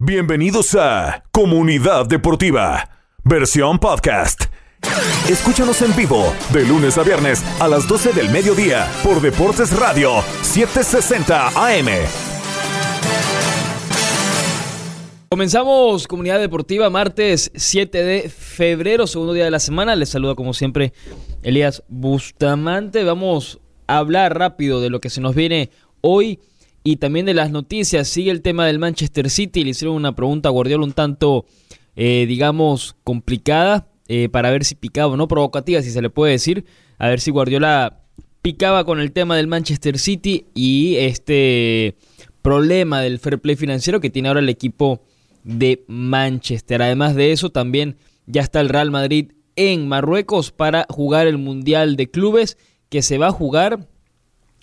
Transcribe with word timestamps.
Bienvenidos 0.00 0.76
a 0.76 1.24
Comunidad 1.32 2.06
Deportiva, 2.06 2.88
versión 3.24 3.80
podcast. 3.80 4.44
Escúchanos 5.28 5.82
en 5.82 5.96
vivo 5.96 6.32
de 6.52 6.64
lunes 6.64 6.96
a 6.98 7.02
viernes 7.02 7.42
a 7.60 7.66
las 7.66 7.88
12 7.88 8.12
del 8.12 8.30
mediodía 8.30 8.88
por 9.02 9.20
Deportes 9.20 9.76
Radio 9.76 10.22
760 10.42 11.48
AM. 11.48 11.88
Comenzamos 15.30 16.06
Comunidad 16.06 16.38
Deportiva 16.38 16.88
martes 16.90 17.50
7 17.56 18.04
de 18.04 18.28
febrero, 18.28 19.08
segundo 19.08 19.32
día 19.32 19.46
de 19.46 19.50
la 19.50 19.58
semana. 19.58 19.96
Les 19.96 20.10
saluda 20.10 20.36
como 20.36 20.54
siempre 20.54 20.92
Elías 21.42 21.82
Bustamante. 21.88 23.02
Vamos 23.02 23.58
a 23.88 23.98
hablar 23.98 24.38
rápido 24.38 24.80
de 24.80 24.90
lo 24.90 25.00
que 25.00 25.10
se 25.10 25.20
nos 25.20 25.34
viene 25.34 25.70
hoy 26.02 26.38
y 26.84 26.96
también 26.96 27.26
de 27.26 27.34
las 27.34 27.50
noticias. 27.50 28.08
Sigue 28.08 28.30
el 28.30 28.42
tema 28.42 28.66
del 28.66 28.78
Manchester 28.78 29.30
City. 29.30 29.64
Le 29.64 29.70
hicieron 29.70 29.96
una 29.96 30.14
pregunta 30.14 30.48
a 30.48 30.52
Guardiola 30.52 30.84
un 30.84 30.92
tanto, 30.92 31.46
eh, 31.96 32.26
digamos, 32.28 32.96
complicada 33.04 33.88
eh, 34.08 34.28
para 34.28 34.50
ver 34.50 34.64
si 34.64 34.74
picaba 34.74 35.12
o 35.12 35.16
no, 35.16 35.28
provocativa, 35.28 35.82
si 35.82 35.90
se 35.90 36.02
le 36.02 36.10
puede 36.10 36.32
decir. 36.32 36.64
A 36.98 37.08
ver 37.08 37.20
si 37.20 37.30
Guardiola 37.30 38.00
picaba 38.42 38.84
con 38.84 39.00
el 39.00 39.12
tema 39.12 39.36
del 39.36 39.46
Manchester 39.46 39.98
City 39.98 40.46
y 40.54 40.96
este 40.96 41.96
problema 42.42 43.02
del 43.02 43.18
fair 43.18 43.38
play 43.40 43.56
financiero 43.56 44.00
que 44.00 44.10
tiene 44.10 44.28
ahora 44.28 44.40
el 44.40 44.48
equipo 44.48 45.02
de 45.44 45.84
Manchester. 45.88 46.82
Además 46.82 47.14
de 47.14 47.32
eso, 47.32 47.50
también 47.50 47.96
ya 48.26 48.42
está 48.42 48.60
el 48.60 48.68
Real 48.68 48.90
Madrid 48.90 49.32
en 49.56 49.88
Marruecos 49.88 50.52
para 50.52 50.86
jugar 50.88 51.26
el 51.26 51.36
Mundial 51.36 51.96
de 51.96 52.10
Clubes 52.10 52.56
que 52.88 53.02
se 53.02 53.18
va 53.18 53.28
a 53.28 53.32
jugar, 53.32 53.88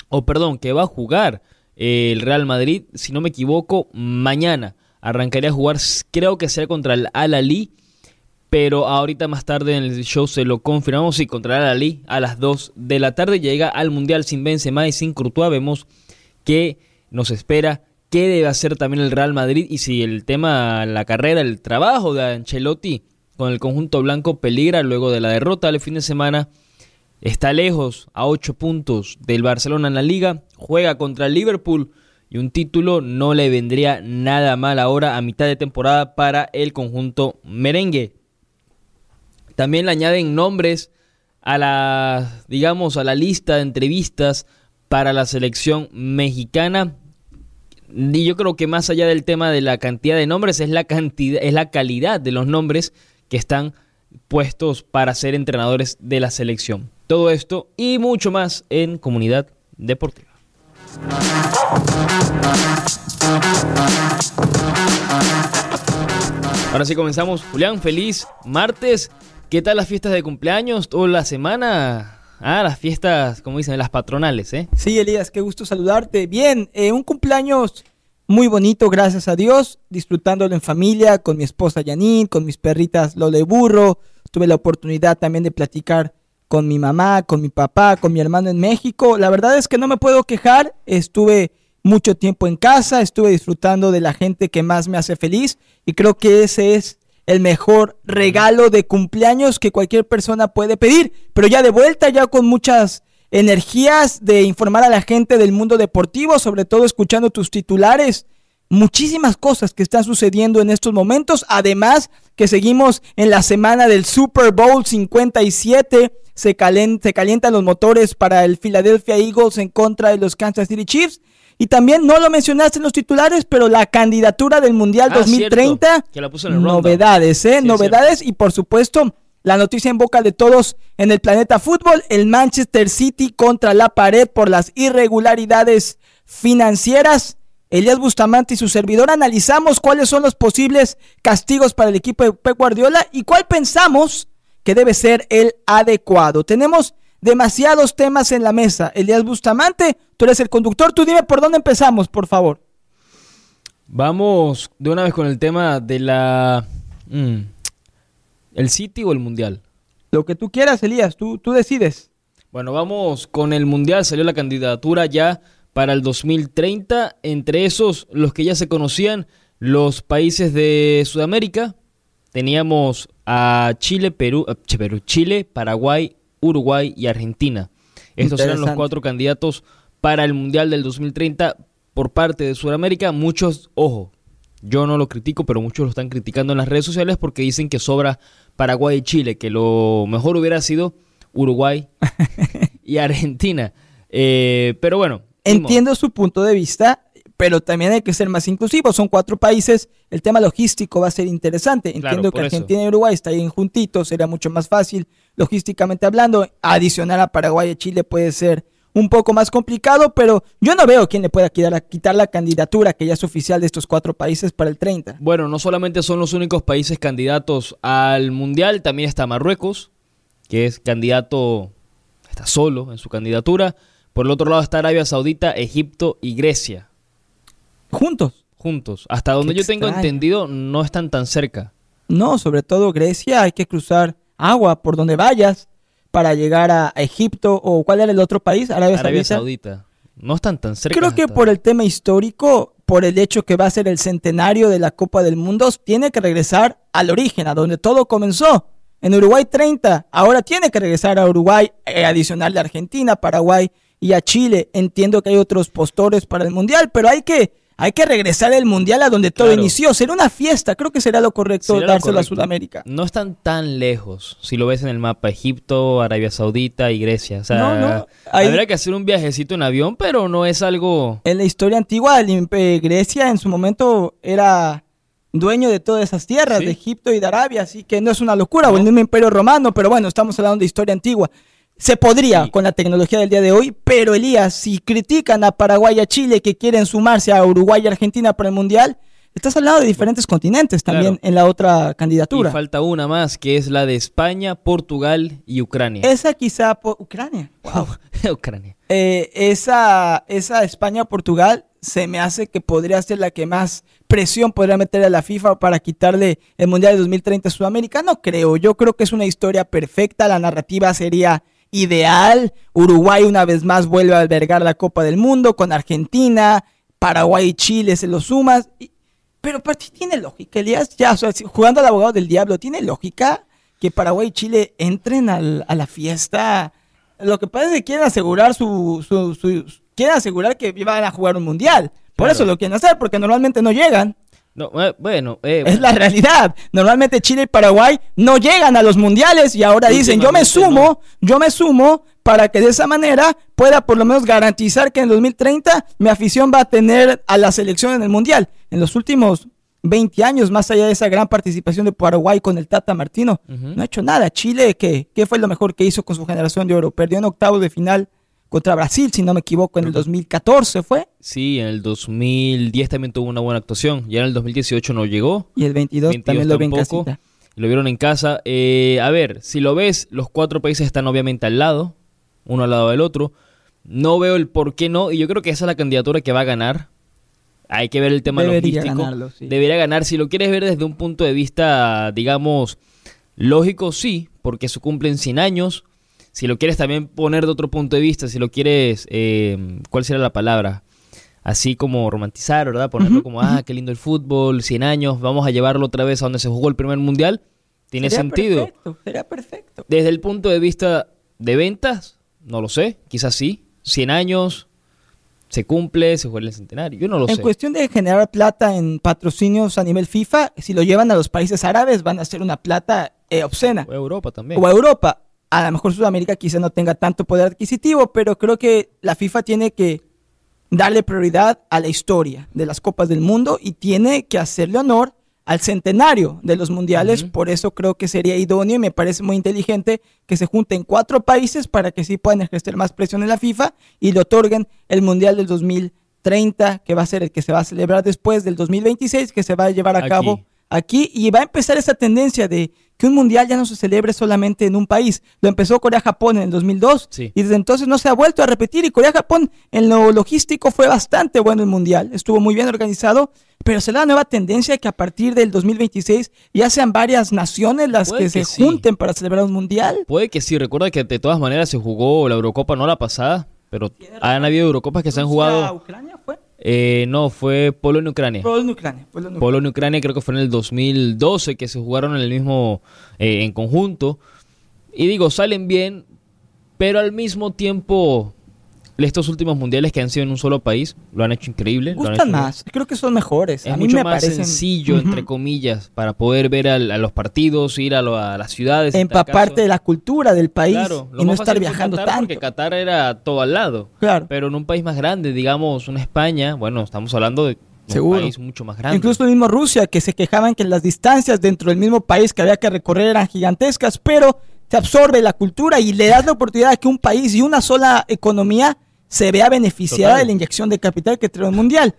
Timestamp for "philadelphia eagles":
118.57-119.57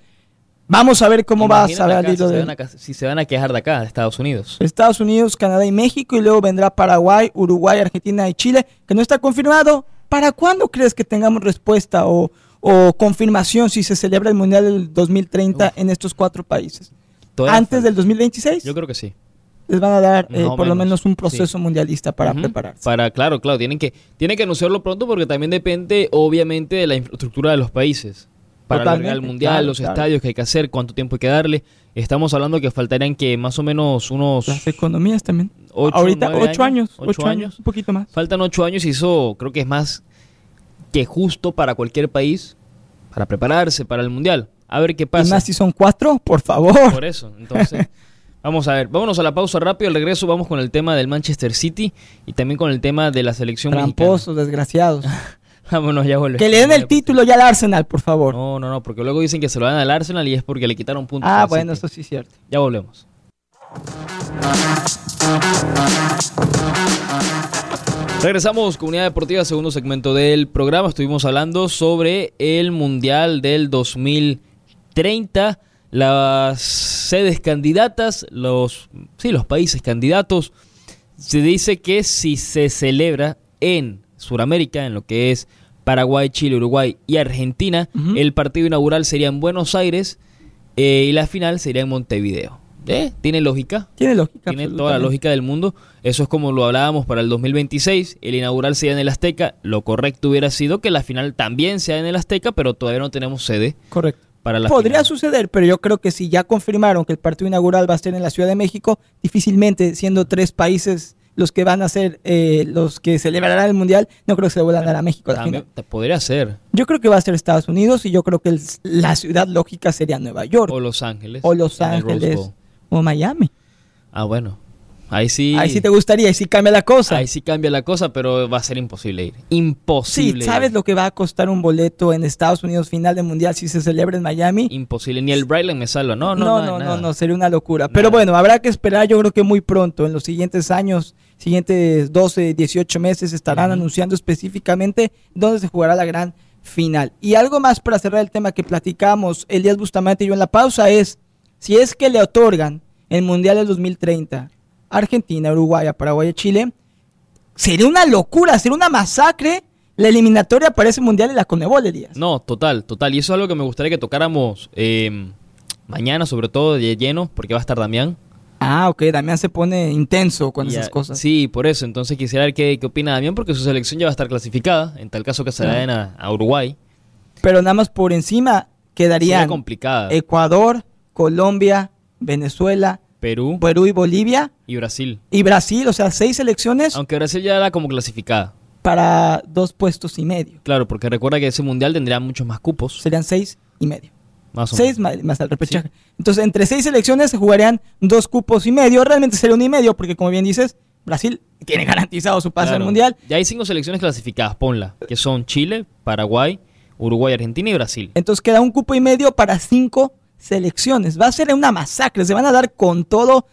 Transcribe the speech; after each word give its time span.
Vamos 0.68 1.00
a 1.00 1.08
ver 1.08 1.24
cómo 1.24 1.46
va 1.46 1.62
a 1.64 1.68
saber 1.68 2.04
si, 2.10 2.16
de 2.16 2.38
van 2.40 2.50
a, 2.50 2.56
ca- 2.56 2.66
si 2.68 2.92
se 2.92 3.06
van 3.06 3.18
a 3.20 3.24
quejar 3.24 3.52
de 3.52 3.58
acá, 3.58 3.80
de 3.80 3.86
Estados 3.86 4.18
Unidos. 4.18 4.56
Estados 4.58 4.98
Unidos, 4.98 5.36
Canadá 5.36 5.64
y 5.64 5.70
México, 5.70 6.16
y 6.16 6.20
luego 6.20 6.40
vendrá 6.40 6.70
Paraguay, 6.74 7.30
Uruguay, 7.34 7.78
Argentina 7.78 8.28
y 8.28 8.34
Chile, 8.34 8.66
que 8.86 8.94
no 8.94 9.00
está 9.00 9.18
confirmado. 9.18 9.86
¿Para 10.08 10.32
cuándo 10.32 10.66
crees 10.68 10.92
que 10.92 11.04
tengamos 11.04 11.42
respuesta 11.44 12.06
o, 12.06 12.32
o 12.60 12.92
confirmación 12.94 13.70
si 13.70 13.84
se 13.84 13.94
celebra 13.94 14.28
el 14.30 14.34
Mundial 14.34 14.64
del 14.64 14.92
2030 14.92 15.72
en 15.76 15.88
estos 15.90 16.14
cuatro 16.14 16.42
países? 16.42 16.90
Todavía 17.36 17.58
¿Antes 17.58 17.70
falta. 17.78 17.84
del 17.84 17.94
2026? 17.94 18.64
Yo 18.64 18.74
creo 18.74 18.86
que 18.88 18.94
sí. 18.94 19.12
Les 19.68 19.80
van 19.80 19.92
a 19.92 20.00
dar 20.00 20.28
eh, 20.30 20.44
por 20.56 20.66
lo 20.66 20.74
menos, 20.74 21.04
un 21.04 21.16
proceso 21.16 21.58
mundialista 21.58 22.12
para 22.12 22.32
prepararse. 22.34 22.82
Para, 22.84 23.10
claro, 23.10 23.40
claro, 23.40 23.58
tienen 23.58 23.78
que, 23.78 23.92
tienen 24.16 24.36
que 24.36 24.44
anunciarlo 24.44 24.82
pronto 24.82 25.06
porque 25.06 25.26
también 25.26 25.50
depende, 25.50 26.08
obviamente, 26.12 26.76
de 26.76 26.86
la 26.86 26.94
infraestructura 26.96 27.50
de 27.50 27.56
los 27.56 27.70
países. 27.70 28.28
para 28.68 28.82
Totalmente, 28.84 29.12
el 29.12 29.22
mundial, 29.22 29.52
claro, 29.54 29.66
los 29.66 29.78
claro. 29.78 29.92
estadios 29.94 30.22
que 30.22 30.28
hay 30.28 30.34
que 30.34 30.42
hacer, 30.42 30.70
cuánto 30.70 30.94
tiempo 30.94 31.16
hay 31.16 31.20
que 31.20 31.28
darle. 31.28 31.64
Estamos 31.94 32.34
hablando 32.34 32.60
que 32.60 32.70
faltarían 32.70 33.14
que 33.14 33.36
más 33.36 33.58
o 33.58 33.62
menos 33.62 34.10
unos 34.10 34.46
Las 34.48 34.66
economías 34.66 35.22
también. 35.22 35.50
ocho, 35.72 35.96
Ahorita, 35.96 36.30
ocho 36.36 36.62
años. 36.62 36.90
ocho 36.98 37.10
Ocho 37.10 37.26
años. 37.26 37.58
Un 37.58 37.64
poquito 37.64 37.92
más. 37.92 38.08
Faltan 38.10 38.40
ocho 38.42 38.64
años 38.64 38.84
y 38.84 38.90
eso 38.90 39.34
creo 39.38 39.50
que 39.52 39.60
es 39.60 39.66
más 39.66 40.02
que 40.92 41.04
justo 41.04 41.52
para 41.52 41.74
cualquier 41.74 42.08
país 42.08 42.56
para 43.12 43.26
prepararse 43.26 43.84
para 43.84 44.02
el 44.02 44.10
mundial. 44.10 44.48
A 44.68 44.80
ver 44.80 44.94
qué 44.94 45.04
Y 45.04 45.06
pasa. 45.06 45.34
más 45.34 45.44
si 45.44 45.52
son 45.54 45.72
cuatro, 45.72 46.20
por 46.22 46.40
favor. 46.42 46.92
Por 46.92 47.04
eso, 47.04 47.32
entonces, 47.38 47.86
vamos 48.46 48.68
a 48.68 48.74
ver. 48.74 48.88
Vámonos 48.88 49.18
a 49.18 49.22
la 49.22 49.34
pausa 49.34 49.58
rápido. 49.58 49.88
Al 49.88 49.94
regreso 49.94 50.26
vamos 50.26 50.46
con 50.46 50.60
el 50.60 50.70
tema 50.70 50.94
del 50.94 51.08
Manchester 51.08 51.52
City 51.52 51.92
y 52.24 52.32
también 52.32 52.56
con 52.56 52.70
el 52.70 52.80
tema 52.80 53.10
de 53.10 53.22
la 53.22 53.34
selección 53.34 53.72
Tramposos, 53.72 54.36
desgraciados. 54.36 55.04
Vámonos, 55.70 56.06
ya 56.06 56.18
volvemos. 56.18 56.38
que 56.38 56.48
le 56.48 56.58
den 56.58 56.70
el 56.70 56.86
título 56.86 57.24
ya 57.24 57.34
al 57.34 57.40
Arsenal, 57.40 57.86
por 57.86 58.00
favor. 58.00 58.34
No, 58.34 58.60
no, 58.60 58.70
no, 58.70 58.84
porque 58.84 59.02
luego 59.02 59.20
dicen 59.20 59.40
que 59.40 59.48
se 59.48 59.58
lo 59.58 59.66
dan 59.66 59.76
al 59.78 59.90
Arsenal 59.90 60.28
y 60.28 60.34
es 60.34 60.44
porque 60.44 60.68
le 60.68 60.76
quitaron 60.76 61.08
puntos. 61.08 61.28
ah, 61.28 61.46
bueno, 61.48 61.74
City. 61.74 61.86
eso 61.86 61.94
sí 61.94 62.00
es 62.02 62.08
cierto. 62.08 62.34
Ya 62.48 62.60
volvemos. 62.60 63.08
Regresamos, 68.22 68.76
Comunidad 68.76 69.04
Deportiva, 69.04 69.44
segundo 69.44 69.72
segmento 69.72 70.14
del 70.14 70.46
programa. 70.46 70.88
Estuvimos 70.88 71.24
hablando 71.24 71.68
sobre 71.68 72.32
el 72.38 72.70
Mundial 72.70 73.40
del 73.40 73.70
2030, 73.70 75.58
las 75.96 76.60
sedes 76.60 77.40
candidatas, 77.40 78.26
los, 78.30 78.90
sí, 79.16 79.32
los 79.32 79.46
países 79.46 79.80
candidatos. 79.80 80.52
Se 81.16 81.40
dice 81.40 81.78
que 81.78 82.04
si 82.04 82.36
se 82.36 82.68
celebra 82.68 83.38
en 83.60 84.02
Sudamérica, 84.18 84.84
en 84.84 84.92
lo 84.92 85.06
que 85.06 85.30
es 85.30 85.48
Paraguay, 85.84 86.28
Chile, 86.28 86.56
Uruguay 86.56 86.98
y 87.06 87.16
Argentina, 87.16 87.88
el 88.14 88.34
partido 88.34 88.66
inaugural 88.66 89.06
sería 89.06 89.28
en 89.28 89.40
Buenos 89.40 89.74
Aires 89.74 90.18
eh, 90.76 91.06
y 91.08 91.12
la 91.12 91.26
final 91.26 91.60
sería 91.60 91.80
en 91.80 91.88
Montevideo. 91.88 92.60
¿Eh? 92.86 93.12
¿Tiene 93.22 93.40
lógica? 93.40 93.88
Tiene 93.94 94.14
lógica. 94.14 94.50
Tiene 94.50 94.68
toda 94.68 94.92
la 94.92 94.98
lógica 94.98 95.30
del 95.30 95.40
mundo. 95.40 95.74
Eso 96.02 96.22
es 96.24 96.28
como 96.28 96.52
lo 96.52 96.66
hablábamos 96.66 97.06
para 97.06 97.22
el 97.22 97.30
2026. 97.30 98.18
El 98.20 98.34
inaugural 98.34 98.76
sea 98.76 98.92
en 98.92 98.98
el 98.98 99.08
Azteca. 99.08 99.54
Lo 99.62 99.82
correcto 99.82 100.28
hubiera 100.28 100.50
sido 100.50 100.80
que 100.80 100.90
la 100.90 101.02
final 101.02 101.34
también 101.34 101.80
sea 101.80 101.98
en 101.98 102.04
el 102.04 102.16
Azteca, 102.16 102.52
pero 102.52 102.74
todavía 102.74 103.00
no 103.00 103.10
tenemos 103.10 103.44
sede 103.44 103.76
Correcto. 103.88 104.25
Para 104.46 104.60
la 104.60 104.68
Podría 104.68 104.98
final. 105.02 105.04
suceder, 105.06 105.48
pero 105.48 105.66
yo 105.66 105.78
creo 105.78 105.98
que 105.98 106.12
si 106.12 106.28
ya 106.28 106.44
confirmaron 106.44 107.04
que 107.04 107.12
el 107.14 107.18
partido 107.18 107.48
inaugural 107.48 107.90
va 107.90 107.94
a 107.94 107.98
ser 107.98 108.14
en 108.14 108.22
la 108.22 108.30
Ciudad 108.30 108.48
de 108.48 108.54
México, 108.54 109.00
difícilmente 109.20 109.96
siendo 109.96 110.24
tres 110.24 110.52
países 110.52 111.16
los 111.34 111.50
que 111.50 111.64
van 111.64 111.82
a 111.82 111.88
ser 111.88 112.20
eh, 112.22 112.64
los 112.68 113.00
que 113.00 113.18
celebrarán 113.18 113.66
el 113.66 113.74
Mundial, 113.74 114.06
no 114.24 114.36
creo 114.36 114.46
que 114.48 114.52
se 114.54 114.60
vuelvan 114.62 114.84
a 114.84 114.86
dar 114.86 114.94
a 114.96 115.02
México 115.02 115.32
la 115.32 115.38
También 115.42 115.64
final. 115.64 115.84
podría 115.88 116.20
ser. 116.20 116.58
Yo 116.72 116.86
creo 116.86 117.00
que 117.00 117.08
va 117.08 117.16
a 117.16 117.20
ser 117.20 117.34
Estados 117.34 117.66
Unidos 117.66 118.06
y 118.06 118.12
yo 118.12 118.22
creo 118.22 118.38
que 118.38 118.50
el- 118.50 118.60
la 118.84 119.16
ciudad 119.16 119.48
lógica 119.48 119.90
sería 119.90 120.20
Nueva 120.20 120.44
York 120.44 120.72
O 120.72 120.78
Los 120.78 121.02
Ángeles. 121.02 121.42
o 121.44 121.52
Los 121.52 121.80
Ángeles 121.80 122.52
o 122.88 123.02
Miami. 123.02 123.50
Ah, 124.12 124.22
bueno. 124.22 124.58
Ahí 125.08 125.28
sí. 125.28 125.54
Ahí 125.56 125.70
sí 125.70 125.80
te 125.80 125.88
gustaría, 125.88 126.28
ahí 126.28 126.34
sí 126.34 126.46
cambia 126.46 126.72
la 126.72 126.82
cosa. 126.82 127.16
Ahí 127.16 127.26
sí 127.26 127.40
cambia 127.40 127.70
la 127.70 127.82
cosa, 127.82 128.12
pero 128.12 128.48
va 128.48 128.58
a 128.58 128.62
ser 128.62 128.76
imposible 128.76 129.26
ir. 129.26 129.34
Sí, 129.34 129.44
Imposible. 129.50 130.44
¿sabes 130.44 130.70
ir. 130.70 130.74
lo 130.74 130.82
que 130.82 130.94
va 130.94 131.06
a 131.06 131.10
costar 131.12 131.48
un 131.48 131.62
boleto 131.62 132.12
en 132.12 132.24
Estados 132.24 132.64
Unidos 132.64 132.88
final 132.88 133.14
de 133.14 133.22
Mundial 133.22 133.54
si 133.54 133.68
se 133.68 133.80
celebra 133.80 134.16
en 134.16 134.22
Miami? 134.22 134.68
Imposible. 134.70 135.22
Ni 135.22 135.32
el 135.32 135.44
Brightline 135.44 135.78
me 135.78 135.86
salva. 135.86 136.16
No, 136.16 136.34
no, 136.34 136.44
no, 136.44 136.66
no, 136.66 136.78
nada. 136.78 136.96
no, 136.96 137.02
no, 137.02 137.14
sería 137.14 137.34
una 137.34 137.48
locura. 137.48 137.84
Nada. 137.84 137.92
Pero 137.94 138.10
bueno, 138.10 138.34
habrá 138.34 138.58
que 138.58 138.68
esperar, 138.68 139.06
yo 139.06 139.18
creo 139.20 139.32
que 139.32 139.42
muy 139.42 139.60
pronto, 139.60 140.06
en 140.06 140.12
los 140.12 140.24
siguientes 140.24 140.70
años, 140.70 141.14
siguientes 141.38 142.12
12, 142.12 142.54
18 142.54 143.00
meses, 143.00 143.32
estarán 143.32 143.70
anunciando 143.70 144.14
específicamente 144.14 145.12
dónde 145.34 145.60
se 145.60 145.68
jugará 145.68 145.94
la 145.94 146.04
gran 146.04 146.34
final. 146.62 147.12
Y 147.20 147.34
algo 147.34 147.60
más 147.60 147.80
para 147.80 147.98
cerrar 147.98 148.20
el 148.20 148.30
tema 148.30 148.52
que 148.52 148.64
platicamos 148.64 149.46
Elías 149.48 149.76
Bustamante 149.76 150.24
y 150.24 150.26
yo 150.26 150.32
en 150.32 150.40
la 150.40 150.48
pausa 150.48 150.90
es, 150.90 151.18
si 151.58 151.76
es 151.76 151.94
que 151.94 152.10
le 152.10 152.20
otorgan 152.20 152.82
el 153.08 153.22
Mundial 153.22 153.56
del 153.56 153.68
2030 153.68 154.36
a 154.38 154.50
Argentina, 154.90 155.52
Uruguay, 155.52 155.86
Paraguay, 155.96 156.32
Chile, 156.32 156.72
sería 157.54 157.86
una 157.86 158.06
locura, 158.06 158.58
sería 158.58 158.76
una 158.76 158.88
masacre 158.88 159.62
la 159.96 160.08
eliminatoria 160.08 160.70
para 160.70 160.90
ese 160.90 161.00
Mundial 161.00 161.30
de 161.30 161.34
la 161.34 161.44
Conebol, 161.46 161.86
Elías. 161.86 162.16
No, 162.16 162.38
total, 162.40 162.84
total. 162.84 163.14
Y 163.14 163.18
eso 163.18 163.32
es 163.32 163.34
algo 163.34 163.48
que 163.48 163.54
me 163.54 163.64
gustaría 163.64 163.88
que 163.90 163.98
tocáramos 163.98 164.68
eh, 164.74 165.30
mañana, 165.86 166.26
sobre 166.26 166.48
todo 166.48 166.74
de 166.74 166.96
lleno, 166.96 167.30
porque 167.32 167.54
va 167.54 167.60
a 167.60 167.62
estar 167.62 167.78
Damián. 167.78 168.16
Ah, 168.60 168.88
ok, 168.90 169.04
Damián 169.12 169.38
se 169.38 169.48
pone 169.48 169.90
intenso 169.92 170.52
con 170.52 170.66
Y 170.66 170.70
esas 170.70 170.90
cosas. 170.90 171.18
Sí, 171.18 171.48
por 171.48 171.66
eso. 171.66 171.84
Entonces 171.86 172.18
quisiera 172.18 172.44
ver 172.44 172.52
qué, 172.54 172.78
qué 172.78 172.86
opina 172.86 173.12
Damián, 173.12 173.34
porque 173.34 173.54
su 173.54 173.62
selección 173.62 173.98
ya 173.98 174.06
va 174.06 174.10
a 174.10 174.12
estar 174.12 174.28
clasificada, 174.28 174.94
en 174.98 175.08
tal 175.08 175.22
caso 175.22 175.44
que 175.44 175.52
se 175.52 175.64
la 175.64 175.74
den 175.74 175.88
a, 175.90 176.14
a 176.18 176.30
Uruguay. 176.32 176.76
pero 177.40 177.62
nada 177.62 177.74
más 177.74 177.88
por 177.88 178.12
encima 178.12 178.68
quedarían 178.94 179.48
complicada. 179.48 180.08
Ecuador, 180.10 180.84
Colombia, 181.14 181.90
Venezuela, 182.20 183.00
Perú 183.26 183.58
Perú 183.60 183.86
y 183.86 183.90
Bolivia 183.92 184.52
y 184.66 184.76
Brasil. 184.76 185.18
y 185.30 185.42
Brasil, 185.42 185.88
o 185.88 185.92
sea, 185.92 186.10
seis 186.10 186.36
selecciones 186.36 186.94
Aunque 186.94 187.16
Brasil 187.16 187.42
ya 187.42 187.56
era 187.56 187.70
como 187.72 187.88
clasificada. 187.88 188.54
para 188.82 189.42
dos 189.48 189.72
puestos 189.72 190.18
y 190.18 190.24
medio. 190.24 190.60
Claro, 190.62 190.86
porque 190.86 191.08
recuerda 191.10 191.40
que 191.40 191.48
ese 191.48 191.62
mundial 191.62 191.92
tendría 191.92 192.20
muchos 192.20 192.46
más 192.46 192.60
cupos. 192.60 193.00
Serían 193.02 193.24
seis 193.24 193.58
y 193.80 193.86
medio. 193.88 194.10
Más 194.52 194.72
o 194.72 194.76
Seis 194.76 194.98
menos. 194.98 195.16
más, 195.18 195.24
más 195.24 195.40
el 195.40 195.50
repechaje. 195.50 195.90
Entonces, 196.18 196.42
entre 196.44 196.64
seis 196.66 196.84
selecciones 196.84 197.30
se 197.32 197.36
jugarían 197.36 197.80
dos 198.00 198.26
cupos 198.28 198.64
y 198.66 198.72
medio. 198.72 199.02
Realmente 199.04 199.36
sería 199.36 199.54
uno 199.54 199.64
y 199.64 199.68
medio, 199.68 199.94
porque 199.96 200.14
como 200.16 200.30
bien 200.30 200.44
dices, 200.44 200.76
Brasil 201.04 201.40
tiene 201.66 201.84
garantizado 201.84 202.40
su 202.40 202.50
Claro. 202.52 202.76
al 202.76 202.84
mundial. 202.84 203.16
Ya 203.28 203.36
hay 203.36 203.44
cinco 203.44 203.64
selecciones 203.66 204.00
clasificadas, 204.00 204.54
ponla. 204.56 204.94
Que 205.08 205.16
son 205.16 205.44
Chile, 205.44 205.84
Paraguay, 206.04 206.58
Uruguay, 206.96 207.34
Argentina 207.34 207.68
y 207.70 207.74
Brasil. 207.74 208.10
Entonces 208.14 208.40
queda 208.40 208.60
un 208.62 208.70
cupo 208.70 208.94
y 208.94 209.00
medio 209.00 209.32
para 209.32 209.58
cinco 209.58 210.14
selecciones. 210.46 211.20
Va 211.20 211.26
a 211.26 211.32
ser 211.32 211.52
una 211.52 211.72
masacre. 211.72 212.24
Se 212.24 212.34
van 212.34 212.46
a 212.46 212.52
dar 212.52 212.72
con 212.72 213.04
todo. 213.04 213.46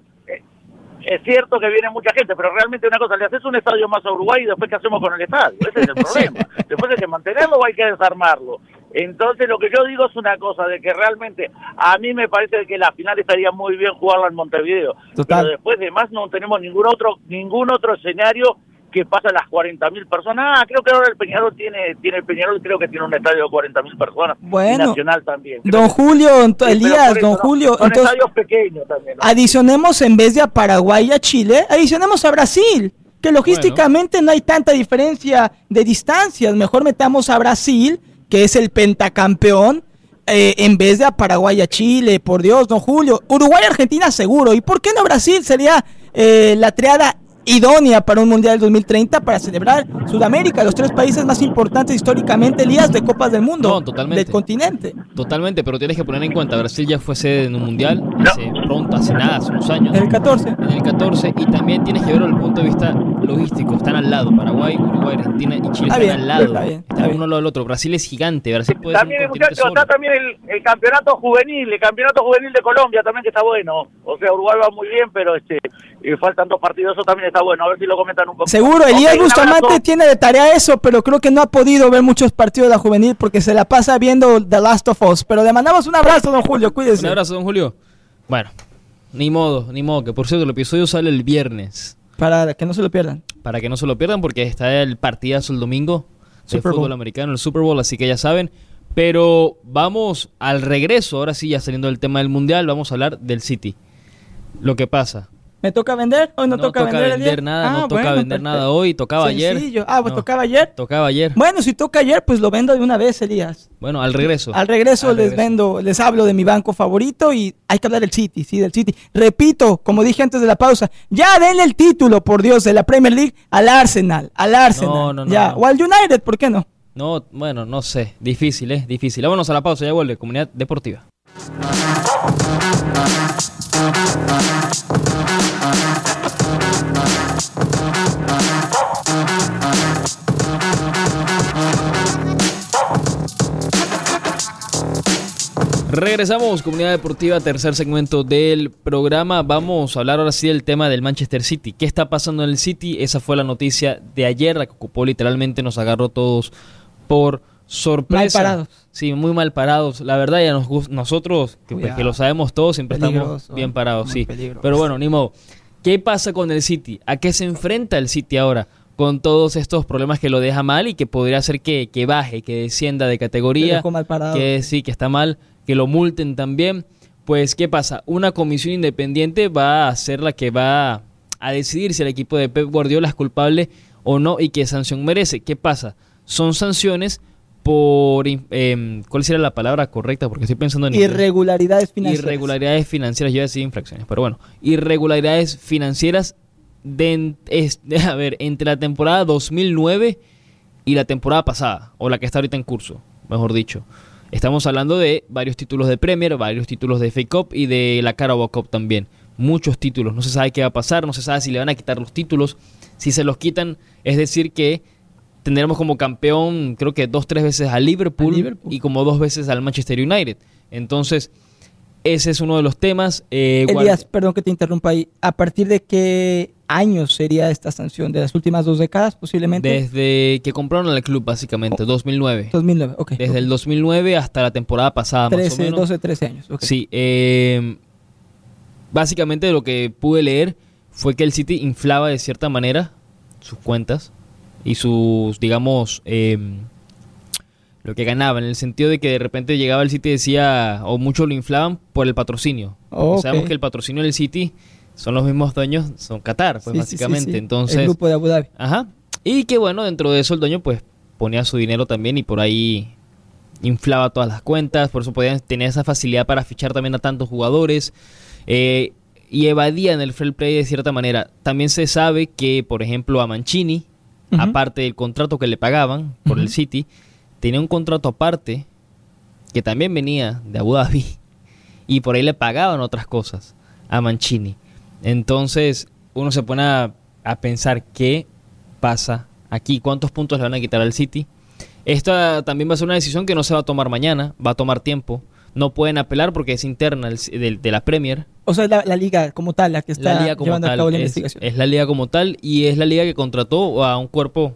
es 1.06 1.22
cierto 1.24 1.60
que 1.60 1.68
viene 1.68 1.90
mucha 1.90 2.14
gente, 2.14 2.36
pero 2.36 2.54
realmente 2.54 2.88
una 2.88 2.98
cosa, 2.98 3.18
le 3.18 3.26
haces 3.26 3.44
un 3.44 3.56
estadio 3.56 3.88
más 3.88 4.06
a 4.06 4.12
Uruguay 4.12 4.44
y 4.44 4.46
después 4.46 4.70
qué 4.70 4.76
hacemos 4.76 5.02
con 5.02 5.14
el 5.14 5.22
estadio, 5.22 5.58
ese 5.60 5.82
es 5.82 5.88
el 5.88 5.96
problema. 6.04 6.48
Después 6.68 6.92
hay 6.92 6.98
que 6.98 7.08
mantenerlo 7.08 7.58
o 7.58 7.66
hay 7.66 7.74
que 7.74 7.86
desarmarlo. 7.86 8.62
Entonces 8.94 9.48
lo 9.48 9.58
que 9.58 9.70
yo 9.76 9.84
digo 9.86 10.06
es 10.06 10.16
una 10.16 10.38
cosa, 10.38 10.68
de 10.68 10.80
que 10.80 10.94
realmente 10.94 11.50
a 11.78 11.98
mí 11.98 12.14
me 12.14 12.30
parece 12.30 12.66
que 12.68 12.78
la 12.78 12.92
final 12.92 13.18
estaría 13.20 13.52
muy 13.52 13.76
bien 13.76 13.94
jugarla 13.94 14.28
en 14.28 14.36
Montevideo. 14.36 14.96
Pero 15.16 15.44
después 15.46 15.80
de 15.80 15.92
más 15.92 16.12
no 16.12 16.30
tenemos 16.30 16.62
ningún 16.62 16.88
otro, 16.88 17.18
ningún 17.28 17.72
otro 17.72 17.96
escenario 17.96 18.58
que 18.94 19.06
pasa 19.06 19.30
las 19.34 19.50
40.000 19.50 20.08
personas. 20.08 20.60
Ah, 20.60 20.66
creo 20.68 20.82
que 20.84 20.92
ahora 20.92 21.08
el 21.10 21.18
Peñarol 21.18 21.54
tiene, 21.56 21.96
tiene 22.00 22.18
el 22.18 22.24
Peñarol 22.24 22.62
creo 22.62 22.78
que 22.78 22.88
tiene 22.88 23.06
un 23.06 23.14
estadio 23.14 23.46
de 23.46 23.50
40.000 23.50 23.98
personas. 23.98 24.38
Bueno, 24.40 24.88
nacional 24.88 25.24
también. 25.26 25.62
Don 25.64 25.90
Julio, 25.90 26.30
Elías, 26.68 27.20
don 27.20 27.34
Julio. 27.36 27.76
Son 27.76 27.92
estadios 27.92 28.32
pequeños 28.32 28.88
también. 28.88 29.18
Adicionemos 29.20 30.02
en 30.04 30.16
vez 30.16 30.36
de 30.36 30.42
a 30.42 30.48
Paraguay 30.48 31.08
y 31.08 31.12
a 31.12 31.20
Chile, 31.20 31.66
adicionemos 31.70 32.24
a 32.24 32.32
Brasil, 32.32 32.94
que 33.20 33.32
logísticamente 33.32 34.22
no 34.22 34.32
hay 34.32 34.42
tanta 34.42 34.72
diferencia 34.72 35.52
de 35.68 35.84
distancias. 35.84 36.54
Mejor 36.54 36.84
metamos 36.84 37.30
a 37.30 37.40
Brasil, 37.40 38.00
que 38.34 38.44
es 38.44 38.56
el 38.56 38.72
pentacampeón. 38.72 39.84
Eh, 40.26 40.56
en 40.58 40.76
vez 40.80 40.98
de 40.98 41.06
a 41.06 41.12
Paraguay 41.12 41.62
a 41.62 41.68
Chile, 41.68 42.20
por 42.20 42.42
Dios, 42.42 42.68
don 42.68 42.80
Julio. 42.80 43.22
Uruguay 43.28 43.64
Argentina 43.64 44.10
seguro. 44.10 44.56
¿Y 44.56 44.62
por 44.62 44.82
qué 44.82 44.90
no 44.96 45.04
Brasil? 45.04 45.46
Sería 45.46 45.86
eh, 46.16 46.56
la 46.58 46.72
triada 46.72 47.16
idónea 47.46 48.02
para 48.02 48.22
un 48.22 48.30
Mundial 48.30 48.60
2030 48.60 49.22
para 49.22 49.40
celebrar 49.40 49.86
Sudamérica, 50.08 50.64
los 50.64 50.76
tres 50.76 50.92
países 50.92 51.26
más 51.26 51.42
importantes 51.42 51.96
históricamente, 51.96 52.64
Elías, 52.64 52.92
de 52.92 53.04
Copas 53.04 53.32
del 53.32 53.42
Mundo, 53.42 53.82
del 53.82 54.30
continente. 54.30 54.94
Totalmente, 55.16 55.64
pero 55.64 55.78
tienes 55.78 55.98
que 55.98 56.04
poner 56.04 56.24
en 56.24 56.32
cuenta, 56.32 56.58
Brasil 56.58 56.88
ya 56.88 57.00
fue 57.00 57.16
sede 57.16 57.46
en 57.46 57.56
un 57.56 57.64
Mundial 57.64 58.04
hace 58.26 58.52
pronto, 58.66 58.98
hace 58.98 59.14
nada, 59.14 59.38
hace 59.38 59.52
unos 59.52 59.70
años. 59.70 59.96
En 59.96 60.04
el 60.04 60.10
14. 60.10 60.50
En 60.50 60.72
el 60.72 60.84
14, 60.84 61.34
y 61.38 61.46
también 61.46 61.84
tienes 61.84 62.04
que 62.04 62.12
verlo 62.12 62.28
desde 62.28 62.38
el 62.38 62.44
punto 62.44 62.62
de 62.62 62.68
vista 62.68 62.92
logístico, 62.92 63.76
están 63.76 63.96
al 63.96 64.10
lado, 64.10 64.36
Paraguay, 64.36 64.76
Uruguay, 64.78 65.16
Argentina 65.18 65.56
y 65.56 65.72
Chile 65.72 65.88
están 65.90 66.10
al 66.10 66.28
lado, 66.28 66.44
están 66.44 67.12
uno 67.16 67.24
al 67.24 67.30
lado 67.30 67.36
del 67.38 67.46
otro. 67.46 67.64
Brasil 67.66 67.94
es 67.94 68.06
gigante, 68.06 68.54
Brasil 68.54 68.78
puede 68.82 68.98
también, 68.98 69.22
ser 69.22 69.30
un 69.32 69.70
está 69.70 69.86
también 69.86 70.14
el, 70.48 70.64
campeonato 70.64 71.16
juvenil, 71.18 71.72
el 71.72 71.80
campeonato 71.80 72.24
juvenil 72.24 72.52
de 72.54 72.62
Colombia 72.62 73.02
también 73.04 73.24
que 73.24 73.30
está 73.30 73.44
bueno, 73.44 73.88
o 74.04 74.18
sea, 74.18 74.34
Uruguay 74.34 74.58
va 74.62 74.70
muy 74.70 74.88
bien, 74.88 75.10
pero 75.12 75.36
este 75.36 75.58
y 76.04 76.18
faltan 76.18 76.48
dos 76.48 76.60
partidos, 76.60 76.94
eso 76.94 77.04
también 77.04 77.28
está 77.28 77.42
bueno, 77.42 77.64
a 77.64 77.70
ver 77.70 77.80
si 77.80 77.86
lo 77.86 77.96
comentan 77.96 78.28
un 78.28 78.36
poco. 78.36 78.48
Seguro, 78.48 78.86
Elías 78.86 79.18
Bustamante 79.18 79.80
tiene 79.80 80.06
de 80.06 80.16
tarea 80.16 80.54
eso, 80.54 80.78
pero 80.78 81.02
creo 81.02 81.20
que 81.20 81.32
no 81.32 81.42
ha 81.42 81.48
podido 81.48 81.90
ver 81.90 82.04
muchos 82.04 82.32
partidos 82.32 82.70
de 82.70 82.76
la 82.76 82.78
juvenil 82.78 83.16
porque 83.16 83.40
se 83.42 83.54
la 83.54 83.66
pasa 83.66 83.98
viendo 83.98 84.46
The 84.46 84.60
Last 84.60 84.88
of 84.90 85.02
Us. 85.02 85.24
Pero 85.24 85.44
le 85.44 85.54
mandamos 85.54 85.88
un 85.88 85.96
abrazo, 85.96 86.32
don 86.32 86.42
Julio, 86.42 86.74
cuídese. 86.74 87.06
Un 87.06 87.12
abrazo, 87.12 87.36
don 87.36 87.44
Julio. 87.44 87.76
Bueno, 88.28 88.50
ni 89.14 89.30
modo, 89.30 89.72
ni 89.72 89.82
modo, 89.82 90.04
que 90.04 90.14
por 90.14 90.28
cierto 90.28 90.44
el 90.44 90.50
episodio 90.50 90.88
sale 90.88 91.10
el 91.10 91.24
viernes. 91.24 91.98
Para 92.18 92.54
que 92.54 92.66
no 92.66 92.74
se 92.74 92.82
lo 92.82 92.92
pierdan. 92.92 93.24
Para 93.42 93.62
que 93.62 93.70
no 93.70 93.78
se 93.78 93.86
lo 93.86 93.98
pierdan 93.98 94.22
porque 94.22 94.44
está 94.44 94.82
el 94.82 94.98
partidazo 94.98 95.54
el 95.54 95.60
domingo 95.60 96.06
del 96.50 96.62
fútbol 96.62 96.92
americano, 96.92 97.32
el 97.32 97.38
Super 97.38 97.62
Bowl, 97.62 97.80
así 97.80 97.98
que 97.98 98.08
ya 98.08 98.18
saben. 98.18 98.52
Pero 98.94 99.58
vamos 99.64 100.30
al 100.38 100.62
regreso, 100.62 101.18
ahora 101.18 101.34
sí, 101.34 101.50
ya 101.50 101.60
saliendo 101.60 101.88
del 101.88 102.00
tema 102.00 102.20
del 102.20 102.30
Mundial, 102.30 102.68
vamos 102.68 102.92
a 102.92 102.96
hablar 102.96 103.20
del 103.20 103.42
City. 103.42 103.76
Lo 104.62 104.76
que 104.76 104.86
pasa, 104.86 105.30
¿Me 105.64 105.72
toca 105.72 105.96
vender? 105.96 106.34
Hoy 106.36 106.50
no, 106.50 106.58
toca, 106.58 106.84
vender, 106.84 107.42
nada, 107.42 107.70
no 107.72 107.86
ah, 107.86 107.88
toca 107.88 108.12
vender 108.12 108.42
nada 108.42 108.70
hoy, 108.70 108.94
tocaba 108.94 109.28
ayer. 109.28 109.86
Ah, 109.88 110.02
pues 110.02 110.14
tocaba 110.14 110.42
ayer. 110.42 110.74
Tocaba 110.76 111.08
ayer. 111.08 111.32
Bueno, 111.38 111.62
si 111.62 111.72
toca 111.72 112.00
ayer, 112.00 112.22
pues 112.26 112.42
lo 112.42 112.52
vendo 112.52 112.74
de 112.74 112.82
una 112.82 112.98
vez, 112.98 113.22
Elías. 113.22 113.70
Bueno, 113.80 114.02
al 114.02 114.14
regreso. 114.14 114.52
Al 114.54 114.68
regreso 114.68 115.14
les 115.14 115.38
vendo, 115.38 115.80
les 115.82 116.02
hablo 116.02 116.26
de 116.26 116.34
mi 116.34 116.44
banco 116.44 116.74
favorito 116.74 117.32
y 117.32 117.56
hay 117.70 117.80
que 117.80 117.88
hablar 117.88 118.02
del 118.02 118.12
City, 118.12 118.44
sí, 118.44 118.60
del 118.60 118.74
City. 118.74 118.94
Repito, 119.14 119.78
como 119.78 120.04
dije 120.04 120.22
antes 120.22 120.42
de 120.42 120.48
la 120.48 120.58
pausa, 120.58 120.92
ya 121.10 121.40
denle 121.40 121.64
el 121.64 121.76
título, 121.76 122.22
por 122.22 122.42
Dios, 122.42 122.66
de 122.66 122.74
la 122.74 122.84
Premier 122.84 123.14
League 123.14 123.34
al 123.50 123.70
Arsenal, 123.70 124.34
al 124.36 124.56
Arsenal. 124.56 124.94
No, 124.94 125.14
no, 125.14 125.24
no. 125.24 125.32
Ya, 125.32 125.54
o 125.56 125.66
al 125.66 125.82
United, 125.82 126.22
¿por 126.24 126.38
qué 126.38 126.50
no? 126.50 126.68
No, 126.94 127.24
bueno, 127.32 127.66
no 127.66 127.82
sé, 127.82 128.16
difícil, 128.20 128.70
¿eh? 128.74 128.84
Difícil. 128.86 129.24
Vámonos 129.24 129.50
a 129.50 129.54
la 129.54 129.62
pausa, 129.62 129.86
ya 129.86 129.94
vuelve, 129.94 130.18
Comunidad 130.18 130.50
Deportiva. 130.54 131.06
Regresamos, 145.94 146.64
comunidad 146.64 146.90
deportiva, 146.90 147.40
tercer 147.40 147.76
segmento 147.76 148.24
del 148.24 148.72
programa. 148.72 149.44
Vamos 149.44 149.96
a 149.96 150.00
hablar 150.00 150.18
ahora 150.18 150.32
sí 150.32 150.48
del 150.48 150.64
tema 150.64 150.90
del 150.90 151.04
Manchester 151.04 151.44
City. 151.44 151.72
¿Qué 151.72 151.86
está 151.86 152.10
pasando 152.10 152.44
en 152.44 152.50
el 152.50 152.58
City? 152.58 152.98
Esa 153.00 153.20
fue 153.20 153.36
la 153.36 153.44
noticia 153.44 154.02
de 154.16 154.26
ayer, 154.26 154.58
la 154.58 154.66
que 154.66 154.72
ocupó 154.72 155.06
literalmente, 155.06 155.62
nos 155.62 155.78
agarró 155.78 156.10
todos 156.10 156.52
por 157.08 157.44
sorpresa. 157.68 158.40
Mal 158.40 158.46
parados. 158.46 158.68
Sí, 158.90 159.14
muy 159.14 159.34
mal 159.34 159.54
parados. 159.54 160.02
La 160.02 160.18
verdad, 160.18 160.44
ya 160.44 160.54
nos, 160.54 160.90
nosotros, 160.90 161.60
que, 161.68 161.76
pues, 161.76 161.96
lo 162.00 162.14
sabemos 162.14 162.54
todos, 162.54 162.76
siempre 162.76 162.98
estamos 162.98 163.54
bien 163.54 163.72
parados, 163.72 164.10
sí. 164.10 164.28
Pero 164.64 164.78
bueno, 164.80 164.98
ni 164.98 165.10
modo. 165.10 165.32
¿Qué 165.84 166.00
pasa 166.00 166.34
con 166.34 166.50
el 166.50 166.64
City? 166.64 167.02
¿A 167.06 167.18
qué 167.18 167.34
se 167.34 167.46
enfrenta 167.46 168.00
el 168.00 168.10
City 168.10 168.38
ahora? 168.38 168.68
Con 168.96 169.20
todos 169.20 169.56
estos 169.56 169.86
problemas 169.86 170.20
que 170.20 170.32
lo 170.32 170.40
deja 170.40 170.64
mal 170.64 170.88
y 170.88 170.96
que 170.96 171.06
podría 171.06 171.38
hacer 171.38 171.62
que, 171.62 171.90
que 171.92 172.08
baje, 172.08 172.42
que 172.42 172.62
descienda 172.62 173.06
de 173.06 173.20
categoría. 173.20 173.84
Mal 173.84 174.08
parado. 174.08 174.36
Que 174.36 174.64
sí, 174.64 174.82
que 174.82 174.90
está 174.90 175.08
mal 175.08 175.38
que 175.66 175.76
lo 175.76 175.88
multen 175.88 176.36
también, 176.36 176.86
pues 177.26 177.56
¿qué 177.56 177.68
pasa? 177.68 178.04
Una 178.06 178.32
comisión 178.32 178.74
independiente 178.74 179.48
va 179.48 179.88
a 179.88 179.96
ser 179.96 180.22
la 180.22 180.34
que 180.34 180.52
va 180.52 181.04
a 181.40 181.52
decidir 181.52 181.94
si 181.94 182.02
el 182.02 182.08
equipo 182.08 182.38
de 182.38 182.50
Pep 182.50 182.70
Guardiola 182.70 183.08
es 183.08 183.16
culpable 183.16 183.70
o 184.04 184.20
no 184.20 184.38
y 184.40 184.50
qué 184.50 184.66
sanción 184.66 185.04
merece. 185.06 185.42
¿Qué 185.42 185.56
pasa? 185.56 185.96
Son 186.26 186.54
sanciones 186.54 187.22
por 187.64 188.28
eh, 188.28 189.02
¿cuál 189.08 189.24
sería 189.24 189.40
la 189.40 189.54
palabra 189.54 189.90
correcta? 189.90 190.28
Porque 190.28 190.44
estoy 190.44 190.58
pensando 190.58 190.88
en 190.88 190.96
irregularidades 190.96 191.92
financieras. 191.92 192.26
Irregularidades 192.26 192.88
financieras, 192.88 193.32
yo 193.32 193.38
voy 193.38 193.42
a 193.42 193.44
decir 193.44 193.64
infracciones, 193.64 194.06
pero 194.08 194.22
bueno, 194.22 194.40
irregularidades 194.62 195.58
financieras 195.58 196.36
de, 196.84 197.36
a 198.06 198.16
ver, 198.16 198.36
entre 198.40 198.66
la 198.66 198.78
temporada 198.78 199.24
2009 199.24 200.20
y 200.86 200.96
la 200.96 201.06
temporada 201.06 201.46
pasada 201.46 201.94
o 201.98 202.10
la 202.10 202.20
que 202.20 202.26
está 202.26 202.40
ahorita 202.40 202.58
en 202.58 202.64
curso, 202.64 203.02
mejor 203.30 203.54
dicho. 203.54 203.86
Estamos 204.34 204.66
hablando 204.66 204.98
de 204.98 205.26
varios 205.30 205.56
títulos 205.56 205.88
de 205.88 205.96
Premier, 205.96 206.36
varios 206.38 206.66
títulos 206.66 207.00
de 207.00 207.12
FA 207.12 207.22
Cup 207.30 207.50
y 207.54 207.68
de 207.68 208.00
la 208.02 208.14
Carabao 208.14 208.50
Cup 208.50 208.68
también. 208.68 209.08
Muchos 209.38 209.78
títulos. 209.78 210.16
No 210.16 210.24
se 210.24 210.30
sabe 210.30 210.50
qué 210.50 210.62
va 210.62 210.68
a 210.68 210.74
pasar, 210.74 211.06
no 211.06 211.14
se 211.14 211.22
sabe 211.22 211.40
si 211.40 211.52
le 211.52 211.60
van 211.60 211.70
a 211.70 211.76
quitar 211.76 212.00
los 212.00 212.14
títulos. 212.14 212.58
Si 212.98 213.12
se 213.12 213.24
los 213.24 213.38
quitan, 213.38 213.78
es 214.04 214.18
decir 214.18 214.52
que 214.52 214.82
tendremos 215.44 215.78
como 215.78 215.98
campeón 215.98 216.76
creo 216.80 216.96
que 216.96 217.06
dos, 217.06 217.28
tres 217.28 217.44
veces 217.44 217.70
a 217.70 217.80
Liverpool, 217.80 218.58
y 218.72 218.80
como 218.80 219.04
dos 219.04 219.20
veces 219.20 219.50
al 219.50 219.62
Manchester 219.62 220.00
United. 220.00 220.38
Entonces, 220.72 221.30
ese 222.04 222.32
es 222.32 222.42
uno 222.42 222.58
de 222.58 222.64
los 222.64 222.78
temas. 222.78 223.26
Eh, 223.30 223.68
Elías, 223.70 224.04
perdón 224.04 224.34
que 224.34 224.42
te 224.42 224.50
interrumpa 224.50 224.90
ahí. 224.90 225.10
¿A 225.22 225.34
partir 225.34 225.68
de 225.68 225.84
qué 225.84 226.53
años 226.76 227.14
sería 227.14 227.50
esta 227.50 227.72
sanción? 227.72 228.12
¿De 228.12 228.20
las 228.20 228.34
últimas 228.36 228.66
dos 228.66 228.80
décadas 228.80 229.16
posiblemente? 229.16 229.70
Desde 229.70 230.42
que 230.44 230.52
compraron 230.52 230.94
el 230.96 231.04
club, 231.04 231.24
básicamente, 231.24 231.86
2009. 231.86 232.50
2009, 232.52 232.96
ok. 232.98 233.12
Desde 233.14 233.38
el 233.38 233.50
2009 233.50 234.18
hasta 234.18 234.42
la 234.42 234.52
temporada 234.52 234.94
pasada, 234.94 235.30
13, 235.30 235.50
más 235.50 235.60
o 235.60 235.62
menos. 235.64 235.80
12, 235.82 236.00
13 236.00 236.26
años. 236.26 236.46
Okay. 236.50 236.68
Sí. 236.68 236.88
Eh, 236.92 237.78
básicamente 238.92 239.52
lo 239.52 239.64
que 239.64 239.94
pude 239.98 240.24
leer 240.24 240.56
fue 240.92 241.16
que 241.16 241.24
el 241.24 241.32
City 241.32 241.56
inflaba 241.62 242.10
de 242.10 242.20
cierta 242.20 242.50
manera 242.50 242.92
sus 243.40 243.58
cuentas 243.60 244.12
y 244.64 244.76
sus, 244.76 245.40
digamos, 245.40 246.02
eh, 246.06 246.38
lo 247.84 247.96
que 247.96 248.06
ganaba, 248.06 248.40
en 248.40 248.46
el 248.46 248.56
sentido 248.56 248.90
de 248.90 249.00
que 249.00 249.10
de 249.10 249.20
repente 249.20 249.58
llegaba 249.58 249.84
el 249.84 249.90
City 249.90 250.10
y 250.10 250.12
decía, 250.14 250.82
o 250.86 250.98
muchos 250.98 251.28
lo 251.28 251.34
inflaban 251.34 251.80
por 251.92 252.08
el 252.08 252.16
patrocinio. 252.16 252.78
Sabemos 253.22 253.46
que 253.46 253.54
el 253.54 253.60
patrocinio 253.60 254.04
del 254.04 254.14
City 254.14 254.54
son 254.96 255.16
los 255.16 255.24
mismos 255.24 255.54
dueños, 255.54 255.92
son 255.98 256.20
Qatar, 256.22 256.62
pues 256.62 256.66
Sí, 256.66 256.72
sí, 256.72 256.74
sí, 256.74 256.80
básicamente. 256.80 257.32
sí. 257.32 257.38
Entonces, 257.38 257.78
El 257.78 257.84
grupo 257.86 258.08
de 258.08 258.14
Abu 258.14 258.28
Dhabi. 258.28 258.48
Ajá. 258.58 258.88
Y 259.24 259.46
que 259.46 259.58
bueno, 259.58 259.84
dentro 259.84 260.12
de 260.12 260.20
eso 260.20 260.34
el 260.34 260.40
dueño 260.40 260.62
pues 260.62 260.84
ponía 261.18 261.46
su 261.46 261.58
dinero 261.58 261.86
también 261.86 262.18
y 262.18 262.24
por 262.24 262.40
ahí 262.40 262.96
inflaba 263.62 264.10
todas 264.10 264.28
las 264.28 264.42
cuentas, 264.42 264.90
por 264.90 265.02
eso 265.04 265.14
podían 265.14 265.40
tener 265.40 265.70
esa 265.70 265.84
facilidad 265.84 266.26
para 266.26 266.44
fichar 266.44 266.74
también 266.74 266.96
a 266.96 267.00
tantos 267.00 267.30
jugadores 267.30 267.94
eh, 268.46 268.92
y 269.30 269.48
evadían 269.48 270.02
el 270.02 270.12
fair 270.14 270.34
play 270.34 270.56
de 270.56 270.66
cierta 270.66 270.92
manera. 270.92 271.30
También 271.44 271.70
se 271.70 271.88
sabe 271.88 272.28
que, 272.28 272.64
por 272.68 272.84
ejemplo, 272.84 273.22
a 273.22 273.28
Mancini, 273.28 273.86
aparte 274.38 274.82
del 274.82 274.96
contrato 274.96 275.40
que 275.40 275.48
le 275.48 275.58
pagaban 275.58 276.16
por 276.24 276.40
el. 276.40 276.50
City, 276.50 276.86
tenía 277.40 277.60
un 277.60 277.68
contrato 277.68 278.10
aparte 278.10 278.66
que 279.54 279.62
también 279.62 279.94
venía 279.94 280.42
de 280.46 280.60
Abu 280.60 280.74
Dhabi 280.74 281.06
y 281.88 282.02
por 282.02 282.16
ahí 282.16 282.22
le 282.24 282.34
pagaban 282.34 282.82
otras 282.82 283.08
cosas 283.08 283.56
a 283.88 284.02
Mancini. 284.02 284.56
Entonces 285.04 285.88
uno 286.14 286.32
se 286.32 286.44
pone 286.44 286.64
a, 286.64 286.94
a 287.24 287.36
pensar 287.42 287.84
qué 287.84 288.26
pasa 288.80 289.28
aquí, 289.50 289.80
cuántos 289.80 290.12
puntos 290.12 290.40
le 290.40 290.44
van 290.44 290.54
a 290.54 290.60
quitar 290.60 290.82
al 290.82 290.94
City. 290.94 291.28
Esta 291.86 292.44
también 292.44 292.70
va 292.70 292.74
a 292.74 292.78
ser 292.78 292.86
una 292.86 292.94
decisión 292.96 293.26
que 293.26 293.36
no 293.36 293.44
se 293.44 293.54
va 293.54 293.60
a 293.60 293.64
tomar 293.64 293.90
mañana, 293.90 294.34
va 294.46 294.52
a 294.52 294.56
tomar 294.56 294.80
tiempo. 294.80 295.22
No 295.54 295.74
pueden 295.74 295.98
apelar 295.98 296.34
porque 296.34 296.54
es 296.54 296.64
interna 296.64 297.10
de, 297.10 297.60
de 297.62 297.72
la 297.72 297.86
Premier. 297.86 298.26
O 298.46 298.54
sea, 298.54 298.64
es 298.64 298.70
la, 298.70 298.84
la 298.86 298.96
liga 298.96 299.32
como 299.32 299.54
tal, 299.54 299.74
la 299.74 299.82
que 299.84 299.92
está 299.92 300.16
la 300.16 300.22
liga 300.22 300.36
como 300.36 300.48
llevando 300.48 300.68
a 300.68 300.76
cabo 300.76 300.90
la 300.90 300.98
es, 300.98 301.02
investigación. 301.02 301.44
es 301.44 301.58
la 301.58 301.66
liga 301.68 301.86
como 301.86 302.08
tal 302.08 302.38
y 302.42 302.66
es 302.66 302.78
la 302.78 302.86
liga 302.86 303.04
que 303.04 303.14
contrató 303.14 303.84
a 303.86 303.98
un 303.98 304.08
cuerpo 304.08 304.56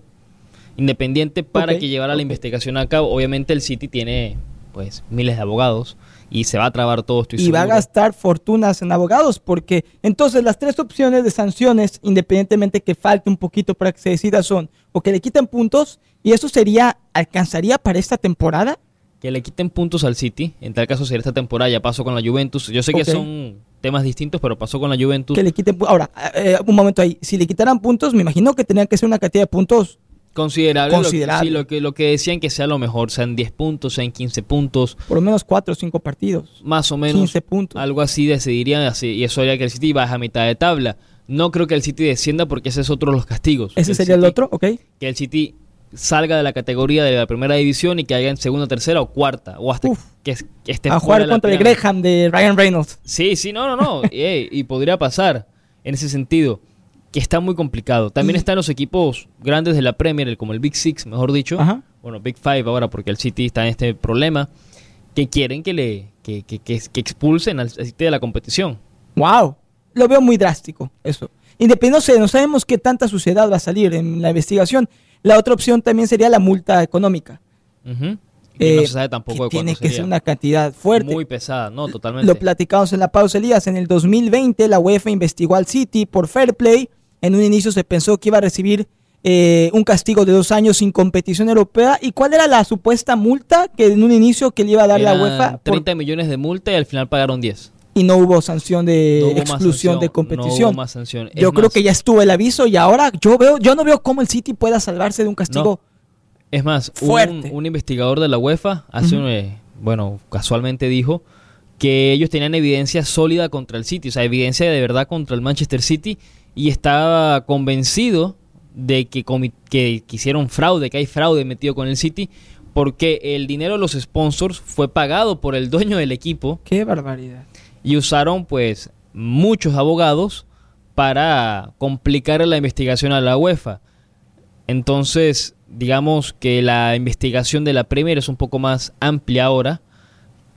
independiente 0.75 1.43
para 1.43 1.77
que 1.77 1.87
llevara 1.87 2.15
la 2.15 2.21
investigación 2.21 2.77
a 2.77 2.87
cabo. 2.87 3.09
Obviamente 3.13 3.53
el 3.53 3.61
City 3.61 3.87
tiene 3.87 4.37
pues 4.73 5.03
miles 5.09 5.35
de 5.35 5.41
abogados 5.41 5.97
y 6.29 6.43
se 6.43 6.57
va 6.57 6.65
a 6.65 6.71
trabar 6.71 7.03
todo 7.03 7.21
esto. 7.21 7.35
y 7.37 7.51
va 7.51 7.61
a 7.61 7.65
gastar 7.65 8.13
fortunas 8.13 8.81
en 8.81 8.91
abogados, 8.91 9.39
porque 9.39 9.85
entonces 10.03 10.43
las 10.43 10.59
tres 10.59 10.79
opciones 10.79 11.23
de 11.23 11.31
sanciones, 11.31 11.99
independientemente 12.03 12.81
que 12.81 12.95
falte 12.95 13.29
un 13.29 13.37
poquito 13.37 13.73
para 13.75 13.91
que 13.91 13.99
se 13.99 14.09
decida, 14.09 14.43
son 14.43 14.69
o 14.91 15.01
que 15.01 15.11
le 15.11 15.21
quiten 15.21 15.47
puntos, 15.47 15.99
y 16.23 16.33
eso 16.33 16.49
sería, 16.49 16.97
alcanzaría 17.13 17.77
para 17.77 17.99
esta 17.99 18.17
temporada. 18.17 18.79
que 19.19 19.31
le 19.31 19.41
quiten 19.41 19.69
puntos 19.69 20.03
al 20.03 20.15
City. 20.15 20.53
En 20.61 20.73
tal 20.73 20.85
caso 20.85 21.05
sería 21.05 21.19
esta 21.19 21.33
temporada, 21.33 21.69
ya 21.69 21.81
pasó 21.81 22.03
con 22.03 22.13
la 22.13 22.21
Juventus. 22.21 22.67
Yo 22.67 22.83
sé 22.83 22.93
que 22.93 23.03
son 23.05 23.55
temas 23.81 24.03
distintos, 24.03 24.39
pero 24.41 24.57
pasó 24.57 24.79
con 24.79 24.89
la 24.89 24.95
Juventus. 24.95 25.35
Que 25.35 25.43
le 25.43 25.51
quiten 25.51 25.77
Ahora, 25.87 26.09
eh, 26.35 26.57
un 26.65 26.75
momento 26.75 27.01
ahí, 27.01 27.17
si 27.21 27.37
le 27.37 27.47
quitaran 27.47 27.79
puntos, 27.79 28.13
me 28.13 28.21
imagino 28.21 28.53
que 28.53 28.63
tendría 28.63 28.85
que 28.85 28.97
ser 28.97 29.07
una 29.07 29.19
cantidad 29.19 29.43
de 29.43 29.47
puntos. 29.47 29.99
Considerable. 30.37 30.91
lo 30.95 30.99
que- 31.01 31.03
Considerable. 31.05 31.47
sí, 31.49 31.53
Lo 31.53 31.67
que, 31.67 31.81
lo 31.81 31.93
que 31.93 32.11
decían 32.11 32.39
que 32.39 32.49
sea 32.49 32.67
lo 32.67 32.77
mejor, 32.77 33.11
sean 33.11 33.35
10 33.35 33.51
puntos, 33.51 33.95
sean 33.95 34.11
15 34.11 34.43
puntos, 34.43 34.95
Por 35.07 35.15
lo 35.17 35.21
menos 35.21 35.43
cuatro 35.43 35.71
o 35.73 35.75
cinco 35.75 35.99
partidos. 35.99 36.61
más 36.63 36.91
o 36.91 36.97
menos. 36.97 37.15
15 37.17 37.41
puntos. 37.41 37.81
Algo 37.81 38.01
así 38.01 38.27
decidirían 38.27 38.83
así, 38.83 39.07
y 39.13 39.23
eso 39.23 39.41
haría 39.41 39.57
que 39.57 39.63
el 39.65 39.71
City 39.71 39.91
baje 39.93 40.13
a 40.13 40.17
mitad 40.17 40.45
de 40.45 40.55
tabla. 40.55 40.95
No 41.27 41.51
creo 41.51 41.67
que 41.67 41.73
el 41.75 41.81
City 41.81 42.05
descienda 42.05 42.45
porque 42.45 42.69
ese 42.69 42.81
es 42.81 42.89
otro 42.89 43.11
de 43.11 43.17
los 43.17 43.25
castigos. 43.25 43.73
Ese 43.75 43.91
El 43.91 43.97
sería 43.97 44.15
el 44.15 44.23
otro, 44.23 44.47
¿ok? 44.51 44.65
Que 44.99 45.09
el 45.09 45.15
City 45.15 45.55
salga 45.93 46.37
de 46.37 46.43
la 46.43 46.53
categoría 46.53 47.03
de 47.03 47.15
la 47.15 47.25
primera 47.27 47.55
división 47.55 47.97
y 47.99 48.03
que 48.03 48.13
haya 48.13 48.29
en 48.29 48.37
segunda, 48.37 48.67
tercera 48.67 49.01
o 49.01 49.07
cuarta, 49.07 49.57
o 49.59 49.71
hasta 49.71 49.87
Uf. 49.89 49.99
que, 50.23 50.35
que 50.63 50.71
esté 50.71 50.89
A 50.89 50.99
jugar 50.99 51.27
contra 51.27 51.51
el. 51.51 51.57
Graham 51.57 52.01
de 52.01 52.29
Ryan 52.31 52.55
Reynolds. 52.57 52.99
Sí, 53.03 53.35
sí, 53.35 53.51
no, 53.53 53.65
no, 53.67 53.75
no. 53.81 54.01
y 54.11 54.63
podría 54.65 54.97
pasar 54.97 55.47
en 55.83 55.93
ese 55.95 56.09
sentido, 56.09 56.59
que 57.17 57.21
está 57.23 57.39
muy 57.39 57.55
complicado. 57.55 58.11
También 58.11 58.35
Y- 58.35 58.39
están 58.39 58.55
los 58.57 58.69
equipos 58.69 59.27
grandes 59.39 59.75
de 59.75 59.81
la 59.81 59.93
Premier, 59.93 60.37
como 60.37 60.53
el 60.53 60.59
Big 60.59 60.75
Six, 60.75 61.07
mejor 61.07 61.31
dicho. 61.31 61.59
Ajá. 61.59 61.81
Bueno, 62.03 62.19
Big 62.19 62.37
Five 62.37 62.63
ahora, 62.67 62.89
porque 62.89 63.09
el 63.09 63.17
City 63.17 63.47
está 63.47 63.63
en 63.63 63.69
este 63.69 63.95
problema, 63.95 64.49
que 65.15 65.27
quieren 65.27 65.63
que 65.63 65.73
le 65.73 66.11
que, 66.21 66.43
que- 66.43 66.59
que- 66.59 66.79
que 66.91 66.99
expulsen 66.99 67.59
al 67.59 67.69
City 67.71 68.05
de 68.05 68.11
la 68.11 68.19
competición. 68.19 68.77
Wow, 69.15 69.55
lo 69.93 70.07
veo 70.07 70.21
muy 70.21 70.37
drástico 70.37 70.91
eso. 71.03 71.31
Independiente, 71.57 71.97
no 71.97 72.01
sé, 72.01 72.19
no 72.19 72.27
sabemos 72.27 72.65
qué 72.65 72.77
tanta 72.77 73.07
suciedad 73.07 73.49
va 73.51 73.55
a 73.55 73.59
salir 73.59 73.95
en 73.95 74.21
la 74.21 74.29
investigación. 74.29 74.87
La 75.23 75.39
otra 75.39 75.53
opción 75.55 75.81
también 75.81 76.07
sería 76.07 76.29
la 76.29 76.37
multa 76.39 76.83
económica. 76.83 77.41
Eh, 78.59 78.75
no 78.75 78.81
se 78.81 78.87
sabe 78.87 79.09
tampoco 79.09 79.37
que 79.37 79.43
de 79.45 79.49
tiene 79.49 79.71
que 79.73 79.77
sería. 79.77 79.95
ser 79.97 80.05
una 80.05 80.19
cantidad 80.19 80.73
fuerte. 80.73 81.13
Muy 81.13 81.25
pesada, 81.25 81.69
no, 81.69 81.87
totalmente. 81.87 82.27
Lo 82.27 82.35
platicamos 82.35 82.91
en 82.93 82.99
la 82.99 83.07
pausa, 83.07 83.37
Elías. 83.37 83.67
En 83.67 83.77
el 83.77 83.87
2020, 83.87 84.67
la 84.67 84.79
UEFA 84.79 85.09
investigó 85.11 85.55
al 85.55 85.65
City 85.67 86.05
por 86.05 86.27
fair 86.27 86.53
play. 86.55 86.89
En 87.21 87.35
un 87.35 87.43
inicio 87.43 87.71
se 87.71 87.83
pensó 87.83 88.17
que 88.17 88.29
iba 88.29 88.37
a 88.37 88.41
recibir 88.41 88.87
eh, 89.23 89.69
un 89.73 89.83
castigo 89.83 90.23
de 90.25 90.31
dos 90.31 90.51
años 90.51 90.77
sin 90.77 90.91
competición 90.91 91.49
europea. 91.49 91.97
¿Y 92.01 92.11
cuál 92.11 92.33
era 92.33 92.47
la 92.47 92.63
supuesta 92.63 93.15
multa 93.15 93.67
que 93.75 93.87
en 93.87 94.03
un 94.03 94.11
inicio 94.11 94.51
que 94.51 94.63
le 94.63 94.71
iba 94.71 94.83
a 94.83 94.87
dar 94.87 95.01
la 95.01 95.13
UEFA? 95.15 95.51
por- 95.57 95.73
30 95.73 95.95
millones 95.95 96.27
de 96.29 96.37
multa 96.37 96.71
y 96.71 96.75
al 96.75 96.85
final 96.85 97.07
pagaron 97.09 97.41
10. 97.41 97.73
y 97.95 98.03
no 98.03 98.15
hubo 98.17 98.39
sanción 98.43 98.85
de 98.85 99.19
No 99.23 99.27
hubo 99.29 99.37
exclusión 99.39 99.71
sanción, 99.93 99.99
de 99.99 100.05
no 100.05 100.13
competición. 100.13 100.69
hubo 100.69 100.73
más 100.73 100.91
sanción. 100.91 101.31
Yo 101.33 101.51
creo 101.51 101.71
que 101.71 101.81
ya 101.81 101.91
estuvo 101.91 102.21
el 102.21 102.29
aviso 102.29 102.67
y 102.67 102.77
ahora 102.77 103.11
yo 103.19 103.39
veo, 103.39 103.57
yo 103.57 103.73
no 103.73 103.83
veo 103.83 104.03
cómo 104.03 104.21
el 104.21 104.27
City 104.27 104.53
pueda 104.53 104.79
salvarse 104.79 105.23
de 105.23 105.29
un 105.29 105.35
castigo. 105.35 105.79
Es 106.51 106.63
más, 106.63 106.91
un, 107.01 107.07
Fuerte. 107.07 107.49
un 107.51 107.65
investigador 107.65 108.19
de 108.19 108.27
la 108.27 108.37
UEFA 108.37 108.85
hace 108.91 109.17
un, 109.17 109.27
eh, 109.27 109.57
bueno, 109.81 110.19
casualmente 110.29 110.87
dijo 110.87 111.23
que 111.79 112.11
ellos 112.13 112.29
tenían 112.29 112.53
evidencia 112.55 113.03
sólida 113.03 113.49
contra 113.49 113.77
el 113.79 113.83
City, 113.83 114.09
o 114.09 114.11
sea, 114.11 114.23
evidencia 114.23 114.69
de 114.69 114.79
verdad 114.79 115.07
contra 115.07 115.35
el 115.35 115.41
Manchester 115.41 115.81
City 115.81 116.17
y 116.57 116.69
estaba 116.69 117.45
convencido 117.45 118.35
de 118.73 119.05
que, 119.05 119.23
que 119.69 120.03
hicieron 120.09 120.49
fraude, 120.49 120.89
que 120.89 120.97
hay 120.97 121.05
fraude 121.05 121.45
metido 121.45 121.75
con 121.75 121.87
el 121.87 121.97
City, 121.97 122.31
porque 122.73 123.19
el 123.21 123.45
dinero 123.45 123.73
de 123.75 123.79
los 123.79 123.91
sponsors 123.91 124.59
fue 124.59 124.91
pagado 124.91 125.39
por 125.39 125.55
el 125.55 125.69
dueño 125.69 125.97
del 125.97 126.11
equipo 126.11 126.59
Qué 126.63 126.83
barbaridad. 126.83 127.43
y 127.83 127.95
usaron 127.95 128.45
pues 128.45 128.91
muchos 129.13 129.75
abogados 129.75 130.47
para 130.95 131.73
complicar 131.77 132.45
la 132.47 132.57
investigación 132.57 133.11
a 133.11 133.21
la 133.21 133.37
UEFA. 133.37 133.81
Entonces, 134.65 135.55
digamos 135.67 136.33
que 136.33 136.63
la 136.63 136.95
investigación 136.95 137.65
de 137.65 137.73
la 137.73 137.83
Premier 137.83 138.17
es 138.17 138.29
un 138.29 138.35
poco 138.35 138.57
más 138.57 138.93
amplia 138.99 139.45
ahora 139.45 139.81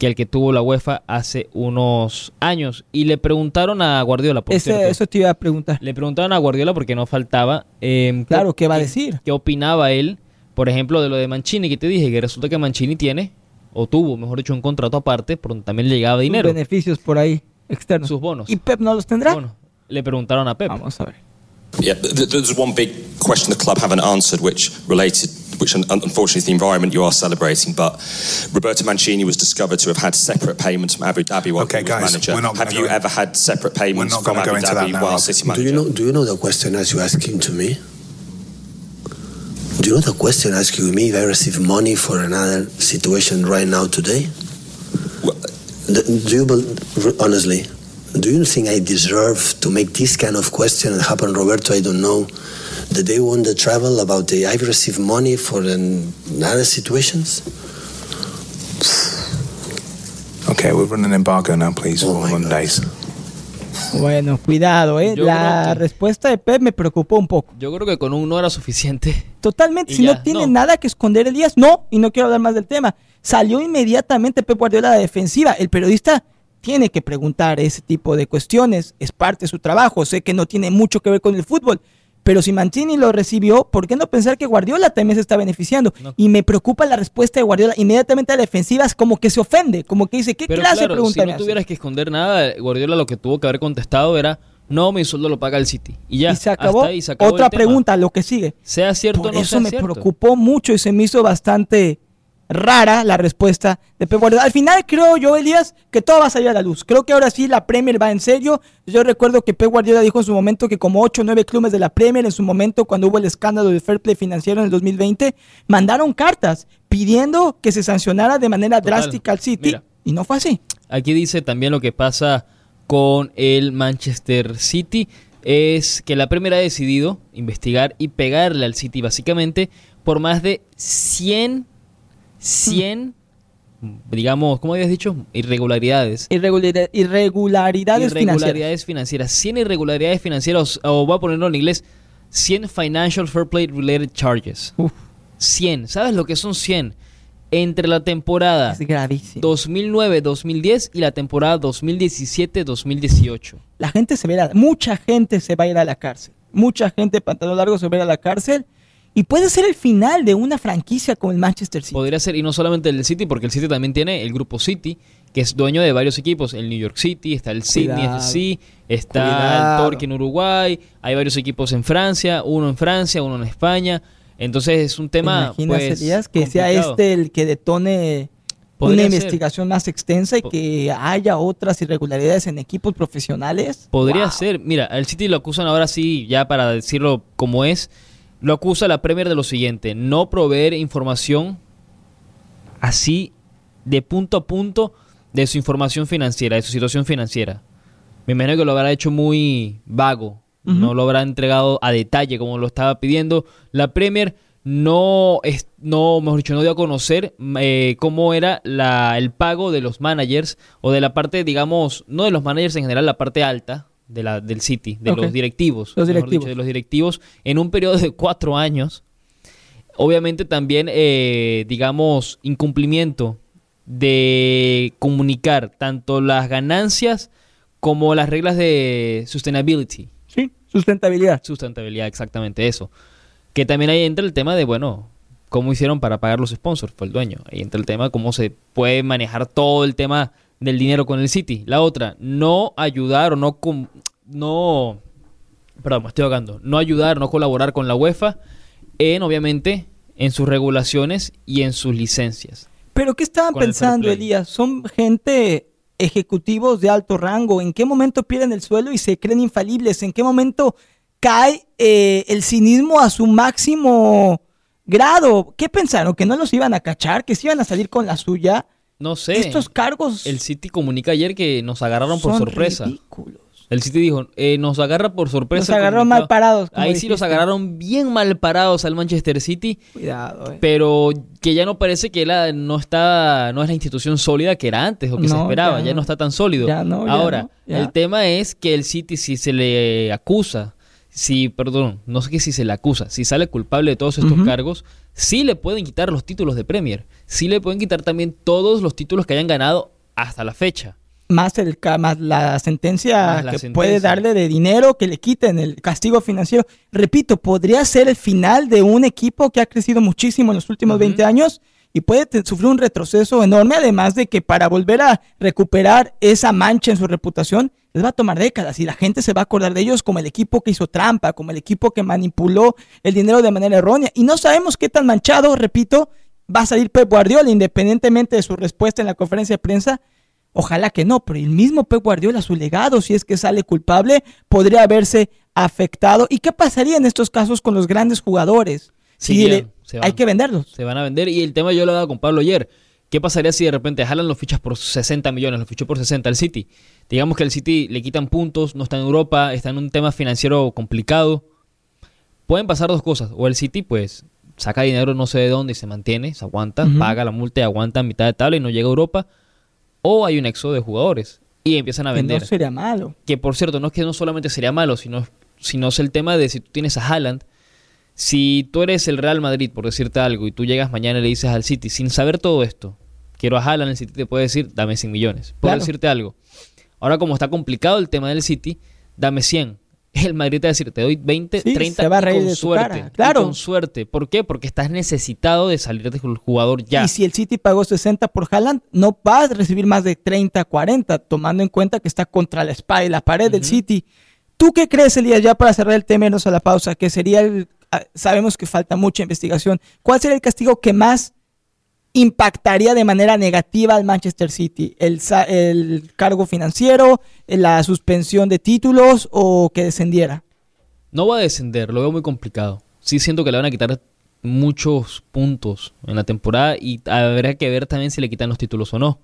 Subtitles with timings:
[0.01, 2.85] que el que tuvo la UEFA hace unos años.
[2.91, 5.79] Y le preguntaron a Guardiola, por Ese- eso te iba a preguntar.
[5.81, 7.67] Le preguntaron a Guardiola porque no faltaba.
[7.81, 9.21] eh, Claro, ¿qué va a decir?
[9.25, 10.19] ¿Qué opinaba él,
[10.55, 12.11] por ejemplo, de lo de Mancini que te dije?
[12.11, 13.33] Que resulta que Mancini tiene,
[13.75, 16.49] o tuvo, mejor dicho, un contrato aparte, por donde también le llegaba Sus dinero.
[16.49, 18.09] beneficios por ahí externos.
[18.09, 18.49] Sus bonos.
[18.51, 19.35] ¿Y Pep no los tendrá?
[19.35, 19.55] Bueno,
[19.89, 20.69] le preguntaron a Pep.
[20.69, 21.15] Vamos a ver.
[21.79, 25.31] Yeah, th- th- there's one big question the club haven't answered, which related,
[25.61, 27.73] which unfortunately is the environment you are celebrating.
[27.75, 27.93] But
[28.53, 31.83] Roberto Mancini was discovered to have had separate payments from Abu Dhabi while Okay, he
[31.85, 32.35] was guys, manager.
[32.35, 34.87] we're not Have gonna you in- ever had separate payments from Abu go into that
[34.89, 35.23] Dhabi now, while Mark.
[35.23, 35.89] City Do you know?
[35.89, 37.79] Do you know the question as you are asking to me?
[39.81, 43.67] Do you know the question asking me if I receive money for another situation right
[43.67, 44.29] now today?
[45.25, 45.37] Well,
[45.87, 47.65] Do do you honestly?
[48.19, 51.73] Do you think I deserve to make this kind of question and happen, Roberto?
[51.75, 52.27] I don't know.
[52.93, 57.43] The day when the travel about the I've received money for an, another situations.
[60.49, 62.27] Okay, we're running an embargo now, please, Oh.
[62.29, 62.81] Mondays.
[63.99, 65.15] Bueno, cuidado, ¿eh?
[65.17, 67.53] Yo La que- respuesta de Pep me preocupó un poco.
[67.59, 69.25] Yo creo que con un no era suficiente.
[69.41, 70.53] Totalmente, Y si ya, no tiene no.
[70.53, 72.95] nada que esconder Elías, no, y no quiero hablar más del tema.
[73.23, 75.53] Salió inmediatamente Pep Guardiola a la defensiva.
[75.53, 76.25] El periodista
[76.61, 80.05] tiene que preguntar ese tipo de cuestiones, es parte de su trabajo.
[80.05, 81.81] Sé que no tiene mucho que ver con el fútbol,
[82.23, 85.93] pero si Mancini lo recibió, ¿por qué no pensar que Guardiola también se está beneficiando?
[86.03, 86.15] No.
[86.17, 89.41] Y me preocupa la respuesta de Guardiola inmediatamente a la defensiva, es como que se
[89.41, 92.11] ofende, como que dice, ¿qué Pero clase de claro, pregunta si no tuvieras que esconder
[92.11, 95.67] nada, Guardiola lo que tuvo que haber contestado era, no, mi sueldo lo paga el
[95.67, 95.97] City.
[96.09, 96.85] Y ya, y se acabó.
[96.85, 97.65] ahí, se acabó Otra tema.
[97.65, 98.55] pregunta, lo que sigue.
[98.63, 99.87] Sea cierto o no eso sea me cierto.
[99.87, 101.99] preocupó mucho y se me hizo bastante
[102.51, 104.43] rara la respuesta de Pep Guardiola.
[104.43, 106.85] Al final creo yo, Elías, que todo va a salir a la luz.
[106.85, 108.61] Creo que ahora sí la Premier va en serio.
[108.87, 111.73] Yo recuerdo que Pep Guardiola dijo en su momento que como 8 o 9 clubes
[111.73, 114.65] de la Premier en su momento cuando hubo el escándalo del fair play financiero en
[114.67, 115.35] el 2020,
[115.69, 119.01] mandaron cartas pidiendo que se sancionara de manera Total.
[119.01, 119.85] drástica al City Mira.
[120.05, 120.61] y no fue así.
[120.89, 122.47] Aquí dice también lo que pasa
[122.89, 125.09] con el Manchester City.
[125.43, 129.71] Es que la Premier ha decidido investigar y pegarle al City básicamente
[130.03, 131.67] por más de 100,
[132.41, 133.15] 100,
[134.11, 135.15] digamos, ¿cómo habías dicho?
[135.33, 136.29] Irregularidades.
[136.31, 138.37] Irregulari- irregularidades, financieras.
[138.43, 139.33] irregularidades financieras.
[139.33, 141.85] 100 irregularidades financieras, o voy a ponerlo en inglés,
[142.31, 144.75] 100 Financial Fair Play Related Charges.
[144.77, 144.93] Uf,
[145.39, 145.89] 100.
[145.89, 146.95] ¿Sabes lo que son 100?
[147.53, 149.43] Entre la temporada es gravísimo.
[149.43, 153.57] 2009-2010 y la temporada 2017-2018.
[153.79, 155.97] La gente se va a ir a- mucha gente se va a ir a la
[155.97, 156.33] cárcel.
[156.53, 158.67] Mucha gente pantalón largo se va a ir a la cárcel.
[159.13, 161.95] Y puede ser el final de una franquicia como el Manchester City.
[161.95, 164.59] Podría ser, y no solamente el del City, porque el City también tiene el grupo
[164.61, 164.99] City,
[165.33, 166.55] que es dueño de varios equipos.
[166.55, 168.19] El New York City, está el Sydney Cuidado.
[168.19, 169.77] FC, está Cuidado.
[169.79, 174.01] el Torque en Uruguay, hay varios equipos en Francia, uno en Francia, uno en España.
[174.39, 175.47] Entonces es un ¿Te tema.
[175.59, 178.31] imaginas, pues, Elías, que sea este el que detone
[178.79, 179.05] una ser.
[179.13, 183.89] investigación más extensa y Po- que haya otras irregularidades en equipos profesionales?
[183.91, 184.31] Podría Wow.
[184.31, 184.59] ser.
[184.61, 187.91] Mira, al City lo acusan ahora sí, ya para decirlo como es,
[188.41, 191.59] lo acusa la Premier de lo siguiente, no proveer información
[192.81, 193.33] así
[193.85, 194.93] de punto a punto
[195.33, 197.63] de su información financiera, de su situación financiera.
[198.27, 202.59] Me imagino que lo habrá hecho muy vago, no lo habrá entregado a detalle como
[202.59, 203.45] lo estaba pidiendo.
[203.73, 209.17] La Premier no, es, no mejor dicho, no dio a conocer eh, cómo era la,
[209.19, 212.83] el pago de los managers o de la parte, digamos, no de los managers en
[212.83, 215.95] general, la parte alta de la, del City, de los directivos.
[215.97, 216.45] Los directivos.
[216.45, 219.05] dicho, de los directivos en un periodo de cuatro años.
[219.97, 223.39] Obviamente también, eh, digamos, incumplimiento
[223.87, 227.31] de comunicar tanto las ganancias
[227.81, 230.09] como las reglas de sustainability.
[230.27, 231.43] Sí, sustentabilidad.
[231.43, 232.91] Sustentabilidad, exactamente eso.
[233.53, 235.09] Que también ahí entra el tema de, bueno,
[235.49, 237.39] cómo hicieron para pagar los sponsors, fue el dueño.
[237.51, 241.21] Ahí entra el tema de cómo se puede manejar todo el tema del dinero con
[241.21, 241.65] el City.
[241.67, 243.59] La otra, no ayudar o no...
[244.27, 245.03] no
[245.83, 246.61] perdón, me estoy ahogando.
[246.63, 248.39] No ayudar, no colaborar con la UEFA
[248.99, 252.69] en, obviamente, en sus regulaciones y en sus licencias.
[252.93, 254.17] Pero ¿qué estaban el pensando, play.
[254.17, 254.49] Elías?
[254.49, 257.63] Son gente ejecutivos de alto rango.
[257.63, 260.03] ¿En qué momento pierden el suelo y se creen infalibles?
[260.03, 260.77] ¿En qué momento
[261.21, 264.43] cae eh, el cinismo a su máximo
[264.85, 265.55] grado?
[265.57, 266.15] ¿Qué pensaron?
[266.15, 267.25] ¿Que no los iban a cachar?
[267.25, 268.67] ¿Que se iban a salir con la suya?
[269.01, 269.39] No sé.
[269.41, 272.85] Estos cargos El City comunica ayer que nos agarraron por son sorpresa.
[272.85, 273.41] ridículos.
[273.71, 275.73] El City dijo, eh, nos agarra por sorpresa.
[275.73, 276.21] Nos agarraron comunicado".
[276.21, 280.59] mal parados, Ahí sí los agarraron bien mal parados al Manchester City, Cuidado, eh.
[280.61, 281.11] pero
[281.41, 284.85] que ya no parece que la, no está, no es la institución sólida que era
[284.85, 286.01] antes o que se esperaba, ya ya, no.
[286.01, 286.67] está tan sólido.
[286.67, 290.75] Ya no, ya Ahora, el tema es que el City si se le acusa,
[291.09, 294.43] si, perdón, no sé qué si se le acusa, si sale culpable de todos estos
[294.45, 298.83] cargos, sí le pueden quitar los títulos de Premier, sí le pueden quitar también todos
[298.83, 300.97] los títulos que hayan ganado hasta la fecha.
[301.29, 303.75] más el más la sentencia Más la que sentencia.
[303.75, 306.67] puede darle de dinero que le quiten el castigo financiero.
[306.91, 310.95] Repito, podría ser el final de un equipo que ha crecido muchísimo en los últimos
[310.97, 311.01] Ujú.
[311.01, 311.61] 20 años
[311.93, 316.91] y puede sufrir un retroceso enorme, además de que para volver a recuperar esa mancha
[316.91, 319.75] en su reputación les va a tomar décadas y la gente se va a acordar
[319.75, 323.43] de ellos como el equipo que hizo trampa, como el equipo que manipuló el dinero
[323.43, 326.11] de manera errónea y no sabemos qué tan manchado, repito,
[326.55, 330.01] va a salir Pep Guardiola independientemente de su respuesta en la conferencia de prensa
[330.53, 334.25] Ojalá que no, pero el mismo Pep Guardiola, su legado, si es que sale culpable,
[334.49, 336.27] podría haberse afectado.
[336.29, 338.93] ¿Y qué pasaría en estos casos con los grandes jugadores?
[339.17, 339.67] Sí, Si
[339.99, 340.07] van.
[340.07, 340.69] hay que venderlos.
[340.69, 341.29] Se van a vender.
[341.29, 342.69] Y el tema yo lo he dado con Pablo ayer.
[343.09, 346.29] ¿Qué pasaría si de repente Haaland lo fichas por 60 millones, lo fichó por 60
[346.29, 346.69] al City?
[347.09, 350.13] Digamos que el City le quitan puntos, no está en Europa, está en un tema
[350.13, 351.45] financiero complicado.
[352.47, 353.31] Pueden pasar dos cosas.
[353.37, 354.25] O el City, pues,
[354.57, 357.65] saca dinero no sé de dónde y se mantiene, se aguanta, paga la multa y
[357.65, 359.27] aguanta a mitad de tabla y no llega a Europa.
[360.03, 363.15] O hay un éxodo de jugadores y empiezan a Que vender no sería malo.
[363.27, 365.27] que por cierto, no es que no solamente sería malo, sino,
[365.59, 367.45] sino es el tema de si tú tienes a Haaland,
[368.21, 371.29] si tú eres el Real Madrid, por decirte algo, y tú llegas mañana y le
[371.29, 372.99] dices al City, sin saber todo esto,
[373.39, 375.79] quiero a Haaland, el City te puede decir, dame 100 millones, Claro.
[375.81, 376.35] decirte algo.
[376.99, 378.79] Ahora como está complicado el tema del City,
[379.17, 379.79] dame 100.
[380.13, 382.25] El Madrid te va a decir, te doy 20, Sí, 30 se va a y
[382.25, 382.89] reír con de su suerte.
[382.89, 383.43] cara, y claro.
[383.45, 384.05] con suerte.
[384.05, 384.45] ¿Por qué?
[384.45, 387.05] Porque estás necesitado de salir del jugador ya.
[387.05, 390.63] Y si el City pagó 60 por Haaland, no va a recibir más de 30,
[390.67, 393.65] 40, tomando en cuenta que está contra la espalda y la pared del.
[393.65, 394.05] City.
[394.59, 397.41] ¿Tú qué crees, Elías, ya para cerrar el tema y a la pausa, que sería
[397.41, 397.67] el...
[397.91, 399.81] ah, Sabemos que falta mucha investigación.
[400.03, 401.35] ¿Cuál sería el castigo que más
[402.13, 404.97] impactaría de manera negativa al Manchester City?
[404.99, 410.45] ¿El, el cargo financiero, la suspensión de títulos o que descendiera?
[411.13, 412.83] No va a descender, lo veo muy complicado.
[413.01, 414.01] Sí siento que le van a quitar
[414.43, 418.93] muchos puntos en la temporada y habrá que ver también si le quitan los títulos
[418.95, 419.21] o no.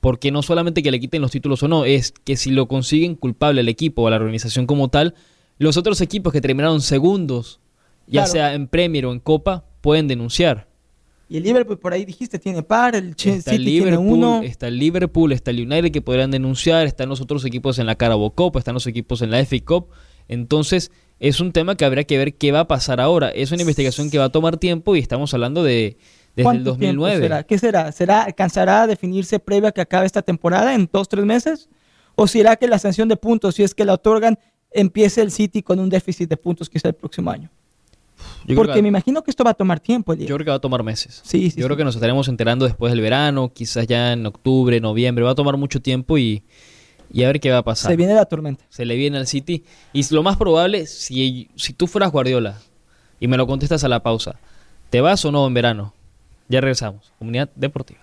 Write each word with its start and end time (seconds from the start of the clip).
Porque 0.00 0.30
no 0.30 0.42
solamente 0.42 0.82
que 0.82 0.90
le 0.90 1.00
quiten 1.00 1.22
los 1.22 1.32
títulos 1.32 1.62
o 1.62 1.68
no, 1.68 1.84
es 1.84 2.12
que 2.24 2.36
si 2.36 2.50
lo 2.50 2.68
consiguen 2.68 3.16
culpable 3.16 3.62
el 3.62 3.68
equipo 3.68 4.02
o 4.02 4.06
a 4.06 4.10
la 4.10 4.16
organización 4.16 4.66
como 4.66 4.88
tal, 4.88 5.14
los 5.58 5.76
otros 5.76 6.00
equipos 6.00 6.32
que 6.32 6.40
terminaron 6.40 6.80
segundos, 6.80 7.58
ya 8.08 8.22
Claro. 8.22 8.32
sea 8.32 8.54
en 8.54 8.66
Premier 8.68 9.06
o 9.06 9.12
en 9.12 9.20
Copa, 9.20 9.64
pueden 9.80 10.08
denunciar. 10.08 10.66
Y 11.30 11.36
el 11.36 11.42
Liverpool, 11.42 11.78
por 11.78 11.92
ahí 11.92 12.04
dijiste, 12.06 12.38
tiene 12.38 12.62
par, 12.62 12.96
el 12.96 13.14
Ch- 13.14 13.30
Está 13.36 13.50
el 13.52 13.58
City 13.58 13.70
tiene 13.70 13.86
Liverpool, 13.90 14.06
uno. 14.18 14.42
está 14.42 14.68
el 14.68 14.78
Liverpool, 14.78 15.32
está 15.32 15.50
el 15.50 15.60
United 15.70 15.92
que 15.92 16.00
podrían 16.00 16.30
denunciar, 16.30 16.86
están 16.86 17.10
los 17.10 17.20
otros 17.20 17.44
equipos 17.44 17.78
en 17.78 17.84
la 17.86 17.96
Carabao 17.96 18.30
Cup, 18.30 18.56
están 18.56 18.72
los 18.74 18.86
equipos 18.86 19.20
en 19.20 19.30
la 19.30 19.38
FA 19.44 19.56
Cup. 19.64 19.88
Entonces, 20.28 20.90
es 21.20 21.40
un 21.40 21.52
tema 21.52 21.76
que 21.76 21.84
habría 21.84 22.04
que 22.04 22.16
ver 22.18 22.34
qué 22.36 22.50
va 22.52 22.60
a 22.60 22.68
pasar 22.68 23.00
ahora. 23.00 23.28
Es 23.28 23.52
una 23.52 23.60
investigación 23.62 24.10
que 24.10 24.18
va 24.18 24.24
a 24.24 24.28
tomar 24.30 24.56
tiempo 24.56 24.96
y 24.96 25.00
estamos 25.00 25.34
hablando 25.34 25.62
de 25.62 25.96
desde 26.36 26.42
el 26.42 26.44
¿Cuánto 26.44 26.76
tiempo 26.76 27.02
2009. 27.02 27.20
será? 27.22 27.42
¿Qué 27.42 27.58
será? 27.58 27.92
¿Será, 27.92 28.22
alcanzará 28.22 28.82
a 28.82 28.86
definirse 28.86 29.38
previa 29.40 29.70
a 29.70 29.72
que 29.72 29.80
acabe 29.80 30.06
esta 30.06 30.22
temporada 30.22 30.74
en 30.74 30.88
dos, 30.92 31.08
tres 31.08 31.24
meses? 31.24 31.68
¿O 32.14 32.26
será 32.28 32.56
que 32.56 32.68
la 32.68 32.78
sanción 32.78 33.08
de 33.08 33.16
puntos, 33.16 33.56
si 33.56 33.64
es 33.64 33.74
que 33.74 33.84
la 33.84 33.94
otorgan, 33.94 34.38
empiece 34.70 35.20
el 35.20 35.30
City 35.32 35.62
con 35.62 35.78
un 35.80 35.88
déficit 35.88 36.28
de 36.30 36.36
puntos 36.36 36.70
quizá 36.70 36.88
el 36.88 36.94
próximo 36.94 37.30
año? 37.30 37.50
Yo 38.46 38.54
Porque 38.56 38.74
que- 38.74 38.82
me 38.82 38.88
imagino 38.88 39.22
que 39.22 39.30
esto 39.30 39.44
va 39.44 39.50
a 39.50 39.54
tomar 39.54 39.80
tiempo. 39.80 40.14
Yo 40.14 40.26
creo 40.26 40.38
que 40.44 40.50
va 40.50 40.56
a 40.56 40.60
tomar 40.60 40.82
meses. 40.82 41.20
Sí, 41.24 41.50
sí, 41.50 41.60
Yo 41.60 41.66
creo 41.66 41.76
que 41.76 41.84
nos 41.84 41.94
estaremos 41.94 42.28
enterando 42.28 42.64
después 42.64 42.92
del 42.92 43.00
verano, 43.00 43.52
quizás 43.52 43.86
ya 43.86 44.12
en 44.12 44.26
octubre, 44.26 44.80
noviembre. 44.80 45.24
Va 45.24 45.32
a 45.32 45.34
tomar 45.34 45.56
mucho 45.56 45.80
tiempo 45.80 46.18
y, 46.18 46.42
y 47.12 47.22
a 47.24 47.26
ver 47.28 47.40
qué 47.40 47.50
va 47.50 47.58
a 47.58 47.64
pasar. 47.64 47.90
Se 47.90 47.96
viene 47.96 48.14
la 48.14 48.24
tormenta. 48.26 48.64
Se 48.68 48.84
le 48.84 48.96
viene 48.96 49.18
al 49.18 49.26
City. 49.26 49.64
Y 49.92 50.02
lo 50.14 50.22
más 50.22 50.36
probable, 50.36 50.86
si, 50.86 51.48
si 51.56 51.72
tú 51.72 51.86
fueras 51.86 52.10
Guardiola 52.12 52.58
y 53.20 53.28
me 53.28 53.36
lo 53.36 53.46
contestas 53.46 53.84
a 53.84 53.88
la 53.88 54.02
pausa, 54.02 54.36
¿te 54.90 55.00
vas 55.00 55.24
o 55.24 55.32
no 55.32 55.46
en 55.46 55.54
verano? 55.54 55.94
Ya 56.48 56.60
regresamos. 56.60 57.12
Comunidad 57.18 57.50
Deportiva. 57.54 58.00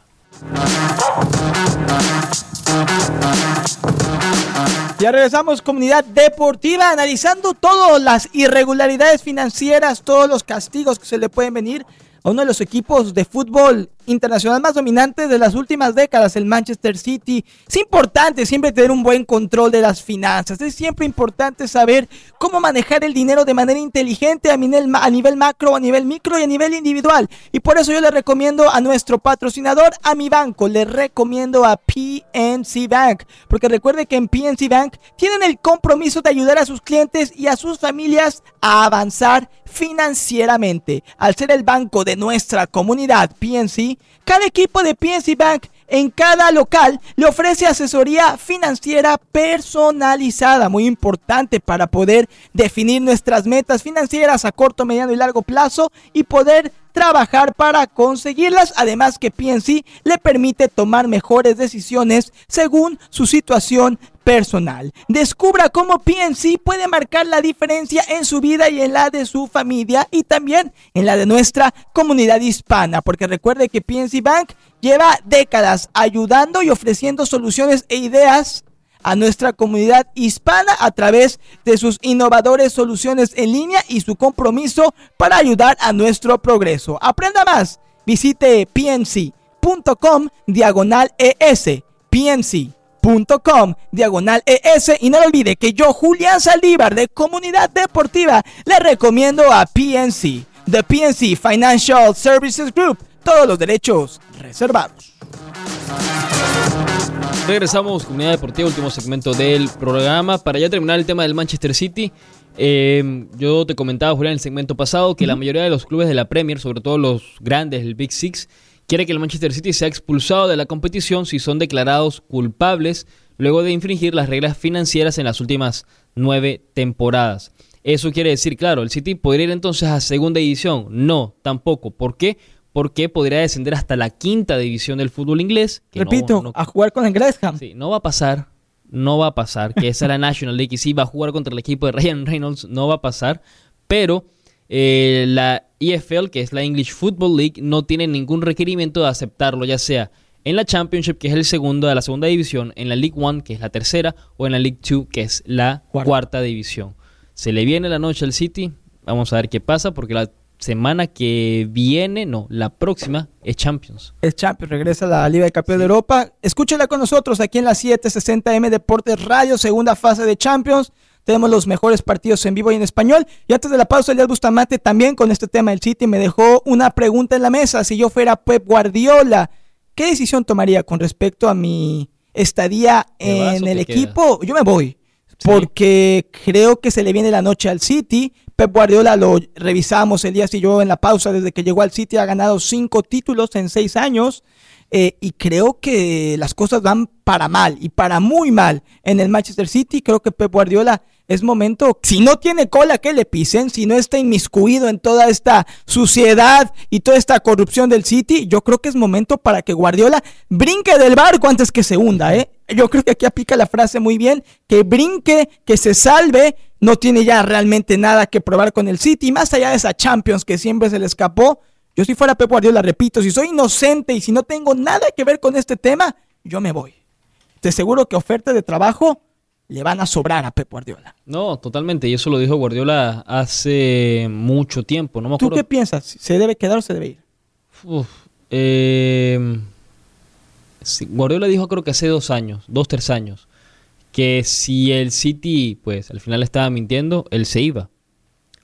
Ya 4.97 5.12
regresamos, 5.12 5.62
comunidad 5.62 6.05
deportiva, 6.05 6.89
analizando 6.89 7.53
todas 7.53 8.01
las 8.01 8.29
irregularidades 8.31 9.21
financieras, 9.21 10.03
todos 10.03 10.29
los 10.29 10.45
castigos 10.45 10.99
que 10.99 11.05
se 11.05 11.17
le 11.17 11.27
pueden 11.27 11.53
venir 11.53 11.86
a 12.23 12.29
uno 12.29 12.41
de 12.41 12.45
los 12.45 12.62
equipos 12.62 13.13
de 13.13 13.25
fútbol 13.25 13.89
internacional 14.06 14.62
más 14.62 14.74
dominantes 14.74 15.30
de 15.30 15.39
las 15.39 15.56
últimas 15.56 15.96
décadas, 15.96 16.36
el 16.36 16.46
Manchester 16.46 16.98
City. 16.98 17.46
Es 17.68 17.78
importante 17.78 18.46
siempre 18.46 18.72
tener 18.72 18.91
un 18.91 19.04
buen 19.04 19.26
control 19.26 19.72
de 19.72 19.82
las 19.82 20.02
finanzas. 20.02 20.60
Es 20.62 20.76
siempre 20.76 21.06
importante 21.06 21.68
saber 21.68 22.08
cómo 22.38 22.60
manejar 22.60 23.04
el 23.04 23.13
dinero 23.13 23.46
de 23.46 23.54
manera 23.54 23.80
inteligente 23.80 24.52
a 24.52 24.58
nivel, 24.58 24.91
a 24.94 25.10
nivel 25.10 25.36
macro, 25.38 25.76
a 25.76 25.80
nivel 25.80 26.06
micro 26.06 26.39
y 26.39 26.44
a 26.44 26.48
nivel 26.48 26.74
individual. 26.74 27.30
Y 27.52 27.60
por 27.60 27.78
eso 27.78 27.91
yo 27.91 28.02
le 28.02 28.12
recomiendo 28.12 28.70
a 28.70 28.82
nuestro 28.82 29.20
patrocinador, 29.20 29.91
a 30.04 30.15
mi 30.15 30.30
banco, 30.30 30.68
le 30.68 30.86
recomiendo 30.86 31.65
a 31.65 31.78
PNC 31.78 32.88
Bank. 32.89 33.24
Porque 33.48 33.68
recuerde 33.68 34.06
que 34.06 34.15
en 34.15 34.28
PNC 34.28 34.70
Bank 34.70 34.96
tienen 35.18 35.44
el 35.44 35.60
compromiso 35.60 36.22
de 36.22 36.30
ayudar 36.30 36.58
a 36.58 36.65
sus 36.65 36.82
clientes 36.82 37.32
y 37.36 37.48
a 37.48 37.56
sus 37.56 37.80
familias 37.80 38.44
a 38.62 38.86
avanzar 38.86 39.50
financieramente. 39.65 41.04
Al 41.18 41.36
ser 41.36 41.52
el 41.52 41.63
banco 41.63 42.04
de 42.04 42.15
nuestra 42.15 42.68
comunidad 42.68 43.32
PNC, 43.38 43.94
cada 44.23 44.45
equipo 44.45 44.84
de 44.84 44.95
PNC 44.95 45.38
Bank 45.38 45.65
en 45.88 46.10
cada 46.10 46.51
local 46.51 46.99
le 47.15 47.25
ofrece 47.25 47.67
asesoría 47.67 48.38
financiera 48.38 49.17
personalizada, 49.17 50.69
muy 50.69 50.86
importante 50.86 51.60
para 51.60 51.88
poder 51.88 52.27
definir 52.53 53.01
nuestras 53.01 53.45
metas 53.45 53.84
financieras 53.84 54.45
a 54.45 54.51
corto, 54.51 54.86
mediano 54.86 55.13
y 55.13 55.15
largo 55.15 55.41
plazo 55.41 55.91
y 56.13 56.23
poder 56.23 56.71
trabajar 56.95 57.53
para 57.53 57.86
conseguirlas, 57.86 58.73
además 58.77 59.19
que 59.19 59.29
PNC 59.29 59.86
le 60.05 60.17
permite 60.17 60.69
tomar 60.69 61.08
mejores 61.10 61.58
decisiones 61.58 62.31
según 62.47 62.97
su 63.10 63.27
situación 63.27 63.99
personal. 64.23 64.93
Descubra 65.10 65.69
cómo 65.69 65.99
PNC 65.99 66.58
puede 66.63 66.88
marcar 66.88 67.27
la 67.27 67.41
diferencia 67.41 68.01
en 68.08 68.23
su 68.23 68.39
vida 68.39 68.69
y 68.69 68.81
en 68.81 68.93
la 68.93 69.10
de 69.10 69.25
su 69.25 69.47
familia 69.47 70.08
y 70.10 70.23
también 70.23 70.73
en 70.93 71.05
la 71.05 71.17
de 71.17 71.25
nuestra 71.25 71.73
comunidad 71.93 72.39
hispana, 72.39 73.01
porque 73.01 73.27
recuerde 73.27 73.69
que 73.69 73.81
PNC 73.81 74.23
Bank 74.23 74.53
lleva 74.79 75.19
décadas 75.25 75.89
ayudando 75.93 76.63
y 76.63 76.69
ofreciendo 76.69 77.25
soluciones 77.25 77.86
e 77.89 77.97
ideas 77.97 78.63
a 79.03 79.15
nuestra 79.15 79.53
comunidad 79.53 80.08
hispana 80.15 80.73
a 80.79 80.91
través 80.91 81.39
de 81.63 81.77
sus 81.77 81.99
innovadores 82.01 82.73
soluciones 82.73 83.34
en 83.36 83.51
línea 83.51 83.84
y 83.88 84.01
su 84.01 84.15
compromiso 84.15 84.93
para 85.17 85.38
ayudar 85.38 85.77
a 85.79 85.93
nuestro 85.93 86.41
progreso. 86.41 86.97
Aprenda 87.01 87.43
más. 87.45 87.79
Visite 88.05 88.67
pnc.com 88.67 90.29
diagonal 90.47 91.12
ES. 91.17 91.84
pnc.com 92.10 93.73
diagonal 93.91 94.43
ES 94.45 94.91
y 94.99 95.10
no 95.10 95.19
olvide 95.19 95.55
que 95.55 95.73
yo, 95.73 95.93
Julián 95.93 96.41
Saldívar 96.41 96.95
de 96.95 97.08
Comunidad 97.08 97.69
Deportiva, 97.69 98.43
le 98.65 98.79
recomiendo 98.79 99.51
a 99.51 99.65
PNC, 99.65 100.45
The 100.69 100.84
PNC 100.84 101.36
Financial 101.36 102.15
Services 102.15 102.73
Group, 102.73 102.99
todos 103.23 103.47
los 103.47 103.60
derechos 103.60 104.19
reservados. 104.39 105.13
Regresamos, 107.47 108.05
Comunidad 108.05 108.31
Deportiva, 108.31 108.67
último 108.67 108.89
segmento 108.89 109.31
del 109.36 109.69
programa. 109.79 110.39
Para 110.39 110.58
ya 110.58 110.67
terminar 110.67 110.97
el 110.97 111.05
tema 111.05 111.21
del 111.21 111.36
Manchester 111.36 111.75
City, 111.75 112.12
eh, 112.58 113.27
yo 113.38 113.67
te 113.67 113.75
comentaba, 113.75 114.15
Julián, 114.15 114.31
en 114.31 114.38
el 114.38 114.39
segmento 114.39 114.75
pasado, 114.75 115.15
que 115.15 115.27
la 115.27 115.36
mayoría 115.36 115.62
de 115.62 115.69
los 115.69 115.86
clubes 115.86 116.08
de 116.08 116.15
la 116.15 116.27
Premier, 116.27 116.60
sobre 116.60 116.81
todo 116.81 116.97
los 116.97 117.21
grandes, 117.41 117.84
el 117.84 117.93
Big 117.93 118.12
Six, 118.12 118.49
quiere 118.88 119.05
que 119.05 119.12
el 119.12 119.19
Manchester 119.19 119.53
City 119.53 119.73
sea 119.73 119.88
expulsado 119.88 120.47
de 120.47 120.58
la 120.58 120.65
competición 120.65 121.27
si 121.27 121.38
son 121.38 121.60
declarados 121.60 122.21
culpables 122.21 123.05
luego 123.38 123.62
de 123.62 123.71
infringir 123.71 124.15
las 124.15 124.27
reglas 124.27 124.58
financieras 124.58 125.19
en 125.19 125.25
las 125.25 125.39
últimas 125.39 125.86
nueve 126.15 126.63
temporadas. 126.73 127.51
Eso 127.84 128.12
quiere 128.12 128.31
decir, 128.31 128.58
claro, 128.58 128.81
el 128.81 128.89
City 128.89 129.13
podría 129.13 129.43
ir 129.43 129.51
entonces 129.51 129.88
a 129.88 130.01
segunda 130.01 130.39
división. 130.39 130.88
No, 130.89 131.36
tampoco. 131.43 131.91
¿Por 131.91 132.17
qué? 132.17 132.39
Porque 132.75 133.07
podría 133.07 133.39
descender 133.39 133.73
hasta 133.73 133.95
la 133.95 134.09
quinta 134.09 134.57
división 134.57 134.97
del 134.97 135.09
fútbol 135.09 135.39
inglés. 135.39 135.81
que 135.91 135.99
no- 135.99 136.03
Repito, 136.11 136.41
no- 136.43 136.51
a 136.53 136.65
jugar 136.65 136.91
con 136.91 137.05
el 137.05 137.13
Gresham. 137.13 137.57
Sí, 137.57 137.71
no 137.73 137.89
va 137.89 137.95
a 137.97 138.01
pasar. 138.01 138.49
No 138.89 139.17
va 139.17 139.27
a 139.27 139.33
pasar. 139.35 139.73
Que 139.73 139.88
esa 139.88 140.03
es 140.05 140.09
la 140.09 140.17
National 140.17 140.57
League 140.57 140.75
y 140.75 140.77
sí 140.77 140.91
va 140.91 141.03
a 141.03 141.05
jugar 141.05 141.31
contra 141.31 141.53
el 141.53 141.57
equipo 141.59 141.85
de 141.85 141.93
Ryan 141.93 142.25
Reynolds. 142.25 142.65
No 142.67 142.89
va 142.89 142.95
a 142.95 143.01
pasar. 143.01 143.41
Pero 143.88 144.25
eh, 144.67 145.23
la 145.29 145.67
EFL, 145.79 146.27
que 146.29 146.41
es 146.41 146.51
la 146.51 146.63
English 146.63 146.91
Football 146.91 147.38
League, 147.38 147.61
no 147.61 147.85
tiene 147.85 148.07
ningún 148.07 148.41
requerimiento 148.41 149.03
de 149.03 149.07
aceptarlo, 149.07 149.63
ya 149.63 149.77
sea 149.77 150.11
en 150.43 150.57
la 150.57 150.65
Championship, 150.65 151.17
que 151.17 151.29
es 151.29 151.33
el 151.33 151.45
segundo 151.45 151.88
de 151.88 151.95
la 151.95 152.01
segunda 152.01 152.27
división, 152.27 152.73
en 152.75 152.89
la 152.89 152.97
League 152.97 153.15
One, 153.15 153.41
que 153.41 153.53
es 153.53 153.61
la 153.61 153.69
tercera, 153.69 154.15
o 154.35 154.45
en 154.47 154.51
la 154.51 154.59
League 154.59 154.79
Two, 154.81 155.07
que 155.09 155.21
es 155.21 155.43
la 155.45 155.83
Cuarta. 155.91 156.07
cuarta 156.09 156.41
división. 156.41 156.93
Se 157.35 157.53
le 157.53 157.63
viene 157.63 157.88
la 157.88 157.99
noche 157.99 158.25
al 158.25 158.33
City. 158.33 158.73
Vamos 159.05 159.31
a 159.31 159.38
ver 159.38 159.47
qué 159.49 159.61
pasa, 159.61 159.93
porque 159.93 160.13
la 160.13 160.29
semana 160.65 161.06
que 161.06 161.67
viene, 161.69 162.25
no, 162.25 162.47
la 162.49 162.71
próxima 162.71 163.30
es 163.43 163.56
Champions. 163.56 164.15
El 164.23 164.34
Champions 164.34 164.71
regresa 164.71 165.06
a 165.06 165.10
la 165.10 165.30
Liga 165.30 165.45
de 165.45 165.51
Campeones 165.51 165.80
de 165.80 165.84
Europa. 165.84 166.34
Escúchela 166.41 166.88
con 166.88 166.99
nosotros 166.99 167.39
aquí 167.39 167.60
en 167.60 167.65
la 167.65 167.73
760M 167.73 168.69
Deportes 168.71 169.23
Radio, 169.25 169.60
segunda 169.60 169.95
fase 169.95 170.25
de 170.25 170.36
Champions. 170.36 170.91
Tenemos 171.23 171.51
los 171.51 171.67
mejores 171.67 172.01
partidos 172.01 172.43
en 172.47 172.56
vivo 172.56 172.71
y 172.71 172.75
en 172.75 172.82
español. 172.82 173.28
Y 173.47 173.54
antes 173.54 173.69
de 173.69 173.78
la 173.78 173.86
pausa, 173.86 174.12
Elias 174.12 174.28
Bustamante 174.28 174.80
también 174.80 175.15
con 175.15 175.30
este 175.30 175.47
tema 175.47 175.69
del 175.69 175.82
City 175.82 176.08
me 176.08 176.17
dejó 176.17 176.63
una 176.65 176.89
pregunta 176.89 177.36
en 177.36 177.43
la 177.43 177.51
mesa. 177.51 177.84
Si 177.84 177.95
yo 177.95 178.10
fuera 178.10 178.36
Pep 178.36 178.65
Guardiola, 178.65 179.51
¿qué 179.93 180.08
decisión 180.08 180.45
tomaría 180.45 180.82
con 180.82 180.99
respecto 180.99 181.47
a 181.47 181.54
mi 181.54 182.10
estadía 182.34 183.06
¿Te 183.19 183.39
vas 183.39 183.58
en 183.58 183.67
el 183.67 183.80
equipo? 183.80 184.41
Yo 184.41 184.56
me 184.56 184.62
voy. 184.62 184.97
Porque 185.43 186.30
creo 186.45 186.80
que 186.80 186.91
se 186.91 187.04
le 187.04 187.13
viene 187.13 187.32
la 187.32 187.41
noche 187.41 187.69
al 187.69 187.80
City. 187.80 188.34
Pep 188.56 188.71
Guardiola 188.71 189.15
lo 189.15 189.39
revisamos 189.56 190.24
el 190.26 190.34
día 190.34 190.45
y 190.52 190.60
yo 190.60 190.82
en 190.82 190.88
la 190.88 190.98
pausa 190.98 191.34
desde 191.34 191.52
que 191.52 191.63
llegó 191.63 191.82
al 191.82 191.91
City 191.91 192.18
ha 192.18 192.26
ganado 192.26 192.59
cinco 192.59 193.03
títulos 193.03 193.49
en 193.55 193.70
seis 193.70 193.97
años 193.97 194.43
eh, 194.91 195.18
y 195.20 195.32
creo 195.32 195.80
que 195.80 196.38
las 196.38 196.53
cosas 196.53 196.82
van 196.82 197.07
para 197.26 197.49
mal 197.49 197.78
y 197.82 197.89
para 197.89 198.20
muy 198.20 198.51
mal 198.51 198.84
en 199.03 199.20
el 199.20 199.30
Manchester 199.30 199.68
City. 199.68 200.01
Creo 200.01 200.22
que 200.22 200.32
Pep 200.32 200.51
Guardiola 200.51 201.03
es 201.28 201.41
momento, 201.41 201.99
si 202.03 202.19
no 202.19 202.38
tiene 202.38 202.69
cola 202.69 202.99
que 202.99 203.13
le 203.13 203.26
pisen, 203.26 203.69
si 203.69 203.86
no 203.86 203.95
está 203.95 204.17
inmiscuido 204.17 204.88
en 204.88 204.99
toda 204.99 205.28
esta 205.28 205.65
suciedad 205.86 206.71
y 206.89 206.99
toda 206.99 207.17
esta 207.17 207.39
corrupción 207.39 207.89
del 207.89 208.05
City, 208.05 208.47
yo 208.47 208.61
creo 208.61 208.78
que 208.78 208.89
es 208.89 208.95
momento 208.95 209.38
para 209.38 209.63
que 209.63 209.73
Guardiola 209.73 210.23
brinque 210.49 210.97
del 210.97 211.15
barco 211.15 211.47
antes 211.47 211.71
que 211.71 211.84
se 211.84 211.97
hunda, 211.97 212.36
¿eh? 212.36 212.49
Yo 212.67 212.89
creo 212.89 213.03
que 213.03 213.11
aquí 213.11 213.26
aplica 213.26 213.55
la 213.55 213.67
frase 213.67 213.99
muy 213.99 214.17
bien, 214.17 214.43
que 214.67 214.84
brinque, 214.84 215.49
que 215.65 215.78
se 215.78 215.93
salve, 215.93 216.55
no 216.80 216.95
tiene 216.95 217.23
ya 217.23 217.41
realmente 217.41 217.97
nada 217.97 218.28
que 218.28 218.41
probar 218.41 218.71
con 218.73 218.88
el 218.88 218.99
City, 218.99 219.32
más 219.32 219.53
allá 219.53 219.71
de 219.71 219.78
esa 219.78 219.95
Champions 219.95 220.45
que 220.45 220.57
siempre 220.57 220.89
se 220.89 220.99
le 220.99 221.05
escapó, 221.05 221.61
Yo 221.95 222.03
si 222.03 222.13
fuera 222.13 222.36
Pep 222.36 222.49
Guardiola, 222.49 222.82
repito, 222.82 223.21
si 223.21 223.32
soy 223.32 223.49
inocente 223.49 224.13
y 224.13 224.19
si 224.19 224.32
no 224.32 224.43
tengo 224.43 224.76
nada 224.76 225.07
que 225.15 225.23
ver 225.23 225.39
con 225.39 225.55
este 225.55 225.78
tema, 225.78 226.15
yo 226.43 226.59
me 226.59 226.73
voy. 226.73 226.93
Te 227.61 227.69
aseguro 227.69 228.07
que 228.07 228.17
ofertas 228.17 228.53
de 228.53 228.61
trabajo 228.61 229.21
le 229.68 229.84
van 229.84 229.99
a 229.99 230.05
sobrar 230.05 230.45
a 230.45 230.51
Pep 230.51 230.70
Guardiola. 230.70 231.16
No, 231.26 231.57
totalmente. 231.57 232.07
Y 232.07 232.13
eso 232.13 232.30
lo 232.30 232.38
dijo 232.38 232.55
Guardiola 232.55 233.24
hace 233.28 234.28
mucho 234.30 234.84
tiempo. 234.84 235.22
No 235.22 235.30
me 235.30 235.38
¿Tú 235.38 235.49
qué 235.49 235.63
piensas? 235.63 236.03
¿Se 236.05 236.38
debe 236.38 236.55
quedar 236.55 236.78
o 236.78 236.82
se 236.82 236.93
debe 236.93 237.07
ir? 237.07 237.18
Uf, 237.84 238.07
eh, 238.51 239.59
sí, 240.82 241.07
Guardiola 241.09 241.47
dijo 241.47 241.68
creo 241.68 241.84
que 241.84 241.91
hace 241.91 242.07
dos 242.07 242.30
años, 242.32 242.63
dos, 242.68 242.88
tres 242.88 243.09
años, 243.09 243.47
que 244.11 244.43
si 244.45 244.91
el 244.91 245.11
City, 245.11 245.80
pues 245.84 246.09
al 246.11 246.20
final 246.20 246.43
estaba 246.43 246.70
mintiendo, 246.70 247.26
él 247.32 247.45
se 247.45 247.61
iba. 247.61 247.89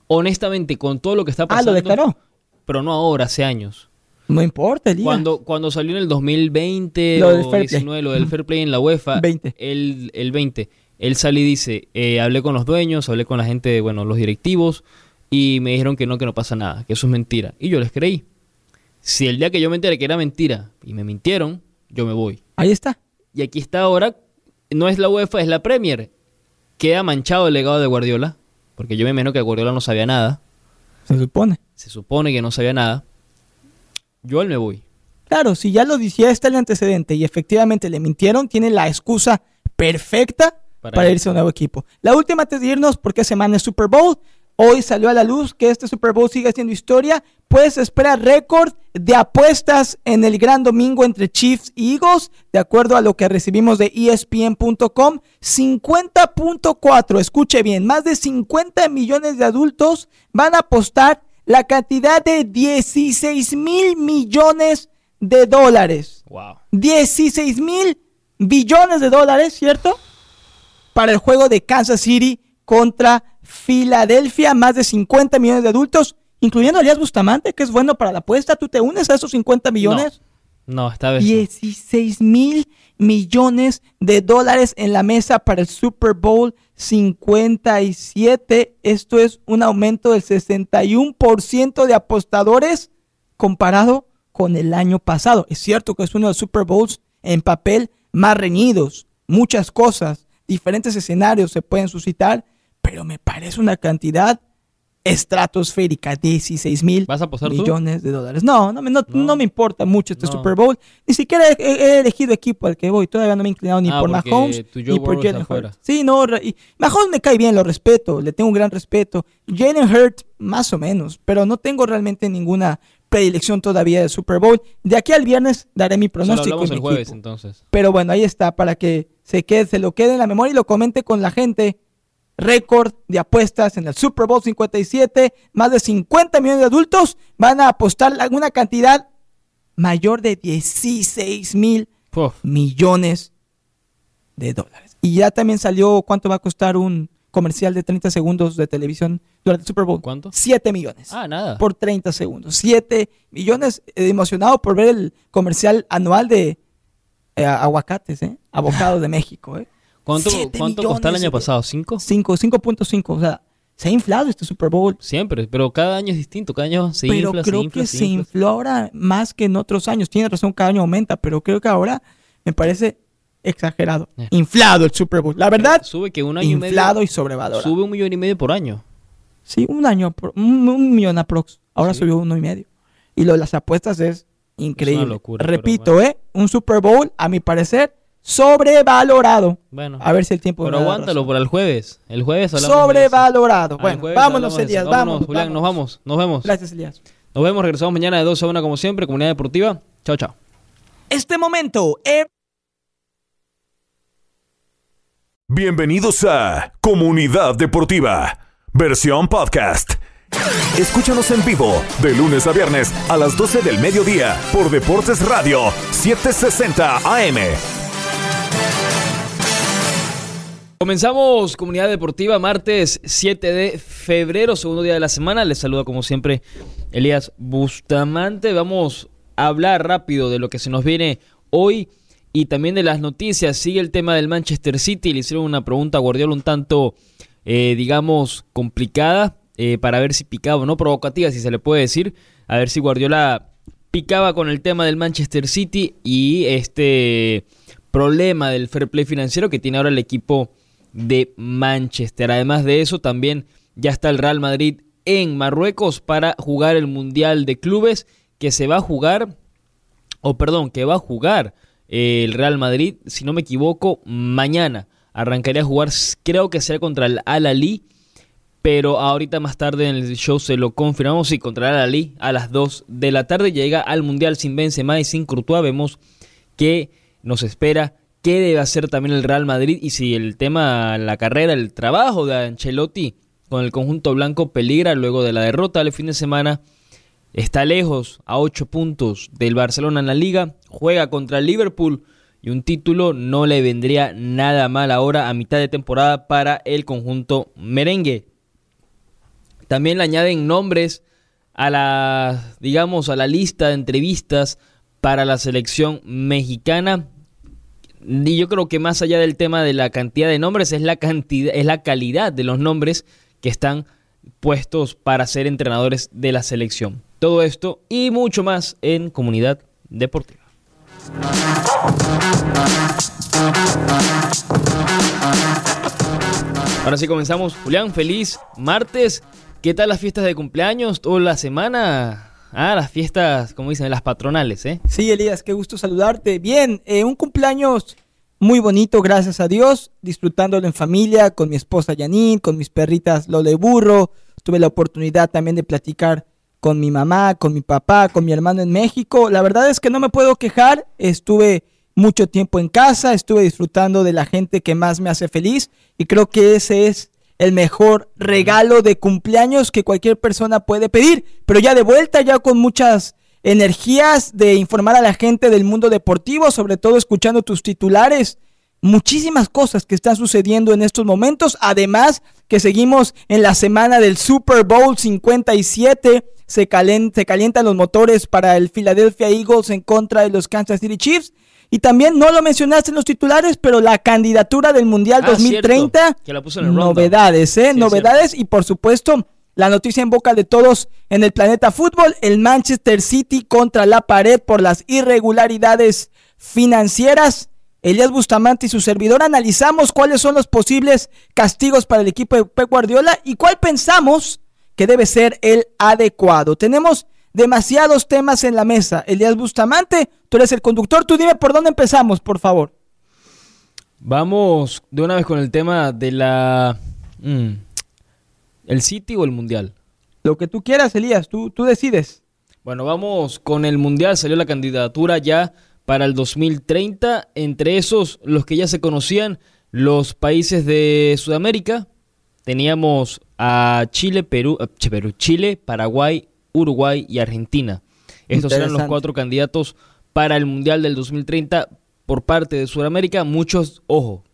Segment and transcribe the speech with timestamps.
[0.06, 1.72] Honestamente, con todo lo que está Ah, pasando.
[1.72, 2.16] lo declaró.
[2.64, 3.88] Pero no ahora, hace años.
[4.28, 5.04] No importa, Elías.
[5.04, 7.66] Cuando, cuando salió en el 2020 Lo o del fair play.
[7.68, 9.54] 19, lo del fair play en la UEFA, 20.
[9.58, 10.70] El, el 20,
[11.02, 14.16] él sale y dice, eh, hablé con los dueños, hablé con la gente, bueno, los
[14.16, 14.84] directivos,
[15.30, 17.54] y me dijeron que no, que no pasa nada, que eso es mentira.
[17.58, 18.24] Y yo les creí.
[19.00, 22.12] Si el día que yo me enteré que era mentira y me mintieron, yo me
[22.12, 22.44] voy.
[22.54, 23.00] Ahí está.
[23.34, 24.16] Y aquí está ahora,
[24.70, 26.12] no es la UEFA, es la Premier.
[26.78, 28.36] Queda manchado el legado de Guardiola,
[28.76, 30.40] porque yo me imagino que Guardiola no sabía nada,
[31.08, 31.58] Se supone.
[31.74, 33.04] se supone que no sabía nada.
[34.22, 34.84] Yo él me voy.
[35.24, 39.42] Claro, si ya lo decía está el antecedente y efectivamente le mintieron, tiene la excusa
[39.74, 41.14] perfecta Para para, ir.
[41.14, 41.86] irse a un nuevo equipo.
[42.02, 44.18] La última antes de irnos, porque semana es Super Bowl.
[44.56, 47.24] Hoy salió a la luz que este Super Bowl sigue siendo historia.
[47.48, 52.30] Pues espera récord de apuestas en el gran domingo entre Chiefs y Eagles.
[52.52, 59.38] De acuerdo a lo que recibimos de ESPN.com, 50.4, escuche bien, más de 50 millones
[59.38, 66.24] de adultos van a apostar la cantidad de 16 mil millones de dólares.
[66.28, 66.56] Wow.
[66.72, 67.98] 16 mil
[68.38, 69.98] billones de dólares, ¿cierto?
[70.92, 76.78] Para el juego de Kansas City contra Filadelfia, más de 50 millones de adultos, incluyendo
[76.78, 78.56] a Elías Bustamante, que es bueno para la apuesta.
[78.56, 80.20] ¿Tú te unes a esos 50 millones?
[80.66, 81.22] No, esta vez.
[81.22, 81.28] no.
[81.28, 82.68] 16 mil
[82.98, 88.76] millones de dólares en la mesa para el Super Bowl 57.
[88.82, 92.90] Esto es un aumento del 61% de apostadores
[93.36, 95.46] comparado con el año pasado.
[95.48, 99.06] Es cierto que es uno de los Super Bowls en papel más reñidos.
[99.26, 102.44] Muchas cosas, diferentes escenarios se pueden suscitar,
[102.80, 104.40] pero me parece una cantidad
[105.04, 107.56] estratosférica, 16 mil ¿Vas a apostar tú?
[107.56, 108.44] millones de dólares.
[108.44, 109.24] No, no, me- no, No.
[109.24, 110.32] no me importa mucho este No.
[110.32, 110.78] Super Bowl.
[111.06, 113.08] Ni siquiera he, he elegido equipo al que voy.
[113.08, 115.44] Todavía no me he inclinado ni Ah, por Mahomes ni por Jalen.
[115.48, 115.78] Hurts.
[115.80, 119.26] Sí, no, y Mahomes me cae bien, lo respeto, le tengo un gran respeto.
[119.52, 122.78] Jalen Hurts, más o menos, pero no tengo realmente ninguna
[123.12, 124.62] predilección todavía del Super Bowl.
[124.82, 126.58] De aquí al viernes daré mi pronóstico.
[126.62, 127.66] mi el jueves, entonces.
[127.70, 130.54] Pero bueno, ahí está, para que se quede, se lo quede en la memoria y
[130.54, 131.78] lo comente con la gente.
[132.38, 135.34] Récord de apuestas en el Super Bowl 57.
[135.52, 139.10] Más de 50 millones de adultos van a apostar alguna cantidad
[139.76, 141.90] mayor de 16 mil
[142.42, 143.34] millones
[144.36, 144.96] de dólares.
[145.02, 149.20] Y ya también salió cuánto va a costar un comercial de 30 segundos de televisión
[149.44, 150.00] durante el Super Bowl.
[150.00, 150.30] ¿Cuánto?
[150.32, 151.58] 7 millones Ah, nada.
[151.58, 152.54] por 30 segundos.
[152.54, 153.82] 7 millones.
[153.96, 156.58] eh, emocionado por ver el comercial anual de
[157.34, 158.38] eh, aguacates, ¿eh?
[158.52, 159.66] Abocados de México, ¿eh?
[160.04, 161.62] ¿Cuánto, cuánto costó el año pasado?
[161.62, 161.98] ¿Cinco?
[161.98, 163.02] 5, 5.5.
[163.16, 163.40] O sea,
[163.76, 164.96] se ha inflado este Super Bowl.
[165.00, 166.52] Siempre, pero cada año es distinto.
[166.52, 169.44] Cada año se pero infla, creo se infla, que se se infló ahora más que
[169.46, 170.10] en otros años.
[170.10, 172.02] Tiene razón, cada año aumenta, pero creo que ahora
[172.44, 172.98] me parece
[173.42, 174.08] exagerado.
[174.18, 174.28] Eh.
[174.30, 175.34] Inflado el Super Bowl.
[175.36, 177.04] La verdad, Sube que un año y inflado medio.
[177.04, 177.62] y sobrevalorado.
[177.62, 178.82] Sube un millón y medio por año.
[179.42, 181.58] Sí, un año, por- un, un millón aprox.
[181.74, 182.00] Ahora Sí.
[182.00, 182.66] subió uno y medio.
[183.16, 184.26] Y lo de las apuestas es
[184.56, 185.06] increíble.
[185.06, 186.16] locura, pero Repito, ¿eh?
[186.32, 189.58] Un Super Bowl, a mi parecer, sobrevalorado.
[189.70, 189.98] Bueno.
[190.00, 192.00] A ver si el tiempo Pero aguántalo para el jueves.
[192.08, 192.82] El jueves hablamos de eso.
[193.10, 193.76] Sobrevalorado.
[193.78, 194.58] Ah, Bueno, jueves vámonos.
[194.58, 194.84] Elías.
[194.84, 196.00] Vámonos, Vámonos, Julián, nos vamos.
[196.04, 196.42] Nos vemos.
[196.44, 197.02] Gracias, Elías.
[197.34, 197.62] Nos vemos.
[197.62, 199.06] Regresamos mañana de 12 a 1 como siempre.
[199.06, 199.80] Comunidad Deportiva.
[200.04, 200.34] Chao, chao.
[201.08, 202.26] Este momento, eh,
[205.54, 208.38] Bienvenidos a Comunidad Deportiva,
[208.72, 209.96] versión podcast.
[210.78, 215.70] Escúchanos en vivo de lunes a viernes a las 12 del mediodía por Deportes Radio
[215.90, 217.36] 760 AM.
[220.78, 225.44] Comenzamos Comunidad Deportiva martes 7 de febrero, segundo día de la semana.
[225.44, 226.40] Les saluda como siempre
[226.92, 228.54] Elías Bustamante.
[228.54, 231.18] Vamos a hablar rápido de lo que se nos viene
[231.50, 231.90] hoy
[232.32, 233.56] y también de las noticias.
[233.56, 235.12] Sigue el tema del Manchester City.
[235.12, 236.94] Le hicieron una pregunta a Guardiola un tanto,
[237.44, 241.82] eh, digamos, complicada eh, para ver si picaba o no, provocativa, si se le puede
[241.82, 242.14] decir.
[242.46, 243.50] A ver si Guardiola
[243.90, 247.44] picaba con el tema del Manchester City y este
[247.90, 250.50] problema del fair play financiero que tiene ahora el equipo
[250.94, 252.30] de Manchester.
[252.30, 257.44] Además de eso, también ya está el Real Madrid en Marruecos para jugar el Mundial
[257.44, 258.06] de Clubes
[258.38, 259.36] que se va a jugar,
[260.20, 261.54] o perdón, que va a jugar
[261.92, 264.88] el Real Madrid, si no me equivoco, mañana.
[265.12, 265.90] Arrancaría a jugar,
[266.22, 267.84] creo que será contra el Al-Ali
[268.62, 272.30] pero ahorita más tarde en el show se lo confirmamos y contra el Ali a
[272.32, 275.62] las 2 de la tarde llega al Mundial sin Benzema y sin Courtois.
[275.62, 275.98] Vemos
[276.56, 276.90] que
[277.24, 281.52] nos espera qué debe hacer también el Real Madrid y si el tema, la carrera,
[281.52, 283.16] el trabajo de Ancelotti
[283.48, 286.60] con el conjunto blanco peligra luego de la derrota del fin de semana.
[287.32, 292.02] Está lejos, a 8 puntos del Barcelona en la liga, juega contra el Liverpool
[292.42, 296.84] y un título no le vendría nada mal ahora a mitad de temporada para el
[296.84, 298.26] conjunto merengue.
[299.66, 301.02] También le añaden nombres
[301.54, 304.58] a la, digamos, a la lista de entrevistas
[305.00, 307.08] para la selección mexicana.
[308.06, 310.96] Y yo creo que más allá del tema de la cantidad de nombres, es la
[310.96, 313.06] cantidad, es la calidad de los nombres
[313.40, 313.86] que están
[314.40, 317.02] puestos para ser entrenadores de la selección.
[317.22, 320.42] Todo esto y mucho más en Comunidad Deportiva.
[326.84, 327.54] Ahora sí comenzamos.
[327.62, 329.22] Julián, feliz martes.
[329.60, 331.00] ¿Qué tal las fiestas de cumpleaños?
[331.00, 332.32] Toda la semana.
[332.50, 334.80] Ah, las fiestas, como dicen, las patronales, ¿eh?
[334.88, 336.40] Sí, Elías, qué gusto saludarte.
[336.40, 337.96] Bien, eh, un cumpleaños
[338.40, 343.28] muy bonito, gracias a Dios, disfrutándolo en familia, con mi esposa Janine, con mis perritas
[343.28, 344.10] Lola y Burro.
[344.42, 346.26] Tuve la oportunidad también de platicar
[346.62, 349.30] con mi mamá, con mi papá, con mi hermano en México.
[349.30, 351.64] La verdad es que no me puedo quejar, estuve
[351.96, 356.06] mucho tiempo en casa, estuve disfrutando de la gente que más me hace feliz y
[356.06, 361.24] creo que ese es el mejor regalo de cumpleaños que cualquier persona puede pedir.
[361.46, 365.90] Pero ya de vuelta, ya con muchas energías de informar a la gente del mundo
[365.90, 368.38] deportivo, sobre todo escuchando tus titulares.
[368.82, 371.56] Muchísimas cosas que están sucediendo en estos momentos.
[371.60, 376.24] Además, que seguimos en la semana del Super Bowl 57.
[376.46, 376.68] Se,
[377.14, 381.32] se calientan los motores para el Philadelphia Eagles en contra de los Kansas City Chiefs.
[381.70, 386.08] Y también no lo mencionaste en los titulares, pero la candidatura del Mundial 2030.
[386.08, 387.72] Ah, novedades, ¿eh?
[387.72, 392.38] novedades y por supuesto la noticia en boca de todos en el planeta fútbol, el
[392.38, 397.48] Manchester City contra la pared por las irregularidades financieras.
[397.82, 402.44] Elías Bustamante y su servidor analizamos cuáles son los posibles castigos para el equipo de
[402.44, 404.40] Pep Guardiola y cuál pensamos
[404.76, 406.54] que debe ser el adecuado.
[406.54, 409.02] Tenemos demasiados temas en la mesa.
[409.06, 412.72] Elías Bustamante, tú eres el conductor, tú dime por dónde empezamos, por favor.
[413.98, 416.78] Vamos de una vez con el tema de la...
[417.18, 417.50] Mm,
[418.66, 419.74] ¿El City o el Mundial?
[420.22, 422.22] Lo que tú quieras, Elías, tú, tú decides.
[422.62, 424.16] Bueno, vamos con el Mundial.
[424.16, 425.52] Salió la candidatura ya
[425.84, 427.28] para el 2030.
[427.34, 429.38] Entre esos, los que ya se conocían,
[429.70, 431.88] los países de Sudamérica.
[432.44, 437.82] Teníamos a Chile, Perú, eh, Perú Chile, Paraguay, Uruguay y Argentina.
[438.28, 439.76] Estos eran los cuatro candidatos
[440.12, 441.68] para el Mundial del 2030
[442.06, 443.24] por parte de Sudamérica.
[443.24, 444.24] Muchos, ojo,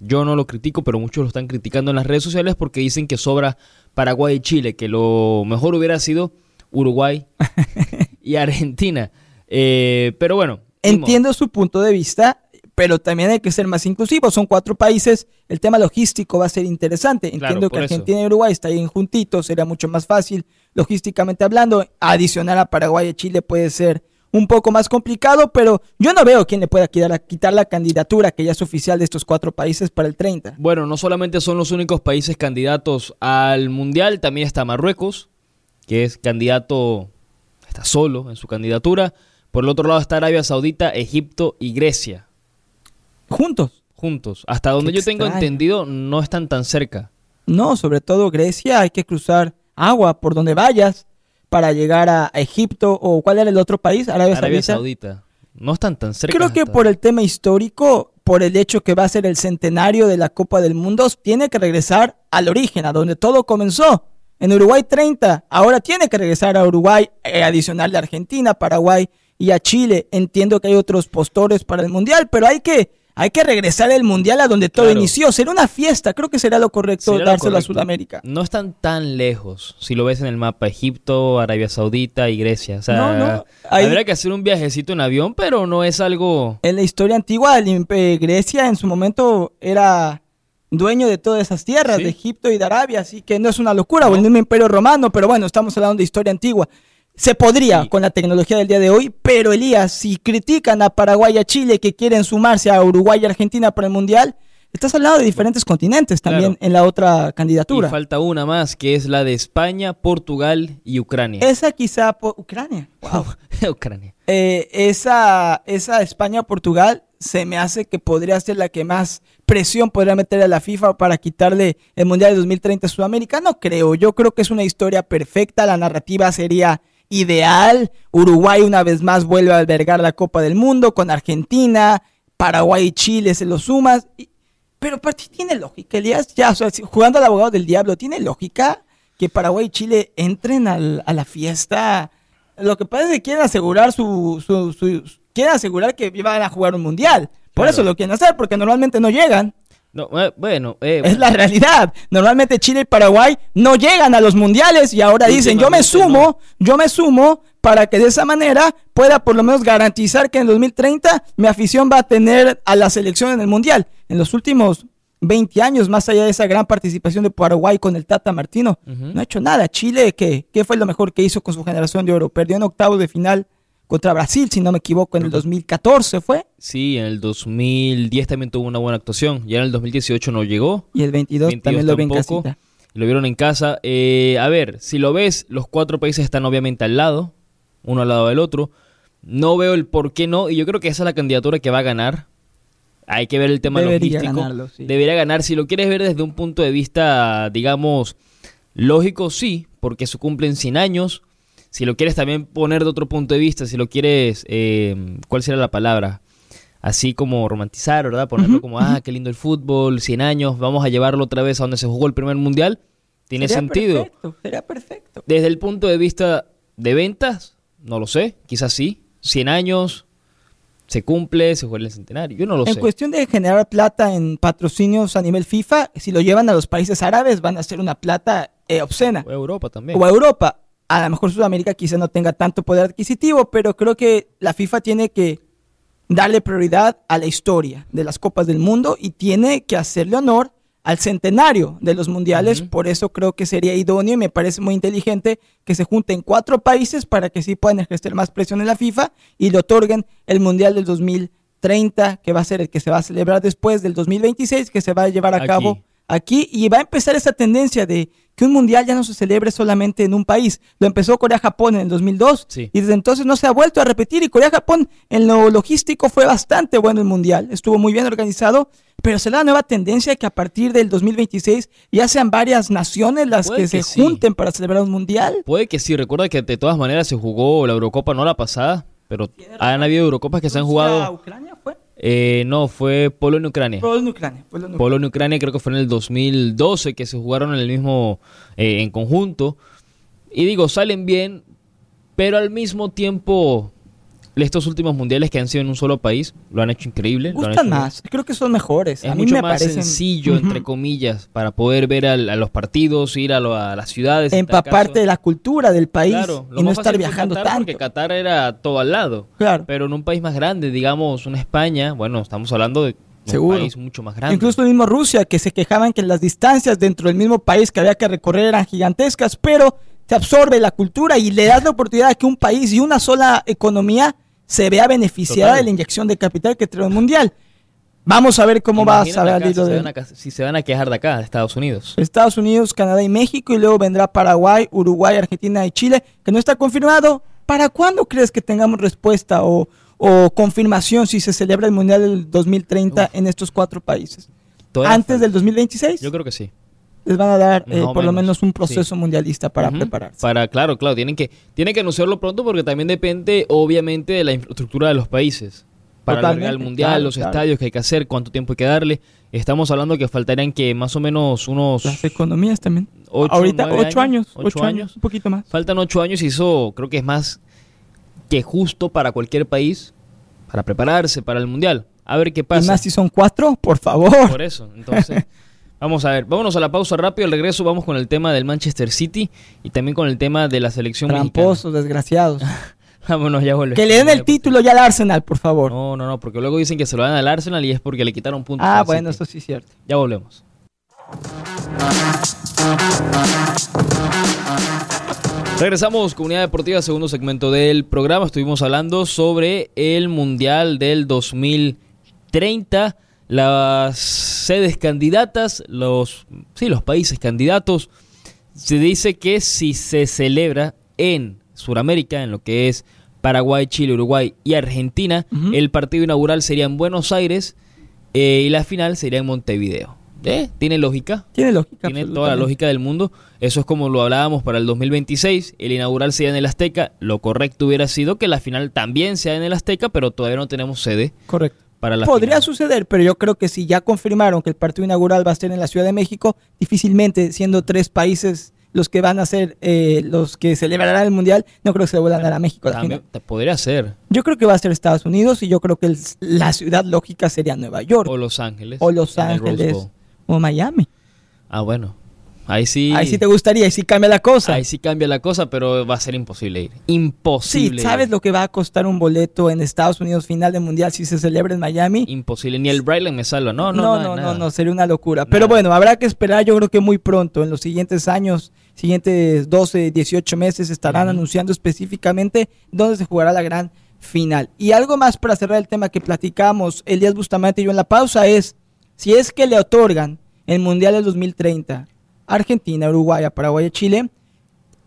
[0.00, 3.06] yo no lo critico, pero muchos lo están criticando en las redes sociales porque dicen
[3.06, 3.58] que sobra
[3.94, 6.32] Paraguay y Chile, que lo mejor hubiera sido
[6.70, 7.26] Uruguay
[8.22, 9.10] y Argentina.
[9.46, 10.60] Eh, pero bueno.
[10.82, 12.42] Entiendo su punto de vista,
[12.74, 14.34] pero también hay que ser más inclusivos.
[14.34, 17.34] Son cuatro países, el tema logístico va a ser interesante.
[17.34, 21.84] Entiendo que Argentina y Uruguay están ahí juntitos, sería mucho más fácil logísticamente hablando.
[21.98, 26.46] Adicional a Paraguay y Chile puede ser un poco más complicado, pero yo no veo
[26.46, 29.90] quién le pueda quitar, quitar, la candidatura que ya es oficial de estos cuatro países
[29.90, 30.54] para el 30.
[30.58, 35.30] Bueno, no solamente son los únicos países candidatos al Mundial, también está Marruecos,
[35.86, 37.10] que es candidato,
[37.66, 39.14] está solo en su candidatura.
[39.50, 42.26] Por el otro lado está Arabia Saudita, Egipto y Grecia.
[43.28, 43.82] ¿Juntos?
[43.94, 44.44] Juntos.
[44.46, 47.10] Hasta donde yo tengo entendido, no están tan cerca.
[47.46, 51.06] No, sobre todo Grecia, hay que cruzar agua por donde vayas
[51.48, 55.24] para llegar a Egipto o cuál era el otro país, Arabia, Saudita.
[55.54, 56.36] No están tan cerca.
[56.36, 60.06] Creo que por el tema histórico, por el hecho que va a ser el centenario
[60.06, 64.04] de la Copa del Mundo, tiene que regresar al origen, a donde todo comenzó.
[64.38, 69.08] En Uruguay 30, ahora tiene que regresar a Uruguay, eh, adicional de Argentina, Paraguay
[69.38, 70.08] y a Chile.
[70.10, 74.04] Entiendo que hay otros postores para el Mundial, pero hay que hay que regresar al
[74.04, 75.32] mundial a donde todo inició.
[75.32, 78.20] Será una fiesta, creo que será lo correcto dárselo a Sudamérica.
[78.22, 82.76] No están tan lejos, si lo ves en el mapa, Egipto, Arabia Saudita y Grecia.
[82.76, 83.44] O sea, no, no.
[83.68, 86.60] habría que hacer un viajecito en avión, pero no es algo...
[86.62, 90.22] En la historia antigua, Grecia en su momento era
[90.70, 93.74] dueño de todas esas tierras, de Egipto y de Arabia, así que no es una
[93.74, 96.68] locura, o el mismo imperio romano, pero bueno, estamos hablando de historia antigua.
[97.18, 101.34] Se podría con la tecnología del día de hoy, pero Elías, si critican a Paraguay
[101.34, 104.36] y a Chile que quieren sumarse a Uruguay y Argentina para el Mundial,
[104.72, 107.88] estás hablando de diferentes continentes también en la otra candidatura.
[107.88, 111.40] Y falta una más, que es la de España, Portugal y Ucrania.
[111.42, 112.88] Esa quizá por Ucrania.
[113.00, 113.24] Wow.
[113.72, 114.14] Ucrania.
[114.28, 120.14] eh, esa, esa España-Portugal se me hace que podría ser la que más presión podría
[120.14, 123.40] meter a la FIFA para quitarle el Mundial de 2030 a Sudamérica.
[123.40, 127.90] No creo, yo creo que es una historia perfecta, la narrativa sería ideal.
[128.10, 132.02] Uruguay una vez más vuelve a albergar la Copa del Mundo con Argentina,
[132.36, 134.06] Paraguay y Chile se lo sumas.
[134.78, 136.54] pero para ti tiene lógica, Elías, ya,
[136.84, 138.82] jugando al abogado del diablo, ¿tiene lógica
[139.18, 142.10] que Paraguay y Chile entren al, a la fiesta?
[142.56, 145.02] Lo que pasa es que quieren asegurar su, su, su,
[145.32, 147.28] quieren asegurar que van a jugar un mundial.
[147.54, 147.70] Por Claro.
[147.70, 149.52] eso lo quieren hacer, porque normalmente no llegan.
[149.92, 151.92] No, eh, bueno, eh, Es la realidad.
[152.10, 156.38] Normalmente Chile y Paraguay no llegan a los mundiales y ahora dicen, yo me sumo,
[156.58, 160.46] yo me sumo para que de esa manera pueda por lo menos garantizar que en
[160.46, 163.86] 2030 mi afición va a tener a la selección en el mundial.
[164.08, 164.86] En los últimos
[165.20, 169.18] 20 años, más allá de esa gran participación de Paraguay con el Tata Martino, no
[169.18, 169.68] ha hecho nada.
[169.68, 172.28] Chile, ¿qué, ¿qué fue lo mejor que hizo con su generación de oro?
[172.28, 173.46] Perdió en octavos de final
[173.88, 176.46] contra Brasil, si no me equivoco, en el 2014 fue.
[176.58, 179.42] sí, en el 2010 también tuvo una buena actuación.
[179.46, 180.86] Ya en el 2018 no llegó.
[180.94, 182.58] Y el 22, 22 también lo casita.
[182.94, 183.78] Lo vieron en casa.
[183.82, 187.32] Eh, a ver, si lo ves, los cuatro países están obviamente al lado,
[187.82, 188.70] uno al lado del otro.
[189.22, 191.70] No veo el por qué no, y yo creo que esa es la candidatura que
[191.70, 192.26] va a ganar.
[193.06, 194.36] Hay que ver el tema Debería logístico.
[194.36, 194.84] ganarlo, sí.
[194.84, 195.42] Debería ganar.
[195.42, 198.16] Si lo quieres ver desde un punto de vista, digamos,
[198.74, 201.22] lógico, sí, porque se cumplen 100 años.
[201.70, 205.42] Si lo quieres también poner de otro punto de vista, si lo quieres, eh, ¿cuál
[205.42, 206.22] será la palabra?
[206.80, 208.28] Así como romantizar, ¿verdad?
[208.28, 211.60] Ponerlo Ujú, como, ah, qué lindo el fútbol, 100 años, vamos a llevarlo otra vez
[211.60, 212.80] a donde se jugó el primer mundial.
[213.28, 214.02] Tiene Sería sentido.
[214.04, 215.24] Perfecto, sería perfecto.
[215.26, 216.46] Desde el punto de vista
[216.76, 219.02] de ventas, no lo sé, quizás sí.
[219.20, 220.06] 100 años,
[220.86, 222.80] se cumple, se juega el centenario, yo no lo En sé.
[222.80, 227.02] cuestión de generar plata en patrocinios a nivel FIFA, si lo llevan a los países
[227.02, 229.24] árabes van a ser una plata eh, obscena.
[229.26, 230.00] O Europa también.
[230.00, 230.60] O a Europa.
[230.88, 234.80] A lo mejor Sudamérica quizá no tenga tanto poder adquisitivo, pero creo que la FIFA
[234.80, 235.40] tiene que
[236.08, 240.52] darle prioridad a la historia de las Copas del Mundo y tiene que hacerle honor
[240.82, 242.62] al centenario de los mundiales.
[242.62, 246.60] Por eso creo que sería idóneo y me parece muy inteligente que se junten cuatro
[246.60, 250.40] países para que sí puedan ejercer más presión en la FIFA y le otorguen el
[250.40, 253.92] mundial del 2030, que va a ser el que se va a celebrar después del
[253.92, 255.46] 2026, que se va a llevar a Aquí.
[255.46, 258.08] cabo aquí y va a empezar esa tendencia de
[258.38, 260.60] que un mundial ya no se celebre solamente en un país.
[260.78, 262.70] Lo empezó Corea-Japón en el 2002 Sí.
[262.72, 266.24] y desde entonces no se ha vuelto a repetir y Corea-Japón en lo logístico fue
[266.24, 268.70] bastante bueno el mundial, estuvo muy bien organizado,
[269.02, 273.48] pero será la nueva tendencia que a partir del 2026 ya sean varias naciones las
[273.48, 274.00] Puede que, que se sí.
[274.00, 275.42] junten para celebrar un mundial.
[275.44, 278.86] Puede que sí, recuerda que de todas maneras se jugó la Eurocopa, no la pasada,
[279.08, 279.28] pero
[279.58, 281.12] han habido Eurocopas que se han jugado.
[281.12, 281.76] Ucrania fue?
[282.00, 283.80] Eh, no, fue Polonia-Ucrania.
[283.80, 284.44] Polonia-Ucrania.
[284.50, 285.38] Polonia-Ucrania.
[285.38, 288.20] Creo que fue en el 2012 que se jugaron en el mismo,
[288.56, 289.56] eh, en conjunto.
[290.30, 291.42] Y digo, salen bien,
[292.14, 293.72] pero al mismo tiempo,
[294.44, 297.32] estos últimos mundiales que han sido en un solo país, lo han hecho increíble.
[297.32, 297.70] lo han Gustan hecho bien.
[297.82, 299.04] más, creo que son mejores.
[299.04, 302.36] Es a mí mucho me más parecen sencillo, entre comillas, para poder ver al- a
[302.36, 304.32] los partidos, ir a, lo- a las ciudades.
[304.32, 307.58] empaparte de la cultura del país Claro, lo y no estar viajando Qatar, tanto.
[307.66, 309.28] Porque Qatar era todo al lado.
[309.38, 309.64] Claro.
[309.66, 312.96] Pero en un país más grande, digamos, una España, bueno, estamos hablando de
[313.38, 314.34] un país mucho más grande.
[314.36, 317.80] Incluso el mismo Rusia, que se quejaban que las distancias dentro del mismo país que
[317.80, 319.76] había que recorrer eran gigantescas, pero
[320.06, 322.98] te absorbe la cultura y le das la oportunidad de que un país y una
[322.98, 324.16] sola economía
[324.48, 325.56] se vea beneficiada Total.
[325.58, 327.32] de la inyección de capital que trae el mundial.
[328.04, 330.56] Vamos a ver cómo va a al si se van a ca- si se van
[330.56, 331.92] a quejar de acá, de Estados Unidos.
[331.98, 336.38] Estados Unidos, Canadá y México, y luego vendrá Paraguay, Uruguay, Argentina y Chile, que no
[336.38, 337.22] está confirmado.
[337.44, 339.68] ¿Para cuándo crees que tengamos respuesta o,
[339.98, 344.28] o confirmación si se celebra el Mundial del 2030 en estos cuatro países?
[344.74, 344.86] ¿Antes
[345.16, 345.18] falta.
[345.18, 346.00] del 2026?
[346.00, 346.50] Yo creo que sí.
[347.08, 349.00] Les van a dar eh, por lo menos, un proceso sí.
[349.00, 349.78] mundialista para Ujú.
[349.78, 350.20] prepararse.
[350.20, 354.32] Para, claro, claro, tienen que, tienen que anunciarlo pronto porque también depende, obviamente, de la
[354.32, 355.64] infraestructura de los países.
[356.04, 357.30] Para el mundial, claro, los claro.
[357.30, 359.00] estadios que hay que hacer, cuánto tiempo hay que darle.
[359.30, 362.88] Estamos hablando que faltarían que más o menos unos Las economías también.
[363.10, 365.44] ocho, Ahorita, ocho años, ocho ocho años, un poquito más.
[365.48, 367.40] Faltan ocho años y eso creo que es más
[368.30, 369.92] que justo para cualquier país
[370.50, 371.86] para prepararse para el mundial.
[372.06, 372.72] A ver qué Y pasa.
[372.72, 374.30] más si son cuatro, por favor.
[374.30, 375.26] Por eso, entonces,
[375.80, 376.24] vamos a ver.
[376.24, 377.26] Vámonos a la pausa rápido.
[377.26, 379.30] Al regreso vamos con el tema del Manchester City
[379.62, 382.42] y también con el tema de la selección Tramposos, desgraciados.
[383.08, 383.74] Vámonos, ya vuelve.
[383.74, 385.72] que le den el título ya al Arsenal, por favor.
[385.72, 388.04] No, no, no, porque luego dicen que se lo dan al Arsenal y es porque
[388.04, 388.66] le quitaron puntos.
[388.68, 389.22] ah, bueno, City.
[389.22, 389.72] eso sí es cierto.
[389.86, 390.44] Ya volvemos.
[395.58, 398.26] Regresamos, Comunidad Deportiva, segundo segmento del programa.
[398.26, 402.96] Estuvimos hablando sobre el Mundial del 2030,
[403.28, 407.90] las sedes candidatas, los, sí, los países candidatos.
[408.54, 412.84] Se dice que si se celebra en Sudamérica, en lo que es
[413.20, 415.26] Paraguay, Chile, Uruguay y Argentina.
[415.52, 417.56] El partido inaugural sería en Buenos Aires
[418.14, 419.96] eh, y la final sería en Montevideo.
[420.24, 420.48] ¿Eh?
[420.58, 421.26] ¿Tiene lógica?
[421.32, 421.88] Tiene lógica.
[421.88, 423.12] Tiene toda la lógica del mundo.
[423.40, 425.54] Eso es como lo hablábamos para el 2026.
[425.58, 426.92] El inaugural sería en el Azteca.
[426.98, 430.48] Lo correcto hubiera sido que la final también sea en el Azteca, pero todavía no
[430.48, 431.67] tenemos sede Correcto.
[431.80, 432.42] Para la Podría final.
[432.42, 435.52] suceder, pero yo creo que si ya confirmaron que el partido inaugural va a ser
[435.52, 440.02] en la Ciudad de México, difícilmente siendo tres países los que van a ser eh,
[440.04, 442.70] los que celebrarán el mundial, no creo que se vuelvan a a México.
[442.70, 443.94] También podría ser.
[444.10, 446.84] Yo creo que va a ser Estados Unidos y yo creo que el- la ciudad
[446.84, 448.78] lógica sería Nueva York O Los Ángeles.
[448.82, 449.88] o Los Ángeles
[450.26, 450.86] o Miami.
[451.48, 451.94] Ah, bueno.
[452.48, 452.94] Ahí sí.
[452.96, 454.54] Ahí sí te gustaría, ahí sí cambia la cosa.
[454.54, 456.70] Ahí sí cambia la cosa, pero va a ser imposible ir.
[456.72, 457.82] Sí, Imposible.
[457.82, 458.10] ¿sabes ir.
[458.10, 461.18] lo que va a costar un boleto en Estados Unidos final de mundial si se
[461.18, 462.06] celebra en Miami?
[462.08, 462.58] Imposible.
[462.58, 463.52] Ni el Brightline me salva.
[463.52, 464.38] No, no, no, no, no, nada.
[464.38, 465.24] no, sería una locura.
[465.24, 465.30] Nada.
[465.30, 469.50] Pero bueno, habrá que esperar, yo creo que muy pronto, en los siguientes años, siguientes
[469.50, 474.48] 12, 18 meses, estarán anunciando específicamente dónde se jugará la gran final.
[474.56, 477.84] Y algo más para cerrar el tema que platicamos Elías Bustamante y yo en la
[477.84, 478.56] pausa es,
[478.96, 481.88] si es que le otorgan el Mundial del 2030 a
[482.28, 484.08] Argentina, Uruguay, Paraguay y Chile,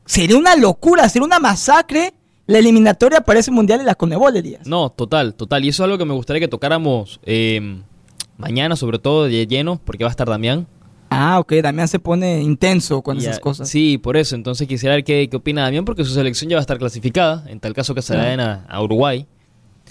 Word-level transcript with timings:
sería 0.06 0.38
una 0.38 0.56
locura, 0.56 1.08
sería 1.10 1.26
una 1.26 1.40
masacre 1.40 2.14
la 2.48 2.58
eliminatoria 2.60 3.22
para 3.22 3.40
ese 3.40 3.52
Mundial 3.52 3.80
de 3.80 3.86
la 3.86 3.96
Conebol, 3.96 4.36
Elías. 4.36 4.66
No, 4.68 4.90
total, 4.90 5.34
total. 5.36 5.64
Y 5.66 5.70
eso 5.70 5.84
es 5.84 5.86
algo 5.86 5.98
que 5.98 6.06
me 6.06 6.14
gustaría 6.14 6.40
que 6.42 6.48
tocáramos 6.50 7.20
eh, 7.24 7.82
mañana, 8.38 8.76
sobre 8.76 9.00
todo 9.00 9.26
de 9.26 9.48
lleno, 9.48 9.80
porque 9.84 10.04
va 10.04 10.10
a 10.10 10.12
estar 10.12 10.28
Damián. 10.28 10.68
Ah, 11.10 11.40
ok, 11.40 11.54
Damián 11.62 11.88
se 11.88 12.00
pone 12.00 12.42
intenso 12.42 13.02
con 13.02 13.18
Y 13.18 13.22
esas 13.22 13.38
a- 13.38 13.42
cosas. 13.42 13.70
Sí, 13.70 13.98
por 13.98 14.18
eso. 14.18 14.36
Entonces 14.36 14.68
quisiera 14.68 14.96
ver 14.96 15.04
qué, 15.04 15.28
qué 15.30 15.38
opina 15.38 15.62
Damián, 15.64 15.86
porque 15.86 16.04
su 16.04 16.14
selección 16.14 16.50
ya 16.50 16.56
va 16.58 16.60
a 16.60 16.62
estar 16.62 16.78
clasificada, 16.78 17.46
en 17.48 17.60
tal 17.60 17.74
caso 17.74 17.94
que 17.96 18.02
se 18.02 18.16
la 18.18 18.26
den 18.26 18.40
a, 18.40 18.66
a 18.68 18.82
Uruguay. 18.82 19.28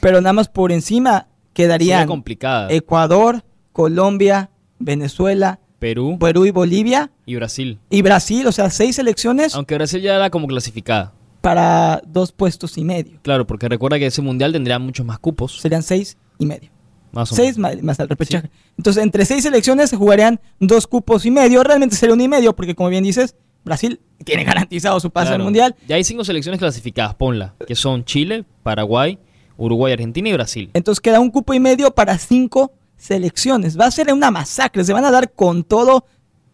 pero 0.01 0.21
nada 0.21 0.33
más 0.35 0.49
por 0.49 0.71
encima 0.73 1.29
quedarían 1.55 2.07
complicada. 2.09 2.69
Ecuador, 2.71 3.43
Colombia, 3.73 4.51
Venezuela, 4.79 5.61
Perú 5.81 6.17
Perú 6.21 6.47
y 6.47 6.51
Bolivia 6.53 7.11
y 7.27 7.35
Brasil. 7.35 7.81
y 7.91 8.03
Brasil, 8.03 8.47
o 8.47 8.53
sea, 8.53 8.71
seis 8.71 8.95
selecciones 8.97 9.55
Aunque 9.57 9.75
Brasil 9.75 10.01
ya 10.01 10.15
era 10.15 10.31
como 10.31 10.47
clasificada. 10.47 11.13
para 11.41 12.01
dos 12.07 12.31
puestos 12.33 12.79
y 12.79 12.85
medio. 12.85 13.19
Claro, 13.23 13.47
porque 13.47 13.69
recuerda 13.69 13.99
que 13.99 14.07
ese 14.07 14.23
mundial 14.23 14.53
tendría 14.53 14.79
muchos 14.79 15.05
más 15.05 15.19
cupos. 15.19 15.59
Serían 15.61 15.83
seis 15.83 16.17
y 16.39 16.47
medio. 16.47 16.71
Más 17.13 17.33
o 17.33 17.35
Seis 17.35 17.59
menos. 17.59 17.77
más, 17.77 17.83
más 17.83 17.99
el 17.99 18.09
repechaje. 18.09 18.51
Entonces, 18.79 19.03
entre 19.03 19.25
seis 19.25 19.43
selecciones 19.43 19.91
se 19.91 19.97
jugarían 19.97 20.39
dos 20.61 20.87
cupos 20.87 21.27
y 21.27 21.31
medio. 21.33 21.65
Realmente 21.65 21.97
sería 21.97 22.15
un 22.15 22.21
y 22.21 22.29
medio, 22.29 22.55
porque 22.55 22.75
como 22.77 22.89
bien 22.89 23.03
dices, 23.03 23.35
Brasil 23.65 23.99
tiene 24.25 24.45
garantizado 24.45 25.01
su 25.01 25.11
pase 25.11 25.29
Claro. 25.29 25.37
al 25.43 25.45
mundial. 25.45 25.75
Ya 25.89 25.97
hay 25.97 26.05
cinco 26.05 26.23
selecciones 26.25 26.61
clasificadas, 26.61 27.15
ponla, 27.17 27.55
que 27.67 27.75
son 27.75 28.05
Chile, 28.05 28.45
Paraguay, 28.63 29.19
Uruguay, 29.57 29.93
Argentina 29.93 30.29
y 30.29 30.33
Brasil. 30.35 30.71
Entonces 30.73 31.01
queda 31.01 31.19
un 31.21 31.31
cupo 31.31 31.53
y 31.53 31.59
medio 31.59 31.91
para 31.91 32.17
cinco 32.19 32.73
selecciones. 33.01 33.79
Va 33.79 33.87
a 33.87 33.91
ser 33.91 34.13
una 34.13 34.31
masacre, 34.31 34.85
se 34.85 34.93
van 34.93 35.05
a 35.05 35.11
dar 35.11 35.33
con 35.33 35.65
todo. 35.65 36.05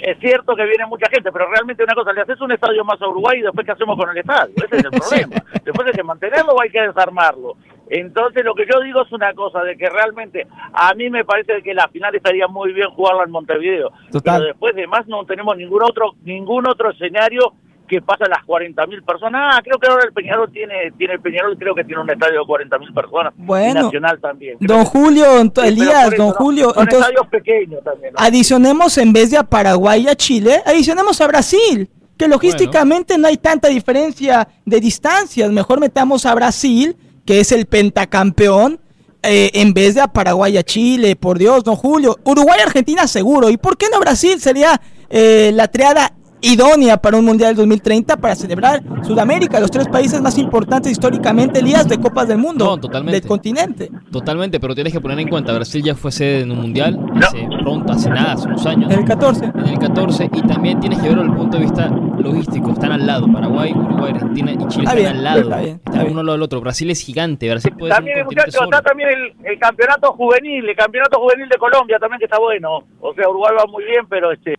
es 0.00 0.18
cierto 0.20 0.56
que 0.56 0.64
viene 0.64 0.86
mucha 0.86 1.06
gente, 1.10 1.30
pero 1.30 1.46
realmente 1.50 1.84
una 1.84 1.94
cosa, 1.94 2.10
le 2.12 2.22
haces 2.22 2.40
un 2.40 2.52
estadio 2.52 2.84
más 2.84 3.00
a 3.02 3.08
Uruguay 3.08 3.38
y 3.38 3.42
después 3.42 3.66
qué 3.66 3.72
hacemos 3.72 3.96
con 3.98 4.08
el 4.08 4.16
estadio, 4.16 4.54
ese 4.56 4.76
es 4.78 4.84
el 4.84 4.90
problema. 4.98 5.44
Después 5.62 5.86
hay 5.88 5.92
que 5.92 6.02
mantenerlo 6.02 6.52
o 6.54 6.60
hay 6.62 6.70
que 6.70 6.80
desarmarlo. 6.80 7.54
Entonces 7.90 8.44
lo 8.44 8.54
que 8.54 8.64
yo 8.72 8.80
digo 8.80 9.02
es 9.02 9.12
una 9.12 9.32
cosa, 9.34 9.62
de 9.62 9.76
que 9.76 9.88
realmente 9.90 10.46
a 10.72 10.94
mí 10.94 11.10
me 11.10 11.24
parece 11.24 11.62
que 11.62 11.74
la 11.74 11.88
final 11.88 12.14
estaría 12.14 12.48
muy 12.48 12.72
bien 12.72 12.88
jugarla 12.90 13.24
en 13.24 13.30
Montevideo. 13.30 13.90
Total. 14.10 14.36
Pero 14.40 14.44
después 14.48 14.74
de 14.74 14.86
más 14.86 15.06
no 15.06 15.24
tenemos 15.26 15.56
ningún 15.56 15.82
otro 15.82 16.14
ningún 16.24 16.66
otro 16.68 16.90
escenario 16.90 17.52
que 17.86 18.00
pasa 18.00 18.24
las 18.26 18.38
40.000 18.46 19.04
personas. 19.04 19.56
Ah, 19.56 19.60
creo 19.62 19.78
que 19.78 19.86
ahora 19.86 20.04
el 20.06 20.12
Peñarol 20.14 20.50
tiene, 20.50 20.90
tiene 20.96 21.12
el 21.14 21.20
Peñarol, 21.20 21.58
creo 21.58 21.74
que 21.74 21.84
tiene 21.84 22.00
un 22.00 22.08
estadio 22.08 22.40
de 22.40 22.46
40.000 22.46 22.94
personas. 22.94 23.34
Bueno, 23.36 23.80
y 23.80 23.82
Nacional 23.84 24.18
también. 24.20 24.56
Creo 24.56 24.76
Don 24.78 24.84
Julio, 24.86 25.24
ent- 25.38 25.48
Sí, 25.48 25.50
pero 25.54 25.66
Elías, 25.68 26.10
don 26.16 26.28
no- 26.28 26.32
Julio, 26.32 26.70
Son 26.70 26.84
entonces 26.84 27.00
estadios 27.10 27.26
pequeños 27.28 27.84
también. 27.84 28.14
¿no? 28.14 28.18
adicionemos 28.24 28.96
en 28.96 29.12
vez 29.12 29.30
de 29.30 29.36
a 29.36 29.42
Paraguay 29.42 30.04
y 30.04 30.08
a 30.08 30.14
Chile, 30.14 30.62
adicionemos 30.64 31.20
a 31.20 31.26
Brasil, 31.26 31.90
que 32.16 32.26
logísticamente 32.26 33.18
no 33.18 33.28
hay 33.28 33.36
tanta 33.36 33.68
diferencia 33.68 34.48
de 34.64 34.80
distancias. 34.80 35.50
Mejor 35.50 35.78
metamos 35.78 36.24
a 36.24 36.34
Brasil, 36.34 36.96
que 37.24 37.40
es 37.40 37.52
el 37.52 37.66
pentacampeón, 37.66 38.80
eh, 39.22 39.50
en 39.54 39.72
vez 39.72 39.94
de 39.94 40.02
a 40.02 40.08
Paraguay 40.08 40.56
a 40.58 40.62
Chile, 40.62 41.16
por 41.16 41.38
Dios, 41.38 41.64
don 41.64 41.76
Julio. 41.76 42.18
Uruguay 42.24 42.60
Argentina 42.60 43.06
seguro. 43.06 43.48
¿Y 43.48 43.56
por 43.56 43.78
qué 43.78 43.86
no 43.90 43.98
Brasil? 43.98 44.40
Sería 44.40 44.80
eh, 45.08 45.50
la 45.54 45.68
triada 45.68 46.12
idónea 46.44 46.96
para 46.98 47.16
un 47.16 47.24
Mundial 47.24 47.54
2030 47.56 48.16
para 48.18 48.34
celebrar 48.36 48.82
Sudamérica, 49.02 49.60
los 49.60 49.70
tres 49.70 49.88
países 49.88 50.20
más 50.20 50.38
importantes 50.38 50.92
históricamente, 50.92 51.60
Elías, 51.60 51.88
de 51.88 51.98
Copas 51.98 52.28
del 52.28 52.38
Mundo, 52.38 52.64
No, 52.66 52.78
totalmente. 52.78 53.20
del 53.20 53.28
continente. 53.28 53.90
Totalmente, 54.10 54.60
pero 54.60 54.74
tienes 54.74 54.92
que 54.92 55.00
poner 55.00 55.18
en 55.18 55.28
cuenta, 55.28 55.52
Brasil 55.52 55.82
ya 55.82 55.94
fue 55.94 56.12
sede 56.12 56.40
en 56.42 56.50
un 56.52 56.58
mundial, 56.60 56.98
hace 57.22 57.46
pronto, 57.62 57.92
hace 57.92 58.10
nada, 58.10 58.32
hace 58.32 58.46
unos 58.48 58.64
años. 58.66 58.92
En 58.92 58.98
el 59.00 59.04
14. 59.04 59.44
En 59.46 59.66
el 59.68 59.78
14, 59.78 60.30
y 60.32 60.42
también 60.42 60.80
tienes 60.80 60.98
que 61.00 61.08
verlo 61.08 61.22
desde 61.22 61.32
el 61.34 61.38
punto 61.38 61.56
de 61.58 61.62
vista 61.64 61.88
logístico. 62.18 62.70
Están 62.72 62.92
al 62.92 63.06
lado, 63.06 63.26
Paraguay, 63.32 63.72
Uruguay, 63.72 64.12
Argentina 64.14 64.52
y 64.52 64.56
Chile 64.68 64.68
Está 64.68 64.80
están 64.82 64.96
bien, 64.96 65.08
al 65.08 65.24
lado. 65.24 65.40
está 65.40 65.56
bien, 65.60 65.68
está 65.76 65.90
están 65.90 66.00
bien. 66.02 66.12
uno 66.12 66.20
al 66.20 66.26
lado 66.26 66.36
del 66.36 66.42
otro. 66.42 66.60
Brasil 66.60 66.90
es 66.90 67.00
gigante, 67.04 67.50
Brasil 67.50 67.72
puede 67.78 67.92
ser 67.92 67.96
También, 68.04 68.26
un 68.26 68.52
solo. 68.52 68.64
está 68.64 68.82
también 68.82 69.08
el, 69.10 69.46
el 69.52 69.58
campeonato 69.58 70.12
juvenil, 70.12 70.68
el 70.68 70.76
campeonato 70.76 71.20
juvenil 71.20 71.48
de 71.48 71.56
Colombia 71.58 71.98
también 71.98 72.18
que 72.18 72.24
está 72.26 72.38
bueno. 72.38 72.84
O 73.00 73.14
sea, 73.14 73.28
Uruguay 73.28 73.52
va 73.58 73.66
muy 73.70 73.84
bien, 73.84 74.06
pero 74.08 74.32
este 74.32 74.54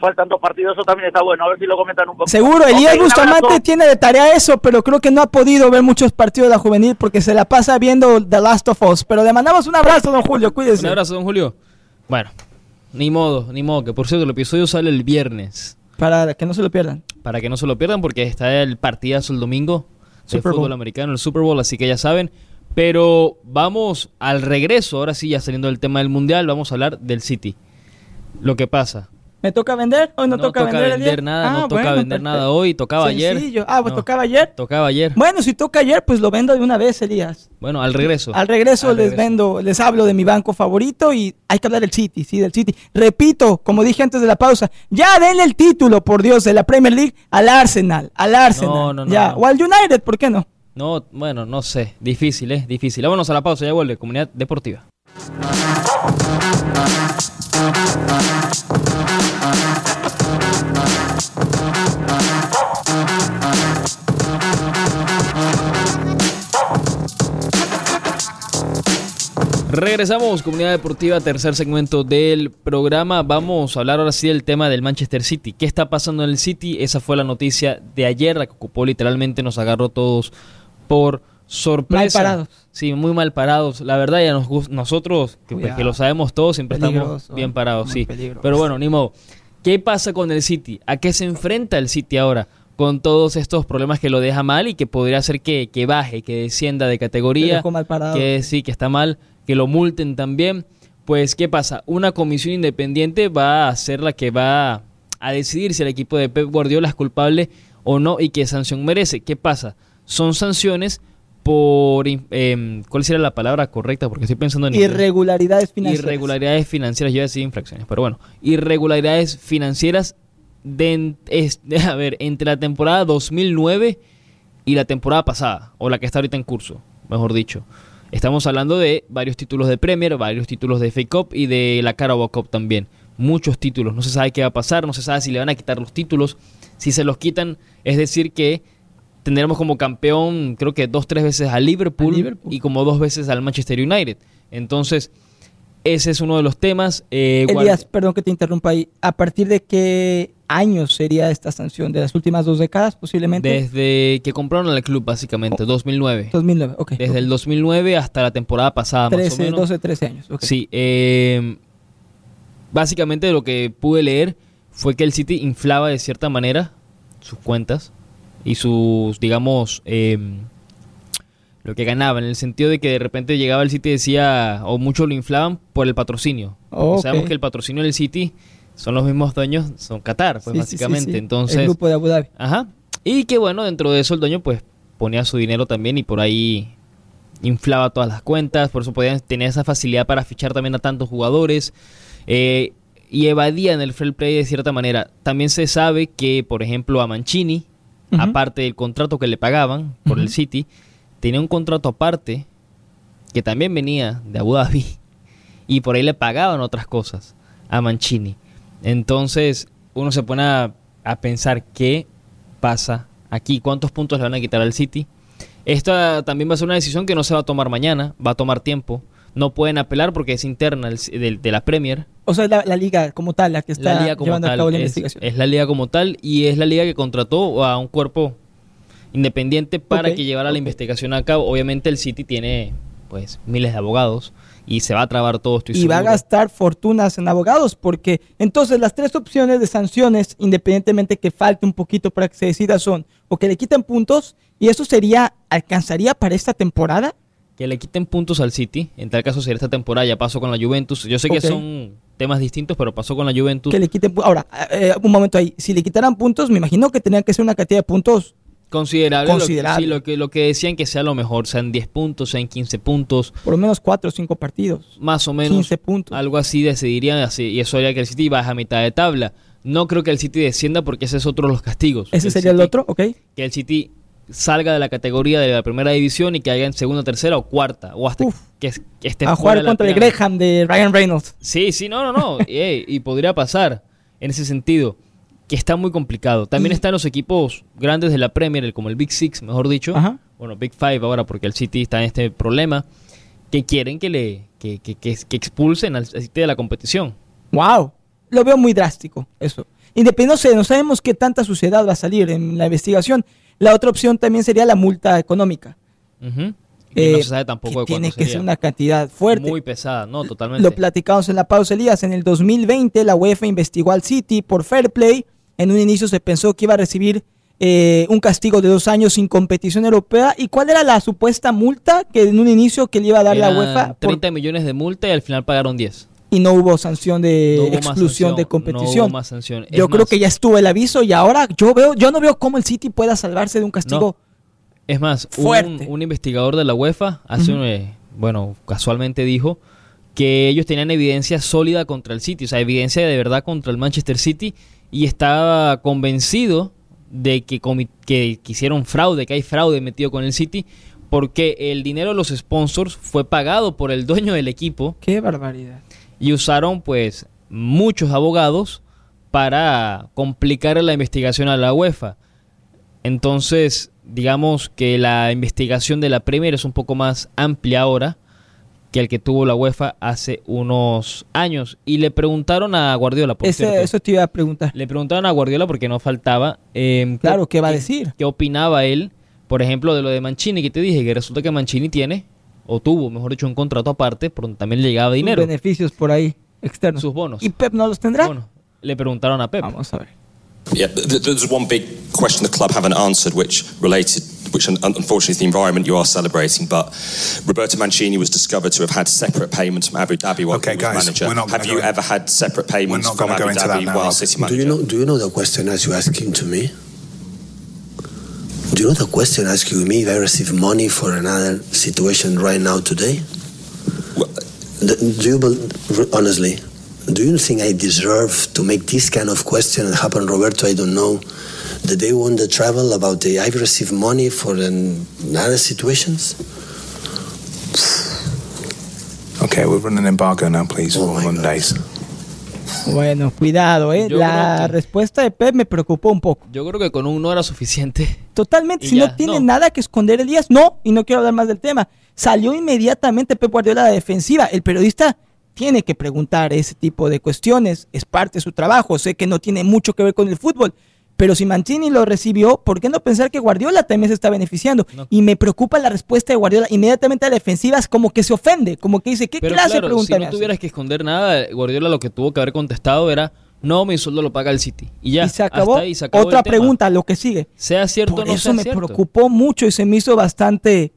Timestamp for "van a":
135.40-135.54, 214.24-214.40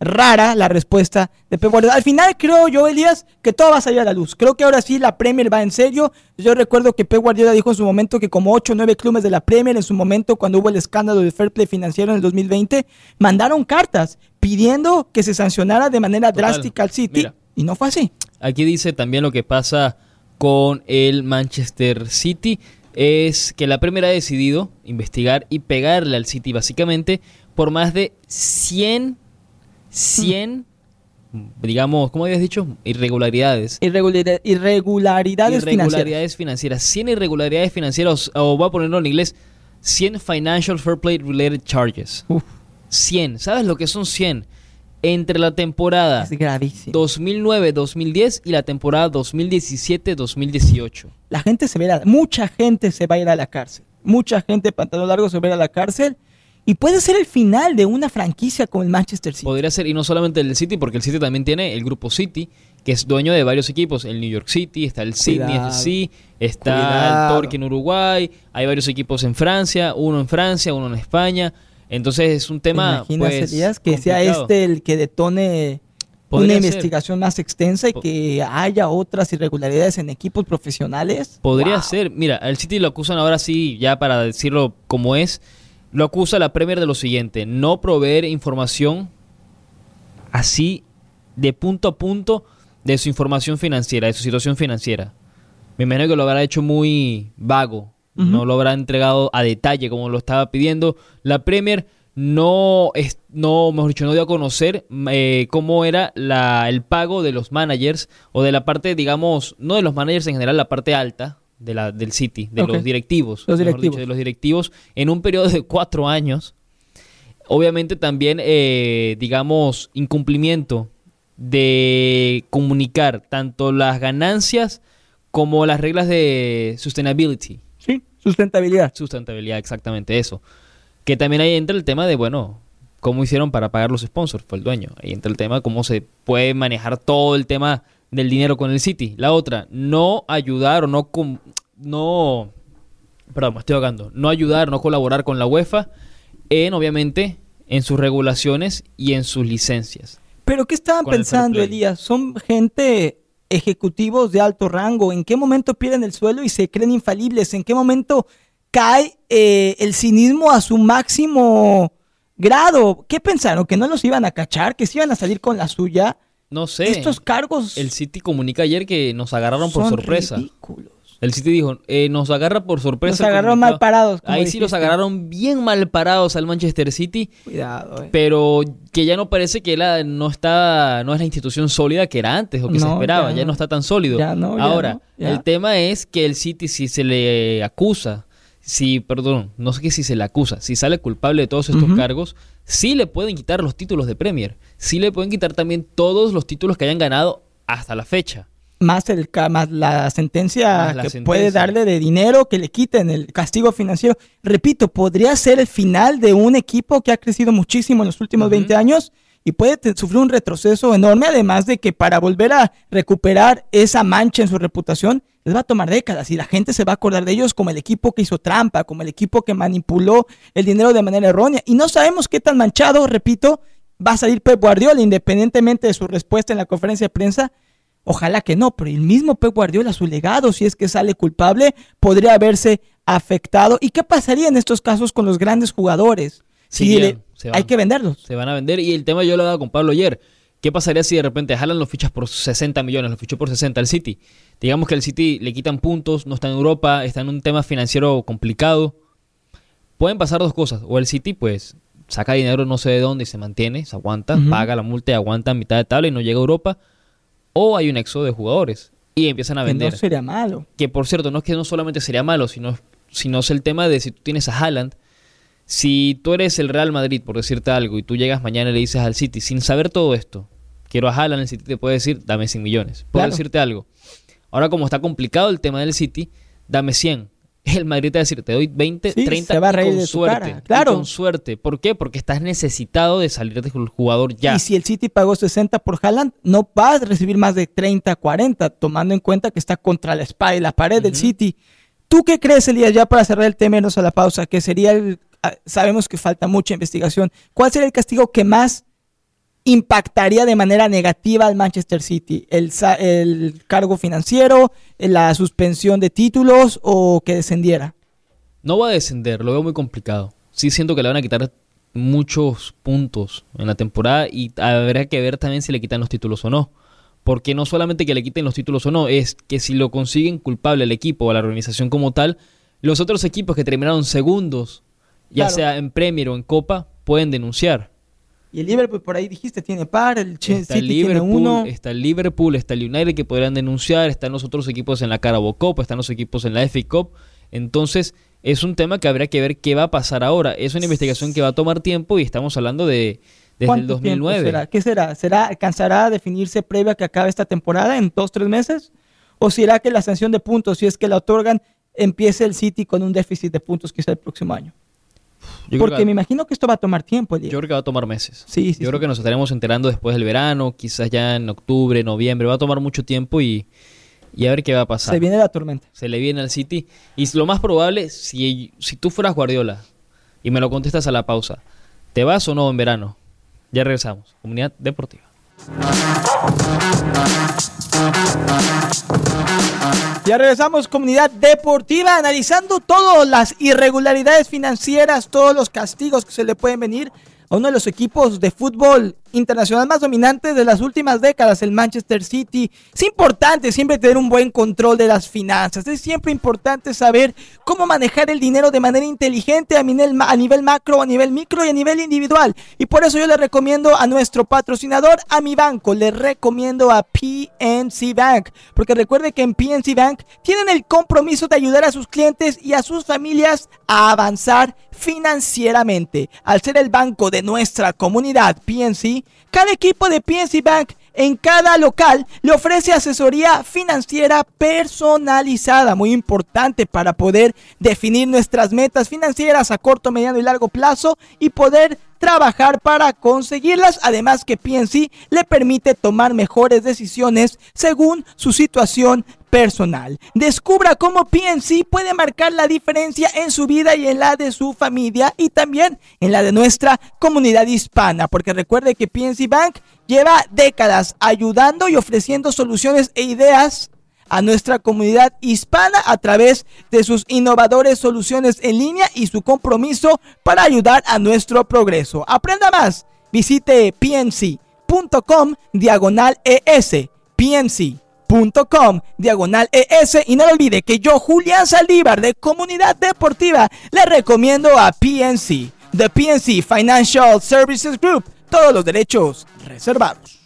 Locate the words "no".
17.64-17.74, 59.94-60.02, 87.46-87.80, 98.14-98.44, 102.14-102.90, 103.30-103.72, 104.04-104.12, 109.58-109.76, 139.70-140.24, 140.86-141.10, 141.76-142.52, 144.14-144.28, 144.70-144.80, 163.76-163.88, 166.50-166.66, 179.16-179.30, 180.04-180.28, 181.04-181.14, 183.42-183.46, 183.46-183.52, 184.34-184.58, 189.56-189.72, 221.76-221.88, 228.56-228.72, 246.26-246.34, 252.64-252.78, 256.10-256.20, 259.74-259.78, 261.30-261.38, 261.54-261.64, 286.44-286.70, 308.62-308.78, 316.50-316.70, 317.56-317.66, 318.92-319.08, 372.54-372.70, 470.36-470.46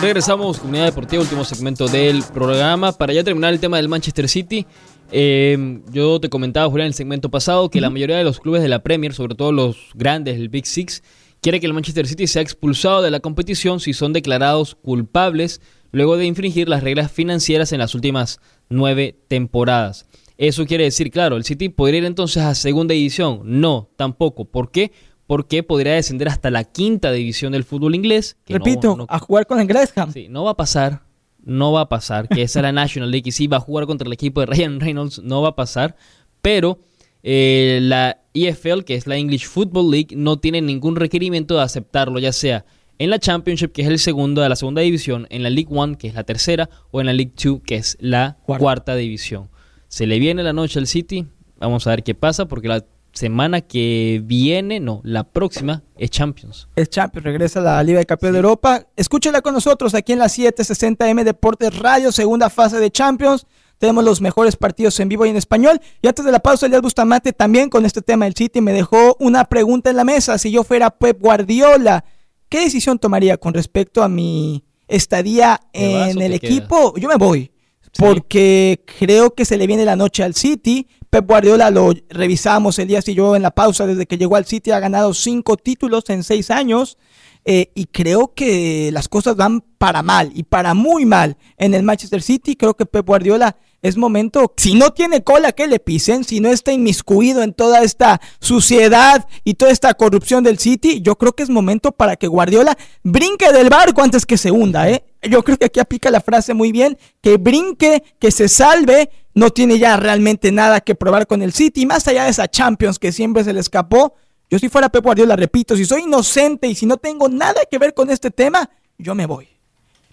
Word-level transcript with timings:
Regresamos, 0.00 0.58
Comunidad 0.58 0.86
Deportiva, 0.86 1.22
último 1.22 1.44
segmento 1.44 1.88
del 1.88 2.22
programa. 2.22 2.92
Para 2.92 3.12
ya 3.12 3.24
terminar 3.24 3.54
el 3.54 3.60
tema 3.60 3.78
del 3.78 3.88
Manchester 3.88 4.28
City, 4.28 4.66
eh, 5.10 5.80
yo 5.90 6.20
te 6.20 6.28
comentaba, 6.28 6.68
Julián, 6.68 6.86
en 6.86 6.88
el 6.88 6.94
segmento 6.94 7.30
pasado, 7.30 7.70
que 7.70 7.80
la 7.80 7.88
mayoría 7.88 8.16
de 8.16 8.24
los 8.24 8.40
clubes 8.40 8.60
de 8.60 8.68
la 8.68 8.82
Premier, 8.82 9.14
sobre 9.14 9.34
todo 9.34 9.52
los 9.52 9.76
grandes, 9.94 10.36
el 10.36 10.48
Big 10.48 10.66
Six, 10.66 11.02
quiere 11.44 11.60
que 11.60 11.66
el 11.66 11.74
Manchester 11.74 12.06
City 12.08 12.26
sea 12.26 12.40
expulsado 12.42 13.02
de 13.02 13.10
la 13.10 13.20
competición 13.20 13.78
si 13.78 13.92
son 13.92 14.14
declarados 14.14 14.74
culpables 14.76 15.60
luego 15.92 16.16
de 16.16 16.24
infringir 16.24 16.68
las 16.70 16.82
reglas 16.82 17.12
financieras 17.12 17.70
en 17.72 17.78
las 17.80 17.94
últimas 17.94 18.40
nueve 18.70 19.16
temporadas. 19.28 20.06
Eso 20.38 20.64
quiere 20.64 20.84
decir, 20.84 21.10
claro, 21.10 21.36
el 21.36 21.44
City 21.44 21.68
podría 21.68 21.98
ir 21.98 22.04
entonces 22.06 22.42
a 22.42 22.54
segunda 22.54 22.94
división. 22.94 23.42
No, 23.44 23.90
tampoco. 23.96 24.46
¿Por 24.46 24.70
qué? 24.70 24.90
Porque 25.26 25.62
podría 25.62 25.92
descender 25.92 26.28
hasta 26.28 26.50
la 26.50 26.64
quinta 26.64 27.12
división 27.12 27.52
del 27.52 27.62
fútbol 27.64 27.94
inglés. 27.94 28.36
que 28.46 28.54
no- 28.54 28.64
Repito, 28.64 28.96
no- 28.96 29.06
a 29.08 29.18
jugar 29.18 29.46
con 29.46 29.60
el 29.60 29.66
Gresham. 29.66 30.12
Sí, 30.12 30.26
no 30.30 30.44
va 30.44 30.52
a 30.52 30.56
pasar. 30.56 31.02
No 31.44 31.72
va 31.72 31.82
a 31.82 31.88
pasar. 31.90 32.26
Que 32.26 32.40
esa 32.42 32.60
es 32.60 32.62
la 32.62 32.72
National 32.72 33.10
League. 33.10 33.28
Y 33.28 33.32
sí, 33.32 33.46
va 33.48 33.58
a 33.58 33.60
jugar 33.60 33.84
contra 33.86 34.06
el 34.06 34.12
equipo 34.14 34.40
de 34.40 34.46
Ryan 34.46 34.80
Reynolds. 34.80 35.20
No 35.22 35.42
va 35.42 35.50
a 35.50 35.54
pasar. 35.56 35.94
Pero 36.42 36.78
eh, 37.24 37.80
la 37.82 38.20
EFL, 38.34 38.82
que 38.84 38.94
es 38.94 39.06
la 39.06 39.16
English 39.16 39.46
Football 39.46 39.90
League, 39.90 40.14
no 40.14 40.38
tiene 40.38 40.60
ningún 40.60 40.94
requerimiento 40.94 41.56
de 41.56 41.62
aceptarlo, 41.62 42.18
ya 42.18 42.32
sea 42.32 42.66
en 42.98 43.10
la 43.10 43.18
Championship, 43.18 43.72
que 43.72 43.82
es 43.82 43.88
el 43.88 43.98
segundo 43.98 44.42
de 44.42 44.48
la 44.48 44.56
segunda 44.56 44.82
división, 44.82 45.26
en 45.30 45.42
la 45.42 45.50
League 45.50 45.70
One, 45.70 45.96
que 45.96 46.06
es 46.06 46.14
la 46.14 46.24
tercera, 46.24 46.68
o 46.90 47.00
en 47.00 47.06
la 47.06 47.12
League 47.12 47.32
Two, 47.34 47.62
que 47.62 47.76
es 47.76 47.96
la 47.98 48.36
Cuarta. 48.44 48.60
cuarta 48.60 48.94
división. 48.94 49.48
Se 49.88 50.06
le 50.06 50.18
viene 50.18 50.42
la 50.42 50.52
noche 50.52 50.78
al 50.78 50.86
City. 50.86 51.26
Vamos 51.58 51.86
a 51.86 51.90
ver 51.90 52.02
qué 52.02 52.14
pasa, 52.14 52.46
porque 52.46 52.68
la 52.68 52.84
semana 53.12 53.62
que 53.62 54.20
viene, 54.24 54.80
no, 54.80 55.00
la 55.04 55.24
próxima 55.24 55.82
es 55.96 56.10
Champions. 56.10 56.68
Es 56.76 56.90
Champions, 56.90 57.24
regresa 57.24 57.60
a 57.60 57.62
la 57.62 57.82
Liga 57.82 58.00
de 58.00 58.06
Campeones 58.06 58.34
de 58.34 58.38
Europa. 58.38 58.86
Escúchala 58.96 59.40
con 59.40 59.54
nosotros 59.54 59.94
aquí 59.94 60.12
en 60.12 60.18
la 60.18 60.26
760M 60.26 61.24
Deportes 61.24 61.78
Radio, 61.78 62.12
segunda 62.12 62.50
fase 62.50 62.78
de 62.78 62.90
Champions. 62.90 63.46
Tenemos 63.84 64.02
los 64.02 64.22
mejores 64.22 64.56
partidos 64.56 64.98
en 64.98 65.10
vivo 65.10 65.26
y 65.26 65.28
en 65.28 65.36
español. 65.36 65.78
Y 66.00 66.08
antes 66.08 66.24
de 66.24 66.32
la 66.32 66.38
pausa, 66.38 66.64
Elias 66.64 66.80
Bustamante 66.80 67.34
también 67.34 67.68
con 67.68 67.84
este 67.84 68.00
tema 68.00 68.24
del 68.24 68.34
City 68.34 68.62
me 68.62 68.72
dejó 68.72 69.14
una 69.20 69.44
pregunta 69.44 69.90
en 69.90 69.96
la 69.96 70.04
mesa. 70.04 70.38
Si 70.38 70.50
yo 70.50 70.64
fuera 70.64 70.88
Pep 70.88 71.20
Guardiola, 71.20 72.02
¿qué 72.48 72.60
decisión 72.60 72.98
tomaría 72.98 73.36
con 73.36 73.52
respecto 73.52 74.02
a 74.02 74.08
mi 74.08 74.64
estadía 74.88 75.60
¿Te 75.70 75.98
vas 75.98 76.10
en 76.12 76.22
el 76.22 76.32
equipo? 76.32 76.96
Yo 76.96 77.10
me 77.10 77.16
voy. 77.16 77.52
Sí. 77.82 77.90
Porque 77.98 78.82
creo 78.98 79.34
que 79.34 79.44
se 79.44 79.58
le 79.58 79.66
viene 79.66 79.84
la 79.84 79.96
noche 79.96 80.22
al 80.22 80.34
City. 80.34 80.88
Pep 81.10 81.26
Guardiola 81.26 81.70
lo 81.70 81.92
revisamos 82.08 82.78
Elías 82.78 83.06
y 83.08 83.14
yo 83.14 83.36
en 83.36 83.42
la 83.42 83.50
pausa. 83.50 83.86
Desde 83.86 84.06
que 84.06 84.16
llegó 84.16 84.36
al 84.36 84.46
City 84.46 84.70
ha 84.70 84.80
ganado 84.80 85.12
cinco 85.12 85.58
títulos 85.58 86.04
en 86.08 86.24
seis 86.24 86.50
años. 86.50 86.96
eh, 87.44 87.70
y 87.74 87.84
creo 87.84 88.32
que 88.34 88.88
las 88.94 89.10
cosas 89.10 89.36
van 89.36 89.60
para 89.76 90.02
mal 90.02 90.32
y 90.34 90.44
para 90.44 90.72
muy 90.72 91.04
mal 91.04 91.36
en 91.58 91.74
el 91.74 91.82
Manchester 91.82 92.22
City. 92.22 92.56
Creo 92.56 92.72
que 92.72 92.86
Pep 92.86 93.06
Guardiola 93.06 93.58
es 93.84 93.98
momento, 93.98 94.54
si 94.56 94.72
no 94.72 94.94
tiene 94.94 95.22
cola 95.22 95.52
que 95.52 95.66
le 95.66 95.78
pisen, 95.78 96.24
si 96.24 96.40
no 96.40 96.48
está 96.48 96.72
inmiscuido 96.72 97.42
en 97.42 97.52
toda 97.52 97.82
esta 97.82 98.18
suciedad 98.40 99.28
y 99.44 99.54
toda 99.54 99.72
esta 99.72 99.92
corrupción 99.92 100.42
del 100.42 100.58
City, 100.58 101.02
yo 101.02 101.18
creo 101.18 101.34
que 101.34 101.42
es 101.42 101.50
momento 101.50 101.92
para 101.92 102.16
que 102.16 102.26
Guardiola 102.26 102.78
brinque 103.02 103.52
del 103.52 103.68
barco 103.68 104.00
antes 104.00 104.24
que 104.24 104.38
se 104.38 104.50
hunda, 104.50 104.88
¿eh? 104.88 105.04
Yo 105.20 105.44
creo 105.44 105.58
que 105.58 105.66
aquí 105.66 105.80
aplica 105.80 106.10
la 106.10 106.22
frase 106.22 106.54
muy 106.54 106.72
bien, 106.72 106.96
que 107.20 107.36
brinque, 107.36 108.02
que 108.18 108.30
se 108.30 108.48
salve, 108.48 109.10
no 109.34 109.50
tiene 109.50 109.78
ya 109.78 109.98
realmente 109.98 110.50
nada 110.50 110.80
que 110.80 110.94
probar 110.94 111.26
con 111.26 111.42
el 111.42 111.52
City, 111.52 111.84
más 111.84 112.08
allá 112.08 112.24
de 112.24 112.30
esa 112.30 112.48
Champions 112.48 112.98
que 112.98 113.12
siempre 113.12 113.44
se 113.44 113.52
le 113.52 113.60
escapó. 113.60 114.14
Yo 114.48 114.58
si 114.58 114.70
fuera 114.70 114.88
Pep 114.88 115.04
Guardiola, 115.04 115.36
repito, 115.36 115.76
si 115.76 115.84
soy 115.84 116.04
inocente 116.04 116.68
y 116.68 116.74
si 116.74 116.86
no 116.86 116.96
tengo 116.96 117.28
nada 117.28 117.60
que 117.70 117.76
ver 117.76 117.92
con 117.92 118.08
este 118.08 118.30
tema, 118.30 118.70
yo 118.96 119.14
me 119.14 119.26
voy. 119.26 119.46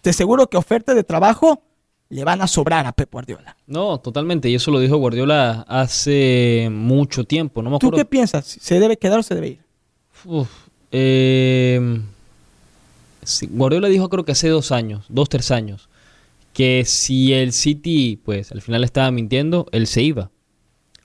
Te 0.02 0.10
aseguro 0.10 0.50
que 0.50 0.58
ofertas 0.58 0.94
de 0.94 1.06
trabajo 1.06 1.62
le 2.12 2.24
van 2.24 2.42
a 2.42 2.48
sobrar 2.48 2.86
a 2.86 2.92
Pep 2.92 3.12
Guardiola. 3.12 3.56
No, 3.68 3.98
totalmente. 4.00 4.50
Y 4.50 4.56
eso 4.56 4.70
lo 4.70 4.80
dijo 4.80 4.98
Guardiola 4.98 5.66
hace 5.68 6.68
mucho 6.72 7.24
tiempo. 7.24 7.62
No 7.62 7.70
me 7.70 7.80
¿Tú 7.80 7.88
acuerdo. 7.88 7.98
qué 7.98 8.06
piensas? 8.06 8.46
¿Se 8.46 8.80
debe 8.80 8.98
quedar 8.98 9.20
o 9.20 9.24
se 9.24 9.34
debe 9.34 9.48
ir? 9.48 9.60
Uf, 10.26 10.50
eh, 10.92 12.00
sí, 13.24 13.48
Guardiola 13.52 13.88
dijo 13.88 14.10
creo 14.10 14.26
que 14.26 14.34
hace 14.34 14.50
dos 14.50 14.72
años, 14.72 15.06
dos, 15.10 15.30
tres 15.30 15.52
años, 15.52 15.90
que 16.54 16.84
si 16.86 17.34
el 17.34 17.54
City, 17.54 18.20
pues 18.24 18.52
al 18.52 18.62
final 18.62 18.84
estaba 18.84 19.10
mintiendo, 19.12 19.68
él 19.72 19.88
se 19.88 20.04
iba. 20.04 20.30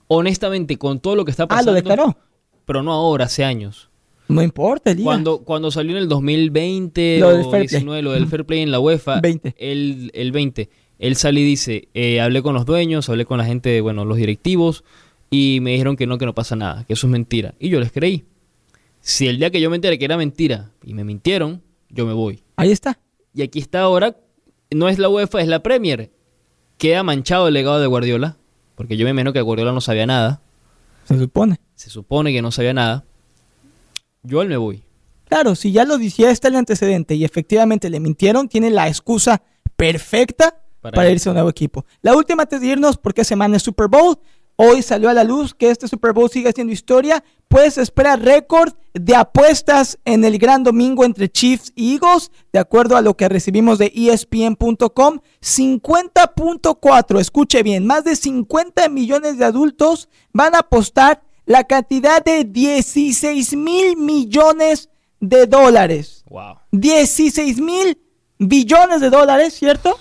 Honestamente, 0.07 0.77
con 0.77 0.99
todo 0.99 1.15
lo 1.15 1.25
que 1.25 1.31
está 1.31 1.43
Ah, 1.43 1.47
pasando. 1.47 1.71
lo 1.71 1.75
declaró. 1.75 2.17
Pero 2.65 2.83
no 2.83 2.91
ahora, 2.91 3.25
hace 3.25 3.43
años. 3.43 3.89
No 4.27 4.41
importa. 4.43 4.93
Cuando, 5.01 5.39
cuando 5.39 5.71
salió 5.71 5.93
en 5.93 6.03
el 6.03 6.09
2020 6.09 7.19
Lo 7.19 7.29
del 7.29 7.45
o 7.45 7.49
play. 7.49 7.61
19, 7.61 8.01
lo 8.01 8.11
del 8.11 8.27
fair 8.27 8.45
play 8.45 8.61
en 8.61 8.71
la 8.71 8.79
UEFA, 8.81 9.19
20. 9.21 9.55
El, 9.57 10.11
el 10.13 10.31
20, 10.33 10.69
él 10.99 11.15
sale 11.15 11.41
y 11.41 11.43
dice, 11.43 11.89
eh, 11.93 12.21
hablé 12.21 12.41
con 12.41 12.53
los 12.53 12.65
dueños, 12.65 13.09
hablé 13.09 13.25
con 13.25 13.37
la 13.37 13.45
gente, 13.45 13.81
bueno, 13.81 14.05
los 14.05 14.17
directivos, 14.17 14.83
y 15.29 15.59
me 15.61 15.71
dijeron 15.71 15.95
que 15.95 16.07
no, 16.07 16.17
que 16.17 16.25
no 16.25 16.33
pasa 16.33 16.55
nada, 16.55 16.85
que 16.85 16.93
eso 16.93 17.07
es 17.07 17.11
mentira. 17.11 17.53
Y 17.59 17.69
yo 17.69 17.79
les 17.79 17.91
creí. 17.91 18.25
Si 19.01 19.27
el 19.27 19.37
día 19.37 19.51
que 19.51 19.61
yo 19.61 19.69
me 19.69 19.75
enteré 19.75 19.99
que 19.99 20.05
era 20.05 20.17
mentira 20.17 20.71
y 20.83 20.93
me 20.93 21.03
mintieron, 21.03 21.61
yo 21.89 22.05
me 22.05 22.13
voy. 22.13 22.43
Ahí 22.55 22.71
está. 22.71 22.99
Y 23.33 23.43
aquí 23.43 23.59
está 23.59 23.81
ahora, 23.81 24.17
no 24.71 24.89
es 24.89 24.97
la 24.97 25.09
UEFA, 25.09 25.41
es 25.41 25.47
la 25.47 25.61
Premier. 25.61 26.11
Queda 26.77 27.03
manchado 27.03 27.47
el 27.47 27.53
legado 27.53 27.79
de 27.79 27.87
Guardiola, 27.87 28.37
porque 28.75 28.97
yo 28.97 29.05
me 29.05 29.11
imagino 29.11 29.33
que 29.33 29.41
Guardiola 29.41 29.71
no 29.71 29.81
sabía 29.81 30.05
nada. 30.05 30.41
Se 31.05 31.17
supone. 31.17 31.59
Se 31.75 31.89
supone 31.89 32.33
que 32.33 32.41
no 32.41 32.51
sabía 32.51 32.73
nada. 32.73 33.05
Yo 34.23 34.41
él 34.41 34.49
me 34.49 34.57
voy. 34.57 34.83
Claro, 35.25 35.55
si 35.55 35.71
ya 35.71 35.85
lo 35.85 35.97
decía, 35.97 36.31
está 36.31 36.47
el 36.47 36.55
antecedente 36.55 37.15
y 37.15 37.23
efectivamente 37.23 37.89
le 37.89 37.99
mintieron, 37.99 38.47
tiene 38.47 38.71
la 38.71 38.87
excusa 38.87 39.43
perfecta 39.75 40.63
Para 40.81 40.95
para, 40.95 41.09
irse. 41.09 41.29
a 41.29 41.31
un 41.31 41.35
nuevo 41.35 41.49
equipo. 41.49 41.85
La 42.01 42.15
última 42.15 42.43
antes 42.43 42.61
de 42.61 42.67
irnos, 42.67 42.97
porque 42.97 43.23
semana 43.23 43.57
es 43.57 43.63
Super 43.63 43.87
Bowl. 43.87 44.17
Hoy 44.59 44.81
salió 44.81 45.09
a 45.09 45.13
la 45.13 45.23
luz 45.23 45.53
que 45.53 45.69
este 45.69 45.87
Super 45.87 46.13
Bowl 46.13 46.31
sigue 46.31 46.51
siendo 46.51 46.73
historia. 46.73 47.23
Pues 47.47 47.77
espera 47.77 48.15
récord 48.15 48.73
de 48.93 49.15
apuestas 49.15 49.99
en 50.03 50.25
el 50.25 50.39
gran 50.39 50.63
domingo 50.63 51.05
entre 51.05 51.29
Chiefs 51.29 51.71
y 51.75 51.93
Eagles. 51.93 52.31
De 52.51 52.57
acuerdo 52.57 52.97
a 52.97 53.01
lo 53.01 53.15
que 53.15 53.29
recibimos 53.29 53.77
de 53.77 53.91
ESPN.com, 53.95 55.19
50.4, 55.41 57.19
escuche 57.19 57.61
bien, 57.61 57.85
más 57.85 58.03
de 58.03 58.15
50 58.15 58.89
millones 58.89 59.37
de 59.37 59.45
adultos 59.45 60.09
van 60.33 60.55
a 60.55 60.59
apostar 60.59 61.21
la 61.45 61.63
cantidad 61.63 62.23
de 62.23 62.43
16 62.43 63.55
mil 63.55 63.95
millones 63.95 64.89
de 65.19 65.45
dólares. 65.45 66.23
Wow. 66.29 66.57
16 66.71 67.61
mil 67.61 68.01
billones 68.39 69.01
de 69.01 69.09
dólares, 69.11 69.53
¿cierto? 69.53 69.97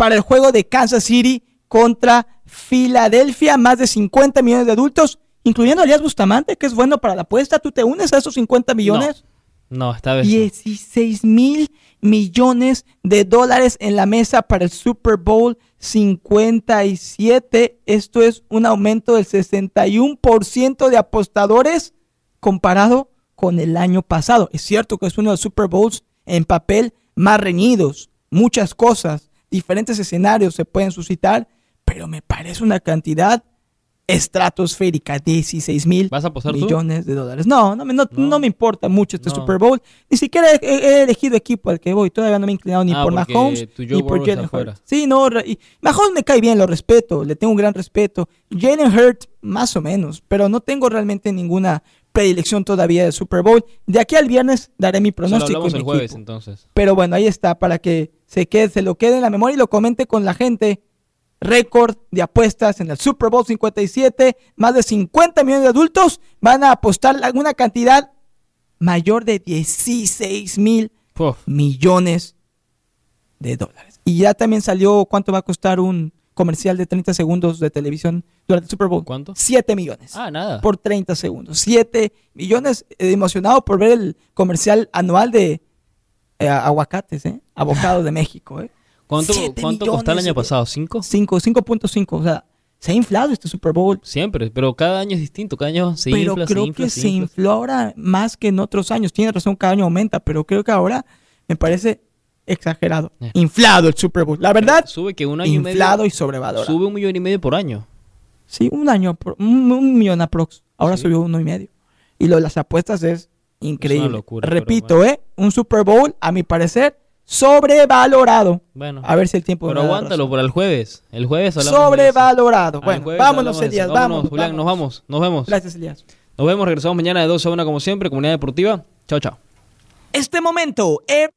Para 0.00 0.14
el 0.14 0.22
juego 0.22 0.50
de 0.50 0.66
Kansas 0.66 1.04
City 1.04 1.44
contra 1.68 2.26
Filadelfia, 2.46 3.58
más 3.58 3.76
de 3.76 3.86
50 3.86 4.40
millones 4.40 4.64
de 4.64 4.72
adultos, 4.72 5.18
incluyendo 5.44 5.82
a 5.82 5.84
Elias 5.84 6.00
Bustamante, 6.00 6.56
que 6.56 6.64
es 6.64 6.72
bueno 6.72 6.96
para 6.96 7.14
la 7.14 7.20
apuesta. 7.20 7.58
¿Tú 7.58 7.70
te 7.70 7.84
unes 7.84 8.10
a 8.14 8.16
esos 8.16 8.32
50 8.32 8.74
millones? 8.74 9.26
No, 9.68 9.94
esta 9.94 10.14
vez. 10.14 10.26
no. 10.26 10.32
16 10.32 11.22
mil 11.22 11.70
millones 12.00 12.86
de 13.02 13.26
dólares 13.26 13.76
en 13.78 13.94
la 13.94 14.06
mesa 14.06 14.40
para 14.40 14.64
el 14.64 14.70
Super 14.70 15.18
Bowl 15.18 15.58
57. 15.80 17.82
Esto 17.84 18.22
es 18.22 18.42
un 18.48 18.64
aumento 18.64 19.16
del 19.16 19.26
61% 19.26 20.88
de 20.88 20.96
apostadores 20.96 21.92
comparado 22.40 23.10
con 23.34 23.60
el 23.60 23.76
año 23.76 24.00
pasado. 24.00 24.48
Es 24.54 24.62
cierto 24.62 24.96
que 24.96 25.08
es 25.08 25.18
uno 25.18 25.28
de 25.28 25.34
los 25.34 25.40
Super 25.40 25.68
Bowls 25.68 26.04
en 26.24 26.46
papel 26.46 26.94
más 27.14 27.38
reñidos. 27.38 28.08
Muchas 28.30 28.74
cosas, 28.74 29.29
diferentes 29.50 29.98
escenarios 29.98 30.54
se 30.54 30.64
pueden 30.64 30.92
suscitar, 30.92 31.48
pero 31.84 32.06
me 32.06 32.22
parece 32.22 32.62
una 32.62 32.80
cantidad 32.80 33.42
estratosférica, 34.06 35.18
16 35.20 35.86
mil 35.86 36.10
millones 36.52 37.06
de 37.06 37.14
dólares. 37.14 37.46
No, 37.46 37.76
no, 37.76 37.84
me- 37.84 37.94
no, 37.94 38.04
No. 38.10 38.26
no 38.28 38.38
me 38.40 38.48
importa 38.48 38.88
mucho 38.88 39.16
este 39.16 39.28
No. 39.28 39.36
Super 39.36 39.58
Bowl. 39.58 39.80
Ni 40.10 40.16
siquiera 40.16 40.48
he, 40.52 40.58
he 40.62 41.02
elegido 41.04 41.36
equipo 41.36 41.70
al 41.70 41.78
que 41.78 41.92
voy. 41.94 42.10
Todavía 42.10 42.38
no 42.40 42.46
me 42.46 42.52
he 42.52 42.54
inclinado 42.54 42.82
ni 42.84 42.92
Ah, 42.92 43.04
por 43.04 43.12
Mahomes 43.12 43.68
ni 43.78 44.02
por 44.02 44.26
Jalen. 44.26 44.48
Hurts. 44.50 44.82
Sí, 44.84 45.06
no, 45.06 45.28
y 45.44 45.58
Mahomes 45.80 46.12
me 46.12 46.24
cae 46.24 46.40
bien, 46.40 46.58
lo 46.58 46.66
respeto, 46.66 47.24
le 47.24 47.36
tengo 47.36 47.52
un 47.52 47.56
gran 47.56 47.72
respeto. 47.72 48.28
Jalen 48.50 48.92
Hurts, 48.92 49.28
más 49.42 49.76
o 49.76 49.80
menos, 49.80 50.22
pero 50.26 50.48
no 50.48 50.60
tengo 50.60 50.88
realmente 50.88 51.32
ninguna 51.32 51.82
predilección 52.12 52.64
todavía 52.64 53.04
del 53.04 53.12
Super 53.12 53.42
Bowl. 53.42 53.64
De 53.86 54.00
aquí 54.00 54.16
al 54.16 54.26
viernes 54.28 54.70
daré 54.78 55.00
mi 55.00 55.12
pronóstico. 55.12 55.60
mi 55.72 55.78
el 55.78 55.82
jueves 55.84 56.12
entonces. 56.14 56.68
Pero 56.74 56.94
bueno, 56.94 57.16
ahí 57.16 57.26
está, 57.26 57.58
para 57.58 57.78
que 57.78 58.12
se, 58.26 58.46
quede, 58.48 58.68
se 58.68 58.82
lo 58.82 58.96
quede 58.96 59.16
en 59.16 59.22
la 59.22 59.30
memoria 59.30 59.54
y 59.54 59.58
lo 59.58 59.68
comente 59.70 60.06
con 60.06 60.24
la 60.24 60.34
gente. 60.34 60.82
Récord 61.42 61.96
de 62.10 62.20
apuestas 62.20 62.80
en 62.80 62.90
el 62.90 62.98
Super 62.98 63.30
Bowl 63.30 63.46
57. 63.46 64.36
Más 64.56 64.74
de 64.74 64.82
50 64.82 65.42
millones 65.42 65.62
de 65.62 65.68
adultos 65.70 66.20
van 66.40 66.62
a 66.64 66.72
apostar 66.72 67.18
la- 67.18 67.30
una 67.34 67.54
cantidad 67.54 68.12
mayor 68.78 69.24
de 69.24 69.38
16 69.38 70.58
mil 70.58 70.92
millones 71.46 72.36
de 73.38 73.56
dólares. 73.56 74.00
Y 74.04 74.18
ya 74.18 74.34
también 74.34 74.60
salió 74.62 75.06
cuánto 75.06 75.32
va 75.32 75.38
a 75.38 75.42
costar 75.42 75.80
un 75.80 76.12
comercial 76.40 76.76
de 76.78 76.86
30 76.86 77.12
segundos 77.14 77.60
de 77.60 77.70
televisión 77.70 78.24
durante 78.48 78.64
el 78.66 78.70
Super 78.70 78.88
Bowl. 78.88 79.04
¿Cuánto? 79.04 79.34
7 79.36 79.76
millones 79.76 80.16
Ah, 80.16 80.30
nada. 80.30 80.60
por 80.60 80.76
30 80.78 81.14
segundos. 81.14 81.58
7 81.58 82.12
millones. 82.34 82.86
eh, 82.98 83.12
emocionado 83.12 83.64
por 83.64 83.78
ver 83.78 83.92
el 83.92 84.16
comercial 84.34 84.88
anual 84.92 85.30
de 85.30 85.60
eh, 86.38 86.48
aguacates, 86.48 87.26
¿eh? 87.26 87.40
Abocados 87.54 88.04
de 88.04 88.10
México, 88.12 88.60
¿eh? 88.62 88.70
¿Cuánto, 89.06 89.34
cuánto 89.60 89.86
costó 89.86 90.12
el 90.12 90.18
año 90.18 90.34
pasado? 90.34 90.64
¿Cinco? 90.66 91.02
5, 91.02 91.36
5.5. 91.40 92.06
O 92.12 92.22
sea, 92.22 92.44
se 92.78 92.92
ha 92.92 92.94
inflado 92.94 93.32
este 93.32 93.48
Super 93.48 93.72
Bowl. 93.72 94.00
Siempre, 94.02 94.50
pero 94.50 94.74
cada 94.74 95.00
año 95.00 95.14
es 95.14 95.20
distinto. 95.20 95.56
Cada 95.56 95.68
año 95.70 95.96
se 95.96 96.10
pero 96.10 96.32
infla, 96.32 96.46
creo 96.46 96.62
se 96.62 96.68
infla, 96.68 96.84
que 96.84 96.90
se 96.90 97.00
se 97.02 97.08
infla. 97.08 97.24
infló 97.24 97.50
ahora 97.50 97.92
más 97.96 98.36
que 98.36 98.48
en 98.48 98.58
otros 98.60 98.90
años. 98.90 99.12
Tiene 99.12 99.32
razón, 99.32 99.56
cada 99.56 99.72
año 99.74 99.84
aumenta, 99.84 100.20
pero 100.20 100.44
creo 100.44 100.64
que 100.64 100.72
ahora 100.72 101.04
me 101.48 101.56
parece 101.56 102.00
exagerado. 102.46 103.12
Eh. 103.20 103.30
Inflado 103.34 103.88
el 103.88 103.94
Super 103.94 104.24
Bowl. 104.24 104.38
La 104.40 104.52
verdad, 104.52 104.84
Sube 104.86 105.14
que 105.14 105.26
un 105.26 105.40
año 105.40 105.52
inflado 105.52 106.04
y 106.04 106.10
sobrevalorado. 106.10 106.66
Sube 106.66 106.86
un 106.86 106.94
millón 106.94 107.14
y 107.16 107.20
medio 107.20 107.40
por 107.40 107.54
año. 107.54 107.86
Sí, 108.46 108.68
un 108.72 108.88
año, 108.88 109.16
un, 109.38 109.70
un 109.72 109.98
millón 109.98 110.20
aprox. 110.20 110.62
Ahora 110.76 110.96
Sí. 110.96 111.04
subió 111.04 111.20
uno 111.20 111.38
y 111.40 111.44
medio. 111.44 111.68
Y 112.18 112.26
lo 112.26 112.36
de 112.36 112.42
las 112.42 112.56
apuestas 112.56 113.02
es 113.02 113.28
increíble. 113.60 114.08
locura, 114.08 114.46
pero 114.48 114.58
Repito, 114.60 115.04
¿eh? 115.04 115.20
Un 115.36 115.52
Super 115.52 115.84
Bowl, 115.84 116.14
a 116.20 116.32
mi 116.32 116.42
parecer, 116.42 116.98
sobrevalorado. 117.24 118.60
Bueno. 118.74 119.02
A 119.04 119.14
ver 119.14 119.28
si 119.28 119.36
el 119.36 119.44
tiempo 119.44 119.68
Pero 119.68 119.82
aguántalo 119.82 120.28
para 120.28 120.42
el 120.42 120.50
jueves. 120.50 121.04
El 121.12 121.26
jueves 121.26 121.56
hablamos. 121.56 121.78
Sobrevalorado. 121.80 122.80
Bueno, 122.80 123.02
jueves 123.04 123.18
vámonos. 123.18 123.62
Elías. 123.62 123.88
Vámonos, 123.88 124.00
Vámonos, 124.08 124.30
Julián, 124.30 124.56
nos 124.56 124.66
vamos. 124.66 125.04
Nos 125.08 125.20
vemos. 125.20 125.46
Gracias, 125.46 125.74
Elías. 125.74 126.04
Nos 126.36 126.46
vemos, 126.46 126.64
regresamos 126.66 126.96
mañana 126.96 127.20
de 127.20 127.26
12 127.26 127.48
a 127.48 127.52
1 127.52 127.64
como 127.64 127.80
siempre, 127.80 128.08
Comunidad 128.08 128.32
Deportiva. 128.32 128.84
Chao, 129.06 129.20
chao. 129.20 129.38
Este 130.12 130.40
momento, 130.40 131.02
eh, 131.06 131.28